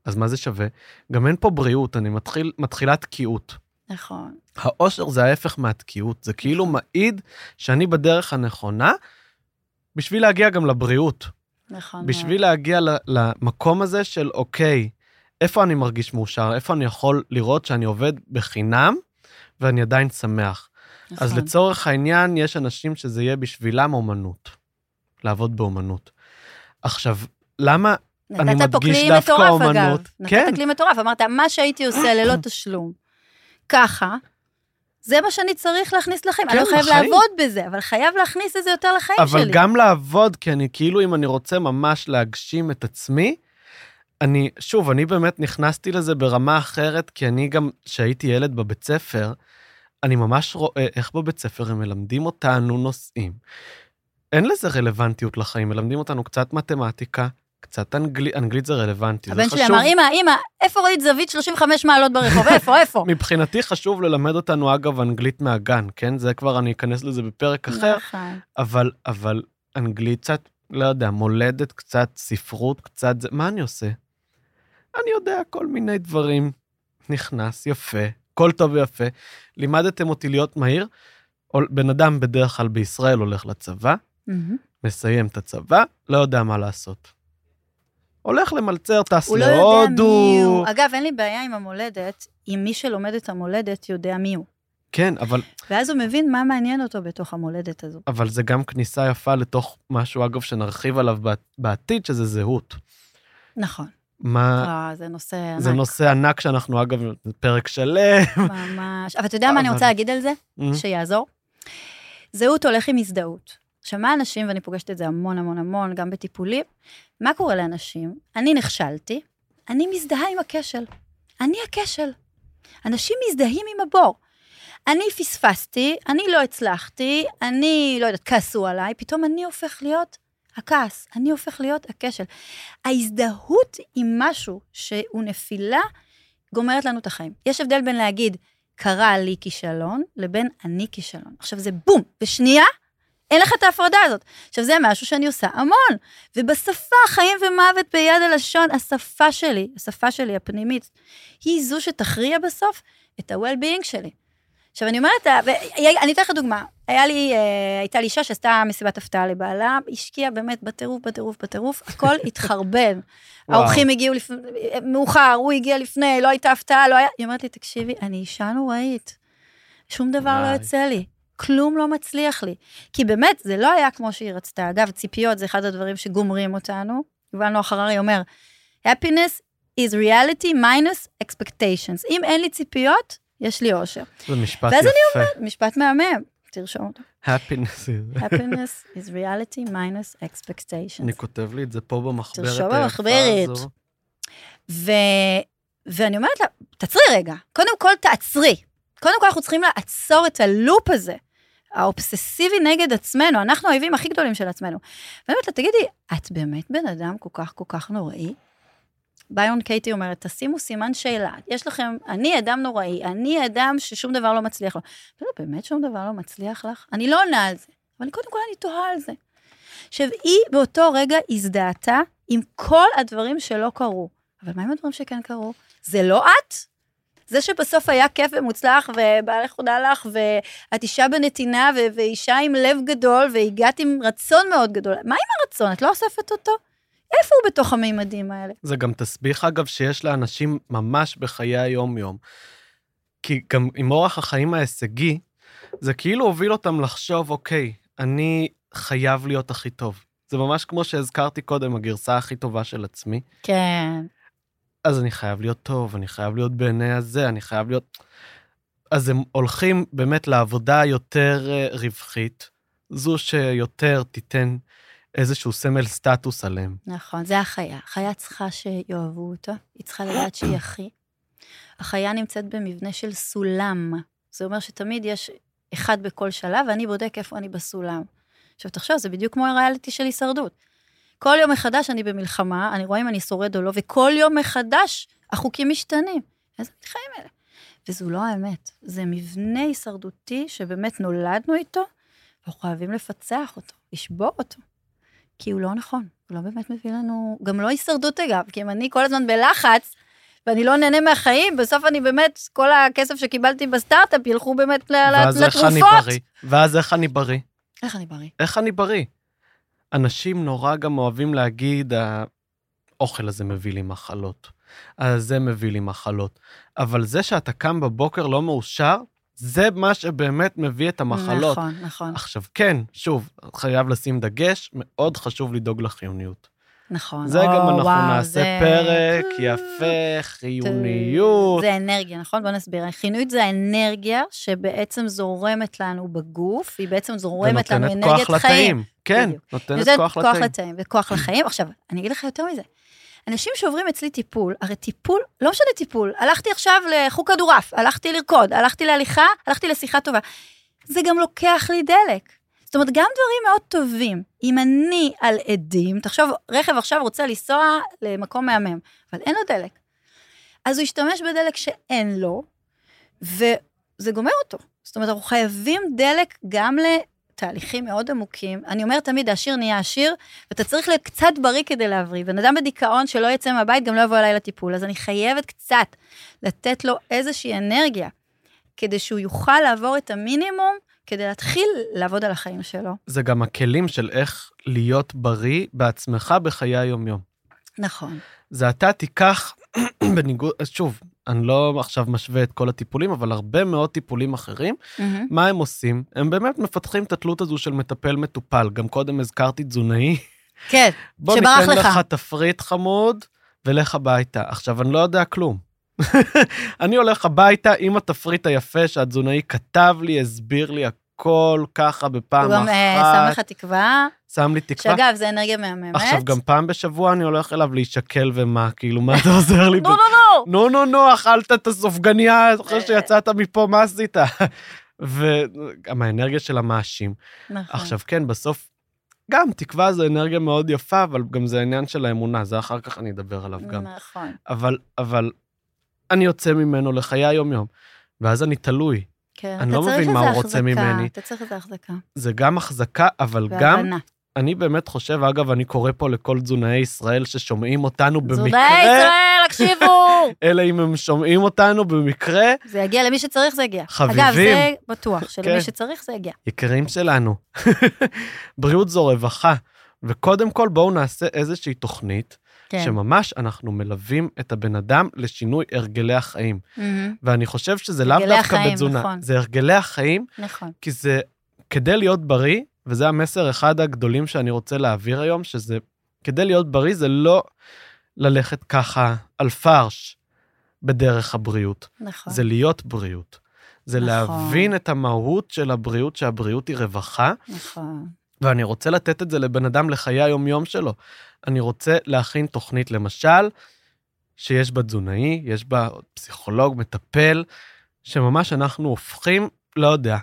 [0.05, 0.67] אז מה זה שווה?
[1.13, 3.57] גם אין פה בריאות, אני מתחיל, מתחילה תקיעות.
[3.89, 4.35] נכון.
[4.57, 7.21] האושר זה ההפך מהתקיעות, זה כאילו מעיד
[7.57, 8.93] שאני בדרך הנכונה,
[9.97, 11.27] בשביל להגיע גם לבריאות.
[11.71, 12.07] נכון.
[12.07, 14.91] בשביל להגיע למקום הזה של אוקיי,
[15.41, 18.95] איפה אני מרגיש מאושר, איפה אני יכול לראות שאני עובד בחינם
[19.61, 20.69] ואני עדיין שמח.
[21.11, 21.23] מאוד.
[21.23, 21.45] אז נכון.
[21.45, 24.51] לצורך העניין, יש אנשים שזה יהיה בשבילם אומנות,
[25.25, 26.11] לעבוד באומנות.
[26.83, 27.19] עכשיו,
[27.59, 27.95] למה
[28.31, 30.01] אני נתת פה מדגיש כלי דווקא מטורף, אומנות?
[30.21, 30.29] אגב.
[30.29, 30.45] כן.
[30.47, 32.93] נתת כלי מטורף, אמרת, מה שהייתי עושה ללא תשלום,
[33.69, 34.17] ככה,
[35.07, 36.49] זה מה שאני צריך להכניס לחיים.
[36.49, 37.03] אני כן, לא חייב לחיים.
[37.03, 39.53] לעבוד בזה, אבל חייב להכניס את זה יותר לחיים אבל שלי.
[39.53, 43.37] גם לעבוד, כי אני כאילו, אם אני רוצה ממש להגשים את עצמי,
[44.21, 49.33] אני, שוב, אני באמת נכנסתי לזה ברמה אחרת, כי אני גם, כשהייתי ילד בבית ספר,
[50.03, 53.33] אני ממש רואה איך בבית ספר הם מלמדים אותנו נושאים.
[54.33, 57.29] אין לזה רלוונטיות לחיים, מלמדים אותנו קצת מתמטיקה,
[57.65, 59.77] קצת אנגלית, אנגלית זה רלוונטי, זה הבן שלי חשוב.
[59.77, 62.47] אמר, אמא, אמא, איפה ראית זווית 35 מעלות ברחוב?
[62.47, 63.05] איפה, איפה?
[63.07, 66.19] מבחינתי חשוב ללמד אותנו, אגב, אנגלית מהגן, כן?
[66.19, 68.39] זה כבר, אני אכנס לזה בפרק אחר, נכון.
[68.59, 69.43] אבל, אבל
[69.77, 73.87] אנגלית קצת, לא יודע, מולדת, קצת ספרות, קצת זה, מה אני עושה?
[74.97, 76.53] אני יודע כל מיני דברים.
[77.09, 79.05] נכנס, יפה, הכל טוב ויפה.
[79.57, 80.87] לימדתם אותי להיות מהיר.
[81.71, 83.95] בן אדם בדרך כלל בישראל הולך לצבא,
[84.27, 84.57] מהמם.
[84.85, 87.13] מסיים את הצבא, לא יודע מה לעשות.
[88.25, 90.05] הולך למלצר, טס הוא לא יודע מי להודו.
[90.45, 90.67] הוא.
[90.71, 94.45] אגב, אין לי בעיה עם המולדת, אם מי שלומד את המולדת יודע מי הוא.
[94.93, 98.01] כן, אבל, ואז הוא מבין מה מעניין אותו בתוך המולדת הזו.
[98.07, 101.19] אבל זה גם כניסה יפה לתוך משהו, אגב, שנרחיב עליו
[101.59, 102.75] בעתיד- שזה זהות.
[103.57, 103.87] נכון.
[104.21, 104.65] מה...
[104.91, 105.61] אה, זה נושא ענק.
[105.61, 107.01] זה נושא ענק שאנחנו, אגב,
[107.41, 108.23] פרק שלם.
[108.37, 109.17] ממש.
[109.17, 110.33] אבל אתה יודע מה אני רוצה להגיד על זה?
[110.61, 110.63] Mm.
[110.75, 111.27] שיעזור?
[112.33, 113.64] זהות הולך עם הזדהות.
[113.85, 116.65] עכשיו, מה אנשים, ואני פוגשת את זה המון המון המון, גם בטיפולים,
[117.21, 118.19] מה קורה לאנשים?
[118.37, 119.21] אני נכשלתי,
[119.69, 120.85] אני מזדהה עם הכשל.
[121.41, 122.11] אני הכשל.
[122.87, 124.15] אנשים מזדהים עם הבור.
[124.87, 130.17] אני פספסתי, אני לא הצלחתי, אני, לא יודעת, כעסו עליי, פתאום אני הופך להיות
[130.57, 132.25] הכעס, אני הופך להיות הכשל.
[132.85, 135.81] ההזדהות עם משהו שהוא נפילה,
[136.55, 137.33] גומרת לנו את החיים.
[137.47, 138.37] יש הבדל בין להגיד,
[138.75, 141.35] קרה לי כישלון, לבין אני כישלון.
[141.39, 142.65] עכשיו זה בום, בשנייה,
[143.31, 144.25] אין לך את ההפרדה הזאת.
[144.49, 145.97] עכשיו זה משהו שאני עושה המון,
[146.37, 150.91] ובשפה, חיים ומוות ביד הלשון, השפה שלי, השפה שלי הפנימית,
[151.45, 152.83] היא זו שתכריע בסוף
[153.21, 154.11] את ה-well-being שלי.
[154.73, 155.51] עכשיו אני אומרת, ו-
[156.03, 160.31] אני אתן לך דוגמה, היה לי, אה, הייתה לי אישה שעשתה מסיבת הפתעה לבעלה, השקיעה
[160.31, 163.01] באמת בטירוף, בטירוף, בטירוף, הכל התחרבן.
[163.49, 164.31] האורחים הגיעו לפ...
[164.83, 167.09] מאוחר, הוא הגיע לפני, לא הייתה הפתעה, לא היה...
[167.19, 169.17] היא אומרת לי, תקשיבי, אני אישה נוראית.
[169.89, 170.47] שום דבר לא.
[170.47, 171.05] יוצא לי.
[171.37, 172.55] כלום לא מצליח לי.
[172.93, 174.71] כי באמת, זה לא היה כמו שהיא רצתה.
[174.71, 177.03] אגב, ציפיות זה אחד הדברים שגומרים אותנו.
[177.33, 178.23] יובל נוח הררי אומר,
[178.89, 179.41] happiness
[179.81, 182.03] is reality minus expectations.
[182.11, 184.03] אם אין לי ציפיות, יש לי אושר.
[184.29, 185.41] זה משפט ואז יפה.
[185.41, 187.03] משפט מהמם, תרשום אותו.
[187.25, 188.17] happiness.
[188.17, 191.03] is- happiness is reality minus expectations.
[191.03, 193.49] אני כותב לי את זה פה במחברת תרשום במחברת.
[194.71, 194.93] ו...
[195.87, 196.47] ואני אומרת לה,
[196.79, 198.57] תעצרי רגע, קודם כל תעצרי.
[199.05, 201.15] קודם כל אנחנו צריכים לעצור את הלופ הזה,
[201.73, 204.79] האובססיבי נגד עצמנו, אנחנו האויבים הכי גדולים של עצמנו.
[205.29, 208.35] ואני אומרת לה, תגידי, את באמת בן אדם כל כך כל כך נוראי?
[209.31, 214.33] ביון קייטי אומרת, תשימו סימן שאלה, יש לכם, אני אדם נוראי, אני אדם ששום דבר
[214.33, 214.83] לא מצליח לו.
[215.23, 216.87] לא, באמת שום דבר לא מצליח לך?
[216.93, 217.67] אני לא עונה על זה,
[218.01, 219.13] אבל קודם כל אני תוהה על זה.
[219.89, 224.09] עכשיו, היא באותו רגע הזדהתה עם כל הדברים שלא קרו.
[224.43, 225.55] אבל מה עם הדברים שכן קרו?
[225.83, 226.74] זה לא את?
[227.27, 232.77] זה שבסוף היה כיף ומוצלח, ובעלך הודה לך, ואת אישה בנתינה, ו- ואישה עם לב
[232.85, 234.95] גדול, והגעת עם רצון מאוד גדול.
[234.95, 235.73] מה עם הרצון?
[235.73, 236.53] את לא אוספת אותו?
[237.21, 238.53] איפה הוא בתוך המימדים האלה?
[238.63, 242.17] זה גם תסביך, אגב, שיש לאנשים ממש בחיי היום-יום.
[243.23, 245.19] כי גם עם אורח החיים ההישגי,
[245.81, 250.05] זה כאילו הוביל אותם לחשוב, אוקיי, אני חייב להיות הכי טוב.
[250.29, 253.21] זה ממש כמו שהזכרתי קודם, הגרסה הכי טובה של עצמי.
[253.43, 254.01] כן.
[254.85, 257.99] אז אני חייב להיות טוב, אני חייב להיות בעיני הזה, אני חייב להיות...
[258.91, 262.51] אז הם הולכים באמת לעבודה יותר אה, רווחית,
[262.91, 264.57] זו שיותר תיתן
[265.15, 266.77] איזשהו סמל סטטוס עליהם.
[266.87, 267.79] נכון, זה החיה.
[267.85, 270.89] החיה צריכה שיאהבו אותה, היא צריכה לדעת שהיא אחי.
[271.79, 273.93] החיה נמצאת במבנה של סולם.
[274.33, 275.31] זה אומר שתמיד יש
[275.75, 278.03] אחד בכל שלב, ואני בודק איפה אני בסולם.
[278.57, 280.53] עכשיו, תחשוב, זה בדיוק כמו הריאליטי של הישרדות.
[281.19, 285.09] כל יום מחדש אני במלחמה, אני רואה אם אני שורד או לא, וכל יום מחדש
[285.33, 286.23] החוקים משתנים.
[286.59, 287.29] איזה חיים אלה?
[287.89, 288.71] וזו לא האמת.
[288.83, 291.85] זה מבנה הישרדותי שבאמת נולדנו איתו,
[292.47, 294.57] ואנחנו חייבים לפצח אותו, לשבור אותו.
[295.39, 298.71] כי הוא לא נכון, הוא לא באמת מביא לנו, גם לא הישרדות אגב, כי אם
[298.71, 299.95] אני כל הזמן בלחץ,
[300.47, 305.43] ואני לא נהנה מהחיים, בסוף אני באמת, כל הכסף שקיבלתי בסטארט-אפ ילכו באמת ל- ואז
[305.43, 306.05] איך אני לתרופות.
[306.05, 306.19] בריא?
[306.45, 307.39] ואז איך אני בריא?
[307.83, 308.29] איך אני בריא?
[308.41, 309.05] איך אני בריא?
[309.95, 311.93] אנשים נורא גם אוהבים להגיד,
[313.01, 314.51] האוכל הזה מביא לי מחלות,
[315.17, 316.39] זה מביא לי מחלות.
[316.79, 318.97] אבל זה שאתה קם בבוקר לא מאושר,
[319.35, 321.59] זה מה שבאמת מביא את המחלות.
[321.59, 326.54] נכון, נכון, עכשיו, כן, שוב, חייב לשים דגש, מאוד חשוב לדאוג לחיוניות.
[326.91, 327.27] נכון.
[327.27, 331.61] זה או, גם אנחנו וואו, נעשה זה- פרק יפה, חיוניות.
[331.61, 332.43] זה אנרגיה, נכון?
[332.43, 332.91] בוא נסביר.
[332.91, 338.55] חיוניות זה האנרגיה שבעצם זורמת לנו בגוף, היא בעצם זורמת לנו ונותנת אנרגיית כוח חיים.
[338.79, 338.83] לתאים.
[339.05, 339.45] כן, בדיוק.
[339.53, 340.43] נותנת כוח כוח לתאים.
[340.45, 341.47] לתאים וכוח לחיים.
[341.47, 342.63] עכשיו, אני אגיד לך יותר מזה.
[343.29, 348.53] אנשים שעוברים אצלי טיפול, הרי טיפול, לא משנה טיפול, הלכתי עכשיו לחוג כדורעף, הלכתי לרקוד,
[348.53, 350.19] הלכתי להליכה, הלכתי לשיחה טובה.
[350.85, 352.23] זה גם לוקח לי דלק.
[352.75, 354.23] זאת אומרת, גם דברים מאוד טובים.
[354.43, 358.79] אם אני על עדים, תחשוב, רכב עכשיו רוצה לנסוע למקום מהמם,
[359.13, 359.71] אבל אין לו דלק.
[360.65, 362.43] אז הוא ישתמש בדלק שאין לו,
[363.23, 364.59] וזה גומר אותו.
[364.83, 368.63] זאת אומרת, אנחנו חייבים דלק גם לתהליכים מאוד עמוקים.
[368.67, 370.15] אני אומרת תמיד, העשיר נהיה עשיר,
[370.51, 372.25] ואתה צריך להיות קצת בריא כדי להבריא.
[372.25, 374.75] בן אדם בדיכאון שלא יצא מהבית, גם לא יבוא אליי לטיפול.
[374.75, 375.97] אז אני חייבת קצת
[376.43, 378.09] לתת לו איזושהי אנרגיה,
[378.77, 382.93] כדי שהוא יוכל לעבור את המינימום, כדי להתחיל לעבוד על החיים שלו.
[383.07, 387.21] זה גם הכלים של איך להיות בריא בעצמך בחיי היום-יום.
[387.79, 388.19] נכון.
[388.51, 389.55] זה אתה תיקח,
[390.15, 395.27] בניגוד, שוב, אני לא עכשיו משווה את כל הטיפולים, אבל הרבה מאוד טיפולים אחרים, מהמם.
[395.31, 396.05] מה הם עושים?
[396.17, 398.71] הם באמת מפתחים את התלות הזו של מטפל-מטופל.
[398.73, 400.17] גם קודם הזכרתי תזונאי.
[400.69, 401.87] כן, בוא שברח ניתן לך.
[401.87, 403.25] לך תפריט חמוד,
[403.67, 404.43] ולך הביתה.
[404.47, 405.59] עכשיו, אני לא יודע כלום.
[406.81, 412.55] אני הולך הביתה עם התפריט היפה שהתזונאי כתב לי, הסביר לי הכל ככה בפעם הוא
[412.55, 414.97] גם אה, שם אחת, לך תקווה, שם לי תקווה.
[414.97, 415.95] שאגב, זה אנרגיה מהממת.
[415.97, 419.81] עכשיו, גם פעם בשבוע אני הולך אליו להישקל ומה, כאילו, מה אתה עוזר לי?
[419.81, 420.53] נו, נו, נו.
[420.53, 422.87] נו, נו, נו, אכלת את הסופגניה אחרי אה.
[422.87, 424.17] שיצאת מפה, מה עשית?
[425.01, 427.15] וגם האנרגיה של המאשים.
[427.51, 427.81] נכון.
[427.81, 428.69] עכשיו, כן, בסוף,
[429.31, 432.99] גם תקווה זה אנרגיה מאוד יפה, אבל גם זה העניין של האמונה, זה אחר כך
[432.99, 433.83] אני אדבר עליו גם.
[433.83, 434.33] נכון.
[434.49, 435.31] אבל, אבל
[436.15, 437.67] אני יוצא ממנו לחיי היום-יום,
[438.21, 439.05] ואז אני תלוי.
[439.35, 441.07] כן, אני לא מבין מה הוא רוצה החזקה, ממני.
[441.07, 441.93] אתה צריך איזה החזקה.
[442.15, 443.99] זה גם החזקה, אבל גם, והבנה.
[444.37, 449.43] אני באמת חושב, אגב, אני קורא פה לכל תזונאי ישראל ששומעים אותנו תזונאי במקרה, ישראל,
[449.47, 450.07] הקשיבו!
[450.43, 453.85] אלא אם הם שומעים אותנו במקרה, זה יגיע למי שצריך, זה יגיע.
[453.89, 454.25] חביבים.
[454.25, 455.29] אגב, זה בטוח, כן.
[455.29, 456.33] שלמי שצריך, זה יגיע.
[456.47, 457.35] יקרים שלנו.
[458.59, 459.55] בריאות זו רווחה,
[460.03, 462.39] וקודם כל בואו נעשה איזושהי תוכנית,
[462.69, 462.85] כן.
[462.85, 466.59] שממש אנחנו מלווים את הבן אדם לשינוי הרגלי החיים.
[466.77, 469.23] מהמם, ואני חושב שזה לאו דווקא החיים, בתזונה, נכון.
[469.23, 470.71] זה הרגלי החיים, נכון.
[470.81, 471.21] כי זה
[471.71, 475.79] כדי להיות בריא, וזה המסר אחד הגדולים שאני רוצה להעביר היום, שזה
[476.25, 477.43] כדי להיות בריא זה לא
[478.17, 480.17] ללכת ככה על פרש
[480.83, 482.33] בדרך הבריאות, נכון.
[482.33, 483.39] זה להיות בריאות.
[483.87, 484.09] זה נכון.
[484.09, 488.09] להבין את המהות של הבריאות, שהבריאות היא רווחה, נכון.
[488.41, 490.95] ואני רוצה לתת את זה לבן אדם לחיי היום-יום שלו.
[491.47, 493.49] אני רוצה להכין תוכנית, למשל,
[494.37, 497.45] שיש בה תזונאי, יש בה פסיכולוג, מטפל,
[498.03, 500.19] שממש אנחנו הופכים, לא יודע,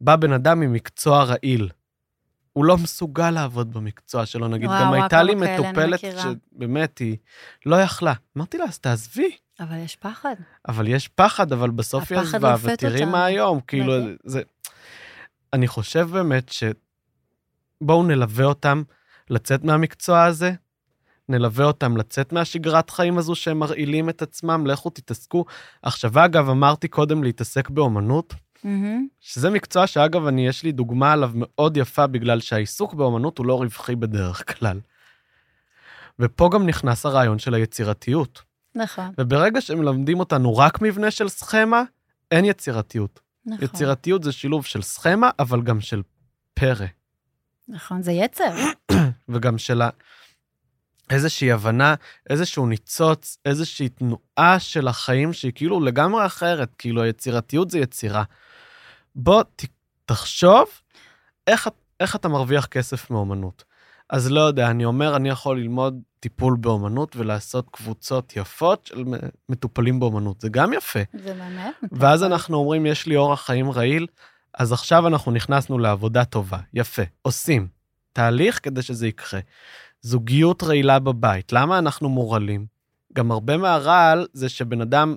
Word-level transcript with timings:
בא 0.00 0.16
בן 0.16 0.32
אדם 0.32 0.60
ממקצוע 0.60 1.24
רעיל. 1.24 1.68
הוא 2.52 2.64
לא 2.64 2.76
מסוגל 2.76 3.30
לעבוד 3.30 3.72
במקצוע 3.72 4.26
שלו, 4.26 4.48
נגיד, 4.48 4.68
וואו, 4.68 4.80
גם 4.80 4.88
וואו, 4.88 5.02
הייתה 5.02 5.22
לי 5.22 5.34
מטופלת. 5.34 6.00
שבאמת 6.00 6.98
היא 6.98 7.16
לא 7.66 7.76
יכלה. 7.76 8.12
אמרתי 8.36 8.58
לה, 8.58 8.64
אז 8.64 8.78
תעזבי. 8.78 9.36
אבל 9.60 9.76
יש 9.76 9.96
פחד. 9.96 10.34
אבל 10.68 10.88
יש 10.88 11.08
פחד, 11.08 11.52
אבל 11.52 11.70
בסוף 11.70 12.12
היא 12.12 12.18
עזבה, 12.18 12.56
ותראי. 12.62 13.04
מה 13.04 13.24
היום, 13.24 13.60
כאילו. 13.60 13.92
זה... 14.24 14.42
אני 15.52 15.68
חושב 15.68 16.08
באמת 16.12 16.48
ש... 16.48 16.64
בואו 17.80 18.02
נלווה 18.02 18.44
אותם 18.44 18.82
לצאת 19.30 19.64
מהמקצוע 19.64 20.24
הזה, 20.24 20.52
נלווה 21.28 21.64
אותם 21.64 21.96
לצאת 21.96 22.32
מהשגרת 22.32 22.90
חיים 22.90 23.18
הזו 23.18 23.34
שהם 23.34 23.58
מרעילים 23.58 24.08
את 24.08 24.22
עצמם, 24.22 24.66
לכו 24.66 24.90
תתעסקו. 24.90 25.44
עכשיו, 25.82 26.24
אגב, 26.24 26.48
אמרתי 26.48 26.88
קודם 26.88 27.24
להתעסק 27.24 27.70
באומנות, 27.70 28.34
מהמם, 28.64 29.06
שזה 29.20 29.50
מקצוע 29.50 29.86
שאגב, 29.86 30.26
אני, 30.26 30.48
יש 30.48 30.62
לי 30.62 30.72
דוגמה 30.72 31.12
עליו 31.12 31.30
מאוד 31.34 31.76
יפה, 31.76 32.06
בגלל 32.06 32.40
שהעיסוק 32.40 32.94
באומנות 32.94 33.38
הוא 33.38 33.46
לא 33.46 33.62
רווחי 33.62 33.96
בדרך 33.96 34.58
כלל. 34.58 34.80
ופה 36.18 36.50
גם 36.52 36.66
נכנס 36.66 37.06
הרעיון 37.06 37.38
של 37.38 37.54
היצירתיות. 37.54 38.42
נכון, 38.74 39.10
וברגע 39.18 39.60
שמלמדים 39.60 40.20
אותנו 40.20 40.56
רק 40.56 40.82
מבנה 40.82 41.10
של 41.10 41.28
סכמה, 41.28 41.82
אין 42.30 42.44
יצירתיות. 42.44 43.20
נכון. 43.46 43.64
יצירתיות 43.64 44.22
זה 44.22 44.32
שילוב 44.32 44.64
של 44.64 44.82
סכמה, 44.82 45.30
אבל 45.38 45.62
גם 45.62 45.80
של 45.80 46.02
פרא, 46.54 46.86
נכון, 47.68 48.02
זה 48.02 48.12
יצר. 48.12 48.54
וגם 49.28 49.58
של. 49.58 49.82
איזושהי 51.10 51.52
הבנה, 51.52 51.94
איזשהו 52.30 52.66
ניצוץ, 52.66 53.38
איזושהי 53.44 53.88
תנועה 53.88 54.58
של 54.58 54.88
החיים 54.88 55.32
שהיא 55.32 55.52
כאילו 55.54 55.80
לגמרי 55.80 56.26
אחרת, 56.26 56.74
כאילו 56.78 57.02
היצירתיות 57.02 57.70
זה 57.70 57.78
יצירה. 57.78 58.22
בוא 59.14 59.42
ת, 59.42 59.64
תחשוב 60.04 60.64
איך, 61.46 61.68
איך 62.00 62.16
אתה 62.16 62.28
מרוויח 62.28 62.66
כסף 62.66 63.10
מאומנות. 63.10 63.64
אז 64.10 64.30
לא 64.30 64.40
יודע, 64.40 64.70
אני 64.70 64.84
אומר, 64.84 65.16
אני 65.16 65.28
יכול 65.28 65.58
ללמוד 65.58 66.00
טיפול 66.20 66.56
באומנות 66.60 67.16
ולעשות 67.16 67.68
קבוצות 67.70 68.36
יפות 68.36 68.86
של 68.86 69.04
מטופלים 69.48 70.00
באומנות, 70.00 70.40
זה 70.40 70.48
גם 70.48 70.72
יפה. 70.72 71.00
זה 71.12 71.34
באמת. 71.34 71.74
ואז 71.92 72.24
אנחנו 72.24 72.56
אומרים, 72.56 72.86
יש 72.86 73.06
לי 73.06 73.16
אורח 73.16 73.46
חיים 73.46 73.70
רעיל, 73.70 74.06
אז 74.56 74.72
עכשיו 74.72 75.06
אנחנו 75.06 75.32
נכנסנו 75.32 75.78
לעבודה 75.78 76.24
טובה, 76.24 76.58
יפה, 76.74 77.02
עושים. 77.22 77.68
תהליך 78.12 78.60
כדי 78.62 78.82
שזה 78.82 79.06
יקרה. 79.06 79.40
זוגיות 80.00 80.62
רעילה 80.62 80.98
בבית, 80.98 81.52
למה 81.52 81.78
אנחנו 81.78 82.08
מורעלים? 82.08 82.66
גם 83.12 83.30
הרבה 83.30 83.56
מהרעל 83.56 84.26
זה 84.32 84.48
שבן 84.48 84.80
אדם, 84.80 85.14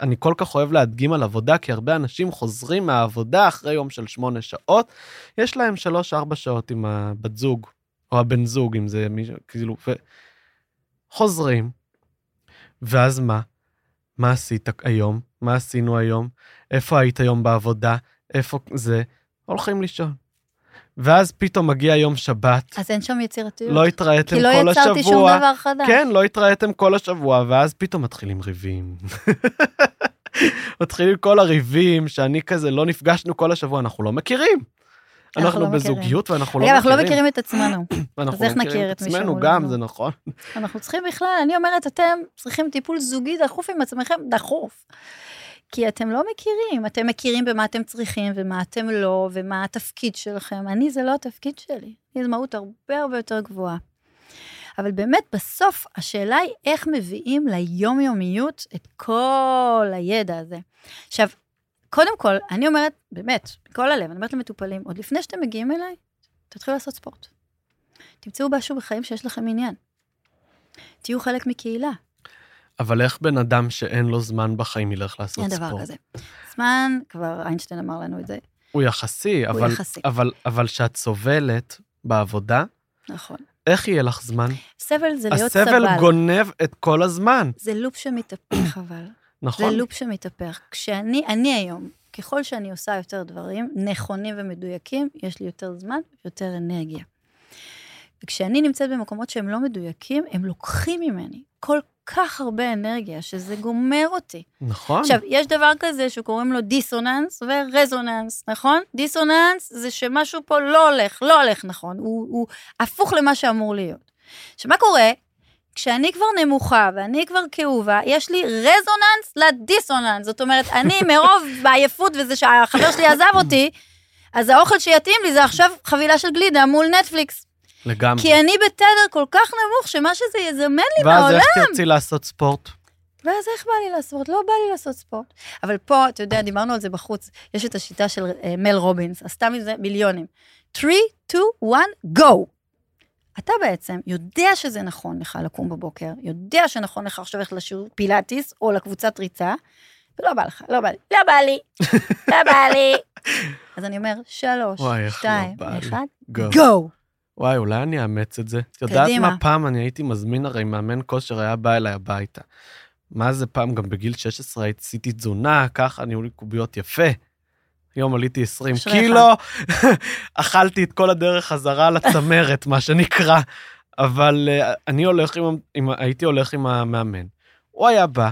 אני 0.00 0.16
כל 0.18 0.34
כך 0.36 0.54
אוהב 0.54 0.72
להדגים 0.72 1.12
על 1.12 1.22
עבודה, 1.22 1.58
כי 1.58 1.72
הרבה 1.72 1.96
אנשים 1.96 2.32
חוזרים 2.32 2.86
מהעבודה 2.86 3.48
אחרי 3.48 3.74
יום 3.74 3.90
של 3.90 4.06
שמונה 4.06 4.42
שעות, 4.42 4.92
יש 5.38 5.56
להם 5.56 5.76
שלוש-ארבע 5.76 6.36
שעות 6.36 6.70
עם 6.70 6.84
הבת 6.84 7.36
זוג, 7.36 7.66
או 8.12 8.18
הבן 8.18 8.44
זוג, 8.44 8.76
אם 8.76 8.88
זה 8.88 9.08
מישהו, 9.08 9.34
כאילו, 9.48 9.76
ו... 9.88 9.92
חוזרים, 11.10 11.70
ואז 12.82 13.20
מה? 13.20 13.40
מה 14.18 14.30
עשית 14.30 14.68
היום? 14.84 15.20
מה 15.40 15.54
עשינו 15.54 15.98
היום? 15.98 16.28
איפה 16.70 17.00
היית 17.00 17.20
היום 17.20 17.42
בעבודה? 17.42 17.96
איפה 18.34 18.58
זה? 18.74 19.02
הולכים 19.46 19.82
לישון. 19.82 20.12
ואז 20.96 21.32
פתאום 21.32 21.66
מגיע 21.66 21.96
יום 21.96 22.16
שבת. 22.16 22.78
אז 22.78 22.90
אין 22.90 23.02
שם 23.02 23.20
יצירתיות. 23.20 23.72
לא 23.72 23.84
התראיתם 23.84 24.36
כל 24.36 24.46
השבוע. 24.46 24.60
כי 24.60 24.64
לא 24.64 24.70
יצרתי 24.70 25.02
שום 25.02 25.28
דבר 25.38 25.54
חדש. 25.54 25.86
כן, 25.86 26.08
לא 26.12 26.24
התראיתם 26.24 26.72
כל 26.72 26.94
השבוע, 26.94 27.44
ואז 27.48 27.74
פתאום 27.74 28.02
מתחילים 28.02 28.40
ריבים. 28.40 28.96
מתחילים 30.82 31.16
כל 31.16 31.38
הריבים, 31.38 32.08
שאני 32.08 32.42
כזה, 32.42 32.70
לא 32.70 32.86
נפגשנו 32.86 33.36
כל 33.36 33.52
השבוע, 33.52 33.80
אנחנו 33.80 34.04
לא 34.04 34.12
מכירים. 34.12 34.58
אנחנו, 35.36 35.60
לא 35.60 35.66
בזוגיות 35.66 36.30
ואנחנו 36.30 36.60
לא 36.60 36.66
מכירים. 36.66 36.76
אנחנו 36.76 36.90
לא 36.90 37.02
מכירים 37.02 37.26
את 37.26 37.38
עצמנו. 37.38 37.86
אז 38.32 38.42
איך 38.42 38.56
נכיר 38.56 38.92
את 38.92 39.02
עצמנו 39.02 39.40
גם, 39.40 39.68
זה 39.68 39.76
נכון. 39.76 40.12
אנחנו 40.56 40.80
צריכים 40.80 41.02
בכלל, 41.08 41.28
אני 41.42 41.56
אומרת, 41.56 41.86
אתם 41.86 42.18
צריכים 42.36 42.68
טיפול 42.72 42.98
זוגי 42.98 43.38
דחוף 43.44 43.70
עם 43.70 43.80
עצמכם, 43.80 44.14
דחוף. 44.30 44.86
כי 45.72 45.88
אתם 45.88 46.10
לא 46.10 46.22
מכירים, 46.32 46.86
אתם 46.86 47.06
מכירים 47.06 47.44
במה 47.44 47.64
אתם 47.64 47.84
צריכים 47.84 48.32
ומה 48.36 48.62
אתם 48.62 48.88
לא, 48.88 49.28
ומה 49.32 49.64
התפקיד 49.64 50.16
שלכם. 50.16 50.68
אני, 50.68 50.90
זה 50.90 51.02
לא 51.02 51.14
התפקיד 51.14 51.58
שלי. 51.58 51.94
לי 52.16 52.22
זו 52.22 52.28
מהות 52.28 52.54
הרבה 52.54 53.00
הרבה 53.00 53.16
יותר 53.16 53.40
גבוהה. 53.40 53.76
אבל 54.78 54.90
באמת, 54.90 55.24
בסוף, 55.32 55.86
השאלה 55.96 56.36
היא 56.36 56.52
איך 56.64 56.86
מביאים 56.86 57.48
ליומיומיות 57.48 58.66
את 58.74 58.88
כל 58.96 59.90
הידע 59.94 60.38
הזה. 60.38 60.58
עכשיו, 61.08 61.28
קודם 61.90 62.18
כל, 62.18 62.36
אני 62.50 62.66
אומרת, 62.66 62.92
באמת, 63.12 63.50
מכל 63.70 63.92
הלב, 63.92 64.04
אני 64.04 64.16
אומרת 64.16 64.32
למטופלים, 64.32 64.82
עוד 64.84 64.98
לפני 64.98 65.22
שאתם 65.22 65.40
מגיעים 65.40 65.72
אליי, 65.72 65.96
תתחילו 66.48 66.74
לעשות 66.74 66.94
ספורט. 66.94 67.26
תמצאו 68.20 68.46
משהו 68.50 68.76
בחיים 68.76 69.02
שיש 69.04 69.26
לכם 69.26 69.48
עניין. 69.48 69.74
תהיו 71.02 71.20
חלק 71.20 71.46
מקהילה. 71.46 71.90
אבל 72.80 73.02
איך 73.02 73.18
בן 73.20 73.38
אדם 73.38 73.70
שאין 73.70 74.06
לו 74.06 74.20
זמן 74.20 74.56
בחיים 74.56 74.92
ילך 74.92 75.16
לעשות 75.20 75.44
ספורט? 75.44 75.52
אין 75.52 75.70
דבר 75.70 75.82
כזה. 75.82 75.94
זמן, 76.54 76.92
כבר 77.08 77.42
איינשטיין 77.46 77.80
אמר 77.80 78.00
לנו 78.00 78.20
את 78.20 78.26
זה. 78.26 78.38
הוא 78.72 78.82
יחסי, 78.82 79.46
הוא 79.46 79.50
אבל, 79.50 79.72
יחסי. 79.72 80.00
אבל, 80.04 80.30
אבל 80.46 80.66
שאת 80.66 80.96
סובלת 80.96 81.80
בעבודה, 82.04 82.64
נכון. 83.08 83.36
איך 83.66 83.88
יהיה 83.88 84.02
לך 84.02 84.22
זמן? 84.22 84.50
סבל 84.78 85.16
זה 85.16 85.28
להיות 85.28 85.52
סבל. 85.52 85.62
הסבל 85.62 85.98
גונב 85.98 86.46
את 86.64 86.74
כל 86.74 87.02
הזמן. 87.02 87.50
זה 87.56 87.74
לופ 87.74 87.96
שמתהפך 87.96 88.78
אבל. 88.78 89.04
נכון. 89.42 89.70
זה 89.70 89.76
לופ 89.76 89.92
שמתהפך. 89.92 90.60
כשאני, 90.70 91.26
אני 91.28 91.54
היום, 91.54 91.88
ככל 92.12 92.42
שאני 92.42 92.70
עושה 92.70 92.96
יותר 92.96 93.22
דברים 93.22 93.70
נכונים 93.76 94.34
ומדויקים, 94.38 95.08
יש 95.22 95.40
לי 95.40 95.46
יותר 95.46 95.78
זמן 95.78 96.00
ויותר 96.24 96.56
אנרגיה. 96.56 97.04
וכשאני 98.24 98.62
נמצאת 98.62 98.90
במקומות 98.90 99.30
שהם 99.30 99.48
לא 99.48 99.60
מדויקים, 99.60 100.24
הם 100.30 100.44
לוקחים 100.44 101.00
ממני 101.00 101.42
כל 101.60 101.78
כך 102.06 102.40
הרבה 102.40 102.72
אנרגיה, 102.72 103.22
שזה 103.22 103.56
גומר 103.56 104.06
אותי. 104.10 104.42
נכון. 104.60 105.00
עכשיו, 105.00 105.18
יש 105.26 105.46
דבר 105.46 105.72
כזה 105.80 106.10
שקוראים 106.10 106.52
לו 106.52 106.60
דיסוננס 106.60 107.42
ורזוננס, 107.42 108.44
נכון? 108.48 108.82
דיסוננס 108.94 109.72
זה 109.72 109.90
שמשהו 109.90 110.40
פה 110.46 110.58
לא 110.58 110.90
הולך, 110.90 111.18
לא 111.22 111.42
הולך 111.42 111.64
נכון, 111.64 111.98
הוא, 111.98 112.26
הוא 112.30 112.46
הפוך 112.80 113.12
למה 113.12 113.34
שאמור 113.34 113.74
להיות. 113.74 114.10
עכשיו, 114.54 114.68
מה 114.68 114.76
קורה? 114.76 115.10
כשאני 115.74 116.12
כבר 116.12 116.26
נמוכה 116.44 116.90
ואני 116.96 117.26
כבר 117.26 117.42
כאובה, 117.52 118.00
יש 118.04 118.30
לי 118.30 118.44
רזוננס 118.44 119.32
לדיסוננס. 119.36 120.26
זאת 120.26 120.40
אומרת, 120.40 120.66
אני 120.72 121.00
מרוב 121.08 121.42
בעייפות 121.62 122.12
וזה 122.16 122.36
שהחבר 122.36 122.92
שלי 122.92 123.06
עזב 123.06 123.34
אותי, 123.34 123.70
אז 124.32 124.48
האוכל 124.48 124.78
שיתאים 124.78 125.20
לי 125.24 125.32
זה 125.32 125.44
עכשיו 125.44 125.70
חבילה 125.84 126.18
של 126.18 126.30
גלידה 126.30 126.66
מול 126.66 126.86
נטפליקס. 126.86 127.46
לגמרי. 127.86 128.22
כי 128.22 128.40
אני 128.40 128.52
בתדר 128.66 128.84
כל 129.10 129.24
כך 129.30 129.50
נמוך, 129.50 129.88
שמה 129.88 130.14
שזה 130.14 130.38
יזמן 130.38 130.66
לי 130.98 131.04
ואז 131.04 131.06
מהעולם. 131.06 131.34
ואז 131.34 131.42
איך 131.56 131.66
תרצי 131.66 131.84
לעשות 131.84 132.24
ספורט? 132.24 132.68
ואז 133.24 133.44
איך 133.54 133.66
בא 133.66 133.72
לי 133.84 133.90
לעשות? 133.90 134.28
לא 134.28 134.40
בא 134.46 134.52
לי 134.64 134.70
לעשות 134.70 134.96
ספורט. 134.96 135.34
אבל 135.62 135.78
פה, 135.78 136.08
אתה 136.08 136.22
יודע, 136.22 136.42
דיברנו 136.42 136.74
על 136.74 136.80
זה 136.80 136.90
בחוץ, 136.90 137.30
יש 137.54 137.64
את 137.64 137.74
השיטה 137.74 138.08
של 138.08 138.26
uh, 138.26 138.46
מל 138.58 138.74
רובינס, 138.74 139.22
עשתה 139.22 139.50
מזה 139.50 139.74
מיליונים. 139.78 140.26
3, 140.76 140.94
2, 141.28 141.42
1, 141.72 141.80
go. 142.18 142.46
אתה 143.38 143.52
בעצם 143.60 144.00
יודע 144.06 144.48
שזה 144.54 144.82
נכון 144.82 145.20
לך 145.20 145.38
לקום 145.44 145.68
בבוקר, 145.68 146.12
יודע 146.22 146.68
שנכון 146.68 147.04
לך 147.04 147.18
עכשיו 147.18 147.38
ללכת 147.38 147.52
לשיעור 147.52 147.88
פילאטיס 147.94 148.54
או 148.62 148.72
לקבוצת 148.72 149.18
ריצה, 149.18 149.54
ולא 150.18 150.34
בא 150.34 150.44
לך, 150.44 150.62
לא 150.68 150.80
בא 150.80 150.88
לי, 150.88 150.96
לא 151.10 151.18
בא 151.26 151.32
לי, 151.32 151.58
לא 152.28 152.36
בא 152.44 152.68
לי. 152.72 152.94
אז 153.76 153.84
אני 153.84 153.96
אומר, 153.98 154.14
שלוש, 154.26 154.80
וואי, 154.80 155.10
שתיים, 155.10 155.56
לא 155.60 155.78
אחד, 155.78 156.04
go. 156.32 156.99
וואי, 157.40 157.56
אולי 157.56 157.82
אני 157.82 158.02
אאמץ 158.02 158.38
את 158.38 158.48
זה. 158.48 158.60
את 158.76 158.82
יודעת 158.82 159.10
מה 159.20 159.36
פעם 159.40 159.66
אני 159.66 159.80
הייתי 159.80 160.02
מזמין, 160.02 160.46
הרי 160.46 160.64
מאמן 160.64 161.00
כושר 161.06 161.40
היה 161.40 161.56
בא 161.56 161.76
אליי 161.76 161.92
הביתה. 161.92 162.40
מה 163.10 163.32
זה 163.32 163.46
פעם, 163.46 163.74
גם 163.74 163.88
בגיל 163.88 164.14
16 164.14 164.70
עשיתי 164.78 165.12
תזונה, 165.12 165.68
ככה 165.68 166.04
נהיו 166.04 166.22
לי 166.22 166.30
קוביות 166.30 166.76
יפה. 166.76 167.08
היום 167.94 168.14
עליתי 168.14 168.42
20 168.42 168.76
קילו, 168.90 169.28
אכלתי 170.34 170.84
את 170.84 170.92
כל 170.92 171.10
הדרך 171.10 171.46
חזרה 171.46 171.90
לצמרת, 171.90 172.66
מה 172.66 172.80
שנקרא. 172.80 173.40
אבל 173.98 174.48
uh, 174.48 174.74
אני 174.88 175.04
הולך 175.04 175.36
עם, 175.36 175.44
עם, 175.74 175.90
הייתי 175.90 176.24
הולך 176.24 176.54
עם 176.54 176.66
המאמן. 176.66 177.26
הוא 177.70 177.88
היה 177.88 178.06
בא. 178.06 178.30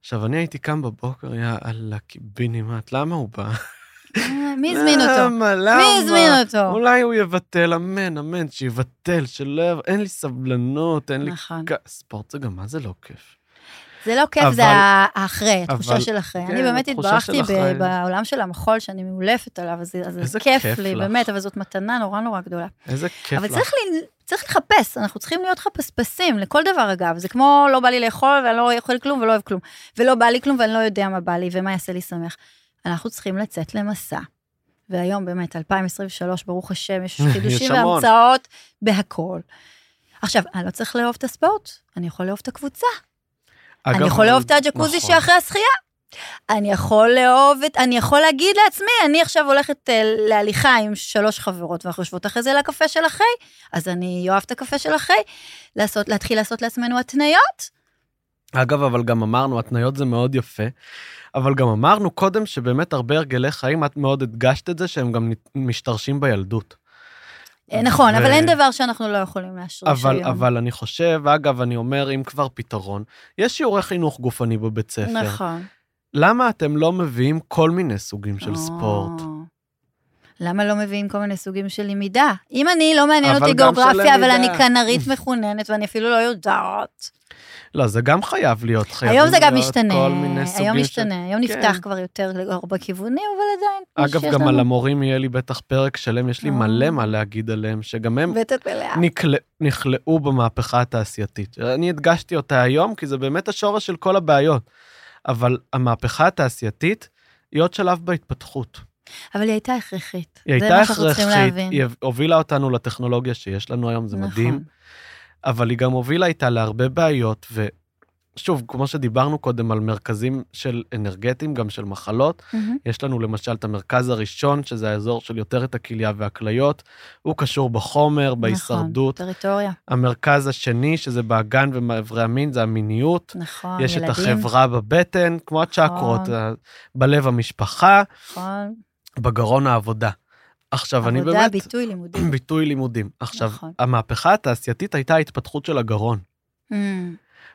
עכשיו, 0.00 0.26
אני 0.26 0.36
הייתי 0.36 0.58
קם 0.58 0.82
בבוקר, 0.82 1.34
יא 1.34 1.56
אללה, 1.64 1.98
קיבינימט, 1.98 2.92
למה 2.92 3.14
הוא 3.14 3.28
בא? 3.36 3.50
מי 4.56 4.76
הזמין 4.76 5.00
אותו? 5.00 5.12
למה, 5.24 5.54
למה? 5.54 5.76
מי 5.76 5.98
הזמין 6.02 6.32
אותו? 6.40 6.66
אולי 6.70 7.00
הוא 7.00 7.14
יבטל, 7.14 7.74
אמן, 7.74 8.18
אמן, 8.18 8.48
שיבטל, 8.50 9.26
שלא... 9.26 9.80
אין 9.86 10.00
לי 10.00 10.08
סבלנות, 10.08 11.10
אין 11.10 11.22
לי... 11.22 11.30
נכון. 11.30 11.64
ספורט 11.86 12.30
זה 12.30 12.38
גם, 12.38 12.56
מה 12.56 12.66
זה 12.66 12.80
לא 12.80 12.94
כיף? 13.02 13.36
זה 14.04 14.14
לא 14.14 14.24
כיף, 14.30 14.42
אבל, 14.42 14.54
זה 14.54 14.62
האחרי, 14.66 15.64
התחושה 15.68 15.92
אבל, 15.92 16.00
של 16.00 16.18
אחרי. 16.18 16.42
כן, 16.46 16.52
אני 16.52 16.62
באמת 16.62 16.88
התברכתי 16.88 17.40
אחרי. 17.40 17.74
בעולם 17.74 18.24
של 18.24 18.40
המחול, 18.40 18.78
שאני 18.80 19.02
מאולפת 19.02 19.58
עליו, 19.58 19.78
אז 19.80 19.92
זה- 19.92 20.02
אז 20.22 20.36
כיף 20.40 20.62
כיף 20.62 20.78
לי, 20.78 20.94
לך. 20.94 21.02
באמת, 21.02 21.28
אבל 21.28 21.40
זאת 21.40 21.56
מתנה 21.56 21.98
נורא 21.98 22.20
נורא 22.20 22.40
גדולה. 22.40 22.66
איזה 22.88 23.08
כיף 23.08 23.38
אבל 23.38 23.46
לך. 23.46 23.52
צריך, 23.54 23.72
לי, 23.92 24.00
צריך 24.24 24.44
לחפש, 24.44 24.98
אנחנו 24.98 25.20
צריכים 25.20 25.42
להיות 25.42 25.58
חפשפשים 25.58 26.38
לכל 26.38 26.62
דבר 26.72 26.92
אגב, 26.92 27.18
זה 27.18 27.28
כמו 27.28 27.66
לא 27.72 27.80
בא 27.80 27.88
לי 27.88 28.00
לאכול 28.00 28.42
ואני 28.44 28.56
לא 28.56 28.72
אוכל 28.76 28.98
כלום 28.98 29.20
ולא 29.22 29.30
אוהב 29.32 29.42
כלום, 29.42 29.60
ולא 29.98 30.14
בא 30.14 30.26
לי 30.26 30.40
כלום 30.40 30.56
ואני 30.60 30.72
לא 30.72 30.78
יודע 30.78 31.08
מה 31.08 31.20
בא 31.20 31.32
לי 31.36 31.48
ומה 31.52 31.72
יעשה 31.72 31.92
לי 31.92 32.00
שמח. 32.00 32.36
אנחנו 32.86 33.10
צריכים 33.10 33.38
לצאת 33.38 33.74
למסע. 33.74 34.20
והיום 34.88 35.24
באמת, 35.24 35.56
2023, 35.56 36.44
ברוך 36.44 36.70
השם, 36.70 37.04
יש 37.04 37.20
חידושים. 37.32 37.72
והמצאות 37.72 38.48
בהכל. 38.82 39.40
עכשיו, 40.22 40.42
אני 40.54 40.66
לא 40.66 40.70
צריך 40.70 40.96
לאהוב 40.96 41.14
את 41.18 41.24
הספורט, 41.24 41.70
אני 41.96 42.06
יכול 42.06 42.26
לאהוב 42.26 42.38
את 42.42 42.48
הקבוצה. 42.48 42.86
אגב, 43.82 43.96
אני 43.96 44.06
יכול 44.06 44.26
לאהוב 44.26 44.42
את 44.46 44.50
הג'קוזי 44.50 44.96
נכון. 44.96 45.10
שאחרי 45.10 45.34
השחייה. 45.34 45.64
אני 46.50 46.72
יכול 46.72 47.08
לאהוב 47.14 47.62
את, 47.66 47.76
אני 47.76 47.96
יכול 47.96 48.20
להגיד 48.20 48.56
לעצמי, 48.64 48.92
אני 49.04 49.22
עכשיו 49.22 49.46
הולכת 49.46 49.90
אה, 49.90 50.02
להליכה 50.28 50.76
עם 50.76 50.94
שלוש 50.94 51.38
חברות, 51.38 51.84
ואנחנו 51.84 52.00
יושבות 52.00 52.26
אחרי 52.26 52.42
זה 52.42 52.54
לקפה 52.54 52.88
של 52.88 53.06
אחרי, 53.06 53.26
אז 53.72 53.88
אני 53.88 54.26
אוהב 54.28 54.42
את 54.46 54.50
הקפה 54.50 54.78
של 54.78 54.96
אחרי, 54.96 55.16
לעשות, 55.76 56.08
להתחיל 56.08 56.38
לעשות 56.38 56.62
לעצמנו 56.62 56.98
התניות. 56.98 57.70
אגב, 58.52 58.82
אבל 58.82 59.02
גם 59.02 59.22
אמרנו, 59.22 59.58
התניות 59.58 59.96
זה 59.96 60.04
מאוד 60.04 60.34
יפה, 60.34 60.62
אבל 61.36 61.54
גם 61.54 61.68
אמרנו 61.68 62.10
קודם 62.10 62.46
שבאמת 62.46 62.92
הרבה 62.92 63.16
הרגלי 63.16 63.50
חיים, 63.50 63.84
את 63.84 63.96
מאוד 63.96 64.22
הדגשת 64.22 64.70
את 64.70 64.78
זה, 64.78 64.88
שהם 64.88 65.12
גם 65.12 65.32
משתרשים 65.54 66.20
בילדות. 66.20 66.76
אה, 67.72 67.82
נכון, 67.82 68.14
ו- 68.14 68.18
אבל 68.18 68.26
אין 68.26 68.46
דבר 68.46 68.70
שאנחנו 68.70 69.08
לא 69.08 69.16
יכולים 69.16 69.56
להשריש 69.56 69.92
אבל, 69.92 70.16
היום. 70.16 70.26
אבל 70.26 70.56
אני 70.56 70.70
חושב, 70.70 71.22
אגב, 71.34 71.60
אני 71.60 71.76
אומר, 71.76 72.14
אם 72.14 72.22
כבר 72.22 72.48
פתרון, 72.54 73.04
יש 73.38 73.56
שיעורי 73.56 73.82
חינוך 73.82 74.20
גופני 74.20 74.58
בבית 74.58 74.90
ספר. 74.90 75.22
נכון. 75.22 75.62
למה 76.14 76.48
אתם 76.48 76.76
לא 76.76 76.92
מביאים 76.92 77.40
כל 77.48 77.70
מיני 77.70 77.98
סוגים 77.98 78.38
של 78.38 78.50
או. 78.50 78.56
ספורט? 78.56 79.22
למה 80.40 80.64
לא 80.64 80.74
מביאים 80.74 81.08
כל 81.08 81.18
מיני 81.18 81.36
סוגים 81.36 81.68
של 81.68 81.82
למידה? 81.82 82.32
אם 82.52 82.68
אני, 82.68 82.94
לא 82.96 83.06
מעניין 83.06 83.36
אותי 83.36 83.54
גיאוגרפיה, 83.54 84.14
אבל. 84.14 84.30
אני 84.30 84.48
כנרית 84.58 85.06
מחוננת, 85.06 85.70
ואני 85.70 85.84
אפילו 85.84 86.10
לא 86.10 86.16
יודעת. 86.16 87.10
לא, 87.74 87.86
זה 87.86 88.00
גם 88.00 88.22
חייב 88.22 88.64
להיות, 88.64 88.86
חייבים 88.90 89.18
היום 89.18 89.30
זה 89.30 89.36
גם 89.40 89.54
משתנה, 89.54 89.94
היום 90.58 90.76
משתנה, 90.76 91.24
היום 91.24 91.46
כן. 91.46 91.58
נפתח 91.58 91.78
כבר 91.82 91.98
יותר 91.98 92.32
לארבע 92.34 92.78
כיוונים, 92.78 93.24
אבל 93.36 93.44
עדיין. 93.58 94.10
אגב, 94.10 94.32
גם 94.34 94.40
לנו 94.40 94.48
על 94.48 94.60
המורים 94.60 95.02
יהיה 95.02 95.18
לי 95.18 95.28
בטח 95.28 95.60
פרק 95.60 95.96
שלם, 95.96 96.28
יש 96.28 96.42
לי 96.42 96.50
אה. 96.50 96.54
מלא 96.54 96.90
מה 96.90 97.06
להגיד 97.06 97.50
עליהם, 97.50 97.82
שגם 97.82 98.18
הם. 98.18 98.34
נקלע- 99.00 99.38
נכלאו 99.60 100.20
במהפכה 100.20 100.80
התעשייתית. 100.80 101.58
אני 101.58 101.90
הדגשתי 101.90 102.36
אותה 102.36 102.62
היום, 102.62 102.94
כי 102.94 103.06
זה 103.06 103.18
באמת 103.18 103.48
השורש 103.48 103.86
של 103.86 103.96
כל 103.96 104.16
הבעיות. 104.16 104.62
אבל 105.28 105.58
המהפכה 105.72 106.26
התעשייתית 106.26 107.08
היא 107.52 107.62
עוד 107.62 107.74
שלב 107.74 107.98
בהתפתחות. 108.04 108.80
אבל 109.34 109.42
היא 109.42 109.50
הייתה 109.50 109.74
הכרחית. 109.74 110.42
היא 110.46 110.54
הייתה 110.54 110.80
הכרחית. 110.80 111.54
היא 111.70 111.84
הובילה 112.02 112.38
אותנו 112.38 112.70
לטכנולוגיה 112.70 113.34
שיש 113.34 113.70
לנו 113.70 113.90
היום, 113.90 114.08
זה 114.08 114.16
נכון. 114.16 114.30
מדהים, 114.30 114.60
אבל 115.46 115.70
היא 115.70 115.78
גם 115.78 115.92
הובילה 115.92 116.26
איתה 116.26 116.50
להרבה 116.50 116.88
בעיות, 116.88 117.46
ושוב, 118.36 118.62
כמו 118.68 118.86
שדיברנו 118.86 119.38
קודם 119.38 119.72
על 119.72 119.80
מרכזים 119.80 120.42
של 120.52 120.82
אנרגטיים, 120.94 121.54
גם 121.54 121.70
של 121.70 121.84
מחלות, 121.84 122.42
מהמם. 122.52 122.76
יש 122.86 123.04
לנו 123.04 123.18
למשל 123.20 123.52
את 123.52 123.64
המרכז 123.64 124.08
הראשון, 124.08 124.64
שזה 124.64 124.90
האזור 124.90 125.20
של 125.20 125.38
יותר 125.38 125.64
את 125.64 125.74
הכליה 125.74 126.12
והכליות, 126.16 126.82
הוא 127.22 127.34
קשור 127.36 127.70
בחומר, 127.70 128.34
בהישרדות. 128.34 129.20
נכון, 129.20 129.32
טריטוריה, 129.32 129.72
המרכז 129.88 130.46
השני, 130.46 130.96
שזה 130.96 131.22
באגן 131.22 131.70
ומאיברי 131.72 132.22
המין, 132.22 132.52
זה 132.52 132.62
המיניות. 132.62 133.36
נכון, 133.38 133.80
יש 133.80 133.96
את 133.96 134.02
ילדים, 134.02 134.10
החברה 134.10 134.66
בבטן, 134.66 135.36
כמו 135.46 135.62
הצ'קרות, 135.62 136.20
נכון. 136.20 136.54
בלב 136.94 137.26
המשפחה, 137.26 138.02
נכון, 138.30 138.74
בגרון 139.18 139.66
העבודה. 139.66 140.10
עכשיו, 140.70 141.08
אני 141.08 141.20
עבודה, 141.20 141.38
באמת... 141.38 141.52
ביטוי, 141.52 141.86
לימודי. 141.86 142.18
ביטוי 142.30 142.66
לימודים. 142.66 143.10
עכשיו, 143.20 143.48
נכון. 143.48 143.72
המהפכה 143.78 144.34
התעשייתית 144.34 144.94
הייתה 144.94 145.14
ההתפתחות 145.14 145.64
של 145.64 145.78
הגרון, 145.78 146.18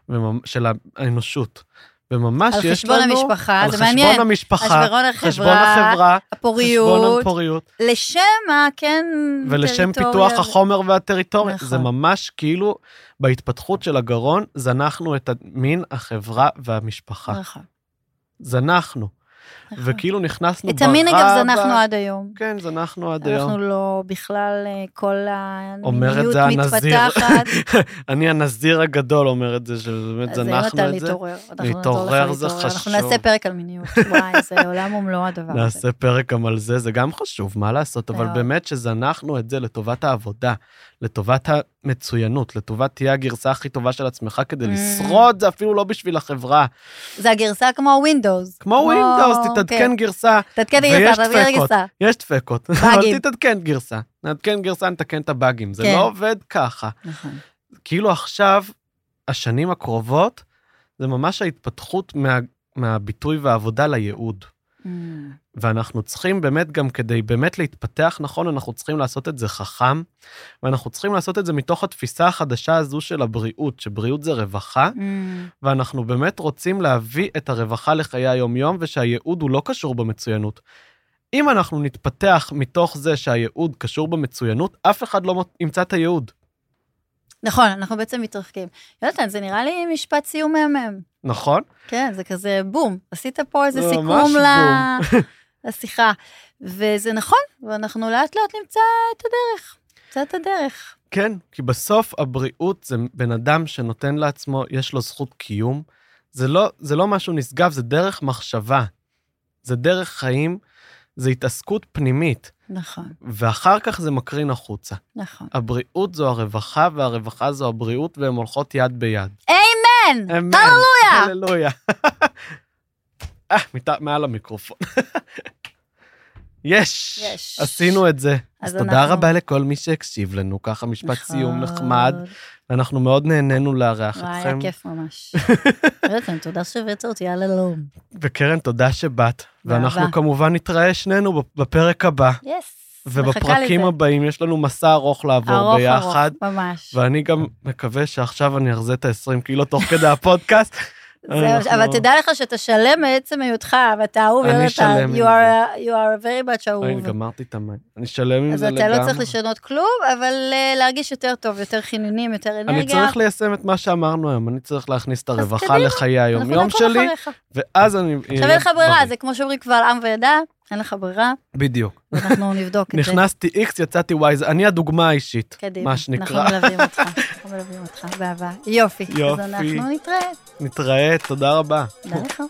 וממ- 0.10 0.42
של 0.46 0.66
האנושות. 0.96 1.64
וממש 2.12 2.56
על 2.56 2.66
יש 2.66 2.80
חשבון 2.80 3.00
לנו... 3.00 3.20
המשפחה, 3.20 3.62
על 3.62 3.72
זה 3.72 3.78
חשבון 3.78 3.88
מעניין. 3.88 4.22
המשפחה, 4.22 4.66
חשבון 4.66 5.12
חשבון 5.14 5.48
החברה, 5.48 5.88
החברה, 5.90 6.18
חשבון 6.20 6.40
הפוריות, 6.40 7.20
הפוריות, 7.22 7.72
לשם 7.80 8.20
ה... 8.50 8.68
כן, 8.78 9.06
ולשם 9.50 9.92
טריטוריה. 9.92 10.30
פיתוח 10.30 10.48
החומר 10.48 10.82
והטריטוריה. 10.86 11.56
נכון. 11.56 11.68
זה 11.68 11.78
ממש 11.78 12.30
כאילו, 12.38 12.76
בהתפתחות 13.20 13.84
של 13.84 13.98
הגרון, 13.98 14.44
זנחנו 14.56 15.16
את 15.16 15.30
המין, 15.30 15.84
החברה 15.92 16.50
והמשפחה. 16.64 17.40
נכון, 17.40 17.64
זנחנו. 18.40 19.08
נכון. 19.72 19.84
וכאילו 19.88 20.20
נכנסנו 20.20 20.70
את 20.70 20.82
המין 20.82 21.08
אגב 21.08 21.44
זנחנו 21.44 21.72
עד 21.72 21.94
היום. 21.94 22.32
כן, 22.36 22.58
זנחנו 22.60 23.14
עד 23.14 23.28
היום. 23.28 23.42
אנחנו 23.42 23.58
לא 23.58 24.04
בכלל, 24.06 24.64
אה, 24.66 24.86
כל 24.94 25.16
המיניות. 25.30 26.36
מתפתחת. 26.36 27.46
אני 28.10 28.30
הנזיר 28.30 28.82
הגדול 28.82 29.28
אומר 29.28 29.56
את 29.56 29.66
זה, 29.66 29.80
שבאמת 29.80 30.34
זנחנו 30.36 30.68
את 30.68 30.76
זה. 30.76 30.88
להתעורר. 30.88 31.36
להתעורר 31.60 32.34
זה 32.34 32.46
להתעורר. 32.46 32.64
אנחנו 32.64 32.80
חשוב. 32.80 32.94
נעשה 32.94 33.18
פרק 33.18 33.46
על 33.46 33.54
מיניות. 33.54 33.88
וואי, 34.10 34.42
זה 34.44 34.56
עולם 34.68 34.94
ומלואו 34.94 35.26
הדבר 35.26 35.52
הזה. 35.52 35.62
נעשה 35.62 35.92
פרק 35.92 36.34
גם 36.34 36.46
על 36.46 36.58
זה, 36.58 36.80
זה 36.80 36.92
גם 36.92 37.14
חשוב, 37.14 37.54
מה 37.56 37.72
לעשות, 37.72 38.10
אבל. 38.10 38.28
באמת 38.34 38.68
שזנחנו 38.68 39.40
את 39.40 39.50
זה 39.50 39.60
לטובת 39.60 40.04
העבודה, 40.04 40.54
לטובת 41.02 41.50
המצוינות, 41.86 42.56
לטובת 42.56 42.96
תהיה 42.96 43.14
הגרסה 43.14 43.52
הכי 43.52 43.70
טובה 43.70 43.92
של 43.92 44.06
עצמך 44.06 44.42
כדי 44.50 44.66
Mm. 44.66 44.68
לשרוד, 44.68 45.40
זה 45.40 45.48
אפילו 45.48 45.74
לא 45.74 45.84
בשביל 45.84 46.18
החברה. 46.18 46.66
זה 47.18 47.32
הגרסה 47.32 47.70
כמו 47.76 47.98
Windows. 48.02 48.58
כמו 48.58 48.76
Windows, 48.76 49.52
תתעדכן 49.52 49.96
גרסה, 49.96 50.40
תתעדכן 50.54 50.82
גרסה, 50.82 51.24
תעביר 51.24 51.40
דפקות. 51.44 51.60
גרסה. 51.60 51.86
יש 52.02 52.18
דפקות, 52.18 52.70
אבל. 52.70 53.18
תתעדכן 53.20 53.60
גרסה. 53.60 54.00
נעדכן 54.24 54.62
גרסה, 54.62 54.90
נתקן 54.90 55.22
את 55.22 55.30
הבאגים, 55.30 55.74
זה 55.74 55.84
כן. 55.84 55.94
לא 55.96 56.06
עובד 56.08 56.36
ככה. 56.50 56.90
נכון. 57.06 57.32
כאילו 57.84 58.12
עכשיו, 58.12 58.64
השנים 59.28 59.72
הקרובות, 59.72 60.44
זה 61.00 61.08
ממש 61.08 61.42
ההתפתחות 61.42 62.16
מה, 62.16 62.40
מהביטוי 62.76 63.38
והעבודה 63.38 63.88
לייעוד. 63.88 64.46
אמ, 64.86 65.32
ואנחנו 65.56 66.04
צריכים 66.04 66.42
באמת 66.42 66.72
גם 66.72 66.90
כדי 66.90 67.22
באמת 67.22 67.60
להתפתח 67.60 68.18
נכון, 68.22 68.48
אנחנו 68.48 68.74
צריכים 68.74 68.98
לעשות 68.98 69.28
את 69.28 69.38
זה 69.38 69.48
חכם, 69.48 70.02
ואנחנו 70.64 70.92
צריכים 70.92 71.14
לעשות 71.14 71.38
את 71.38 71.46
זה 71.46 71.54
מתוך 71.54 71.84
התפיסה 71.84 72.28
החדשה 72.28 72.76
הזו 72.76 73.02
של 73.02 73.22
הבריאות, 73.22 73.80
שבריאות 73.80 74.24
זה 74.24 74.34
רווחה, 74.34 74.90
אמ, 74.98 75.48
ואנחנו 75.64 76.04
באמת 76.04 76.40
רוצים 76.40 76.82
להביא 76.82 77.30
את 77.38 77.50
הרווחה 77.50 77.94
לחיי 77.94 78.28
היום-יום, 78.28 78.78
ושהייעוד 78.80 79.42
הוא 79.42 79.50
לא 79.50 79.62
קשור 79.66 79.96
במצוינות. 79.96 80.62
אם 81.34 81.50
אנחנו 81.50 81.80
נתפתח 81.80 82.52
מתוך 82.56 82.98
זה 82.98 83.18
שהייעוד 83.18 83.76
קשור 83.78 84.08
במצוינות, 84.08 84.78
אף 84.82 85.04
אחד 85.04 85.26
לא 85.26 85.46
ימצא 85.60 85.82
את 85.82 85.94
הייעוד, 85.94 86.32
נכון, 87.44 87.66
אנחנו 87.66 87.98
בעצם 87.98 88.22
מתרחקים. 88.22 88.68
יונתן, 89.02 89.30
זה 89.30 89.40
נראה 89.40 89.64
לי 89.64 89.86
משפט 89.94 90.26
סיום 90.26 90.52
מהמם. 90.52 91.11
נכון? 91.24 91.62
כן, 91.88 92.12
זה 92.16 92.24
כזה 92.24 92.62
בום. 92.66 92.98
עשית 93.12 93.40
פה 93.50 93.66
איזה 93.66 93.82
זה 93.82 93.90
סיכום 93.90 94.36
ל- 94.36 95.18
לשיחה. 95.68 96.12
וזה 96.62 97.14
נכון, 97.14 97.40
ואנחנו 97.68 98.10
לאט 98.10 98.36
לאט 98.36 98.56
נמצא 98.62 98.80
את 99.18 99.24
הדרך. 99.26 99.78
נמצא 100.08 100.22
את 100.24 100.34
הדרך. 100.34 100.96
כן, 101.12 101.32
כי 101.52 101.62
בסוף 101.62 102.20
הבריאות 102.20 102.84
זה 102.84 102.96
בן 103.14 103.32
אדם 103.32 103.68
שנותן 103.68 104.16
לעצמו, 104.16 104.64
יש 104.70 104.94
לו 104.94 105.02
זכות 105.02 105.34
קיום. 105.34 105.84
זה 106.32 106.48
לא, 106.48 106.70
זה 106.80 106.96
לא 106.96 107.08
משהו 107.08 107.34
נשגב, 107.34 107.72
זה 107.72 107.82
דרך 107.82 108.22
מחשבה. 108.22 108.84
זה 109.64 109.76
דרך 109.76 110.10
חיים, 110.10 110.58
זה 111.16 111.30
התעסקות 111.30 111.86
פנימית, 111.92 112.52
נכון, 112.70 113.14
ואחר 113.22 113.80
כך 113.80 114.02
זה 114.02 114.12
מקרין 114.12 114.50
החוצה. 114.50 114.96
נכון. 115.16 115.48
הבריאות 115.54 116.16
זו 116.16 116.28
הרווחה, 116.30 116.88
והרווחה 116.96 117.52
זו 117.52 117.68
הבריאות, 117.70 118.18
והן 118.18 118.34
הולכות 118.36 118.76
יד 118.76 119.00
ביד. 119.00 119.32
אמן! 119.50 119.58
אמן. 120.12 120.54
הללויה! 120.54 121.24
הללויה. 121.24 121.70
אה, 123.52 123.58
מעל 124.00 124.24
המיקרופון. 124.24 124.78
יש, 126.66 127.20
יש. 127.24 127.60
עשינו 127.60 128.10
את 128.10 128.20
זה. 128.20 128.38
אז 128.62 128.72
אז 128.76 128.78
תודה 128.82 129.02
אנחנו- 129.02 129.14
רבה 129.14 129.32
לכל 129.32 129.62
מי 129.62 129.76
שהקשיב 129.76 130.36
לנו, 130.36 130.62
ככה 130.62 130.86
משפט 130.86 131.18
סיום 131.18 131.60
נכון. 131.60 131.76
נחמד, 131.76 132.16
ואנחנו 132.70 133.00
מאוד 133.00 133.26
נהנינו 133.26 133.74
לארח 133.74 134.18
וואי, 134.18 134.30
היה 134.32 134.40
אתכם. 134.42 134.62
כיף 134.62 134.86
ממש. 134.86 135.36
יונתן, 136.12 136.38
תודה 136.38 136.64
שהבאת 136.64 137.06
אותי, 137.06 137.28
הללום. 137.28 137.84
וקרן, 138.22 138.60
תודה 138.60 138.92
שבאת, 138.94 139.44
ואנחנו. 139.66 140.12
כמובן 140.12 140.54
נתראה 140.56 140.94
שנינו 140.94 141.44
בפרק 141.56 142.06
הבא, 142.06 142.32
יס. 142.44 142.81
ובפרקים 143.06 143.86
הבאים 143.86 144.24
יש 144.24 144.42
לנו 144.42 144.58
מסע 144.58 144.94
ארוך 144.94 145.26
לעבור 145.26 145.56
ארוך 145.56 145.76
ביחד, 145.76 146.32
ארוך, 146.42 146.54
ממש. 146.54 146.96
ואני 146.96 147.22
גם 147.22 147.46
מקווה 147.64 148.06
שעכשיו 148.06 148.58
אני 148.58 148.74
אחזה 148.74 148.94
את 148.94 149.06
ה-20 149.06 149.42
קילו 149.42 149.66
תוך 149.66 149.84
כדי 149.84 150.08
הפודקאסט. 150.08 150.76
זהו, 151.30 151.74
אבל 151.76 151.88
תדע 151.88 152.12
לך 152.20 152.30
שאתה 152.34 152.58
שלם 152.58 153.02
מעצם 153.02 153.42
היותך, 153.42 153.78
ואתה 154.00 154.26
אהוב, 154.26 154.46
אני. 154.46 154.70
שלם 154.70 155.16
עם 155.16 155.16
are- 155.16 155.78
you 155.78 155.92
are 155.92 156.24
very 156.24 156.48
much 156.48 156.64
אהוב. 156.72 156.86
גמרתי 157.02 157.44
את 157.44 157.56
המים. 157.56 157.78
אני 157.98 158.08
שלם 158.08 158.44
עם 158.44 158.54
אז 158.54 158.60
זה 158.60 158.68
אתה 158.68 158.76
לגמרי. 158.76 158.98
לא 159.00 159.04
צריך 159.04 159.20
לשנות 159.20 159.60
כלום, 159.60 159.88
אבל 160.14 160.34
אה, 160.54 160.74
להרגיש 160.78 161.12
יותר 161.12 161.34
טוב, 161.40 161.60
יותר 161.60 161.82
חינונים, 161.82 162.34
יותר 162.34 162.50
אני 162.50 162.62
אנרגיה. 162.62 162.96
צריך 162.96 163.18
ליישם 163.18 163.54
את 163.54 163.66
מה 163.66 163.78
שאמרנו 163.78 164.30
היום, 164.30 164.50
אני 164.50 164.60
צריך 164.60 164.90
להכניס 164.90 165.22
את 165.24 165.30
הרווחה 165.30 165.78
לחיי 165.78 166.20
היום-יום 166.20 166.70
שלי. 166.70 167.08
ואז 167.56 167.96
אני... 167.96 168.16
עכשיו 168.16 168.50
אין 168.50 168.58
לך 168.58 168.70
ברירה, 168.76 169.06
זה 169.08 169.16
כמו 169.16 169.36
שאומרים 169.36 169.60
קבל 169.60 169.82
עם 169.92 170.00
וידע, 170.04 170.32
אין 170.72 170.80
לך 170.80 170.96
ברירה, 171.00 171.34
בדיוק. 171.56 172.02
ואנחנו 172.12 172.54
נבדוק 172.60 172.88
את 172.90 173.06
זה. 173.06 173.12
נכנסתי 173.12 173.48
X, 173.48 173.84
יצאתי 173.84 174.14
Y, 174.14 174.36
זה- 174.36 174.48
אני 174.48 174.66
הדוגמה 174.66 175.10
האישית, 175.10 175.58
קדימה. 175.62 175.90
מה 175.92 175.98
שנקרא. 175.98 176.42
אנחנו 176.44 176.58
מלווים 176.60 176.80
אותך, 176.82 177.00
אנחנו 177.34 177.50
מלווים 177.50 177.82
אותך 177.82 178.18
באהבה. 178.18 178.52
יופי. 178.68 179.04
יופי. 179.10 179.42
אז 179.44 179.54
אנחנו 179.54 179.90
נתראה. 179.90 180.18
נתראה, 180.60 181.16
תודה 181.28 181.52
רבה. 181.54 181.86
תודה 182.02 182.16
לך. 182.30 182.44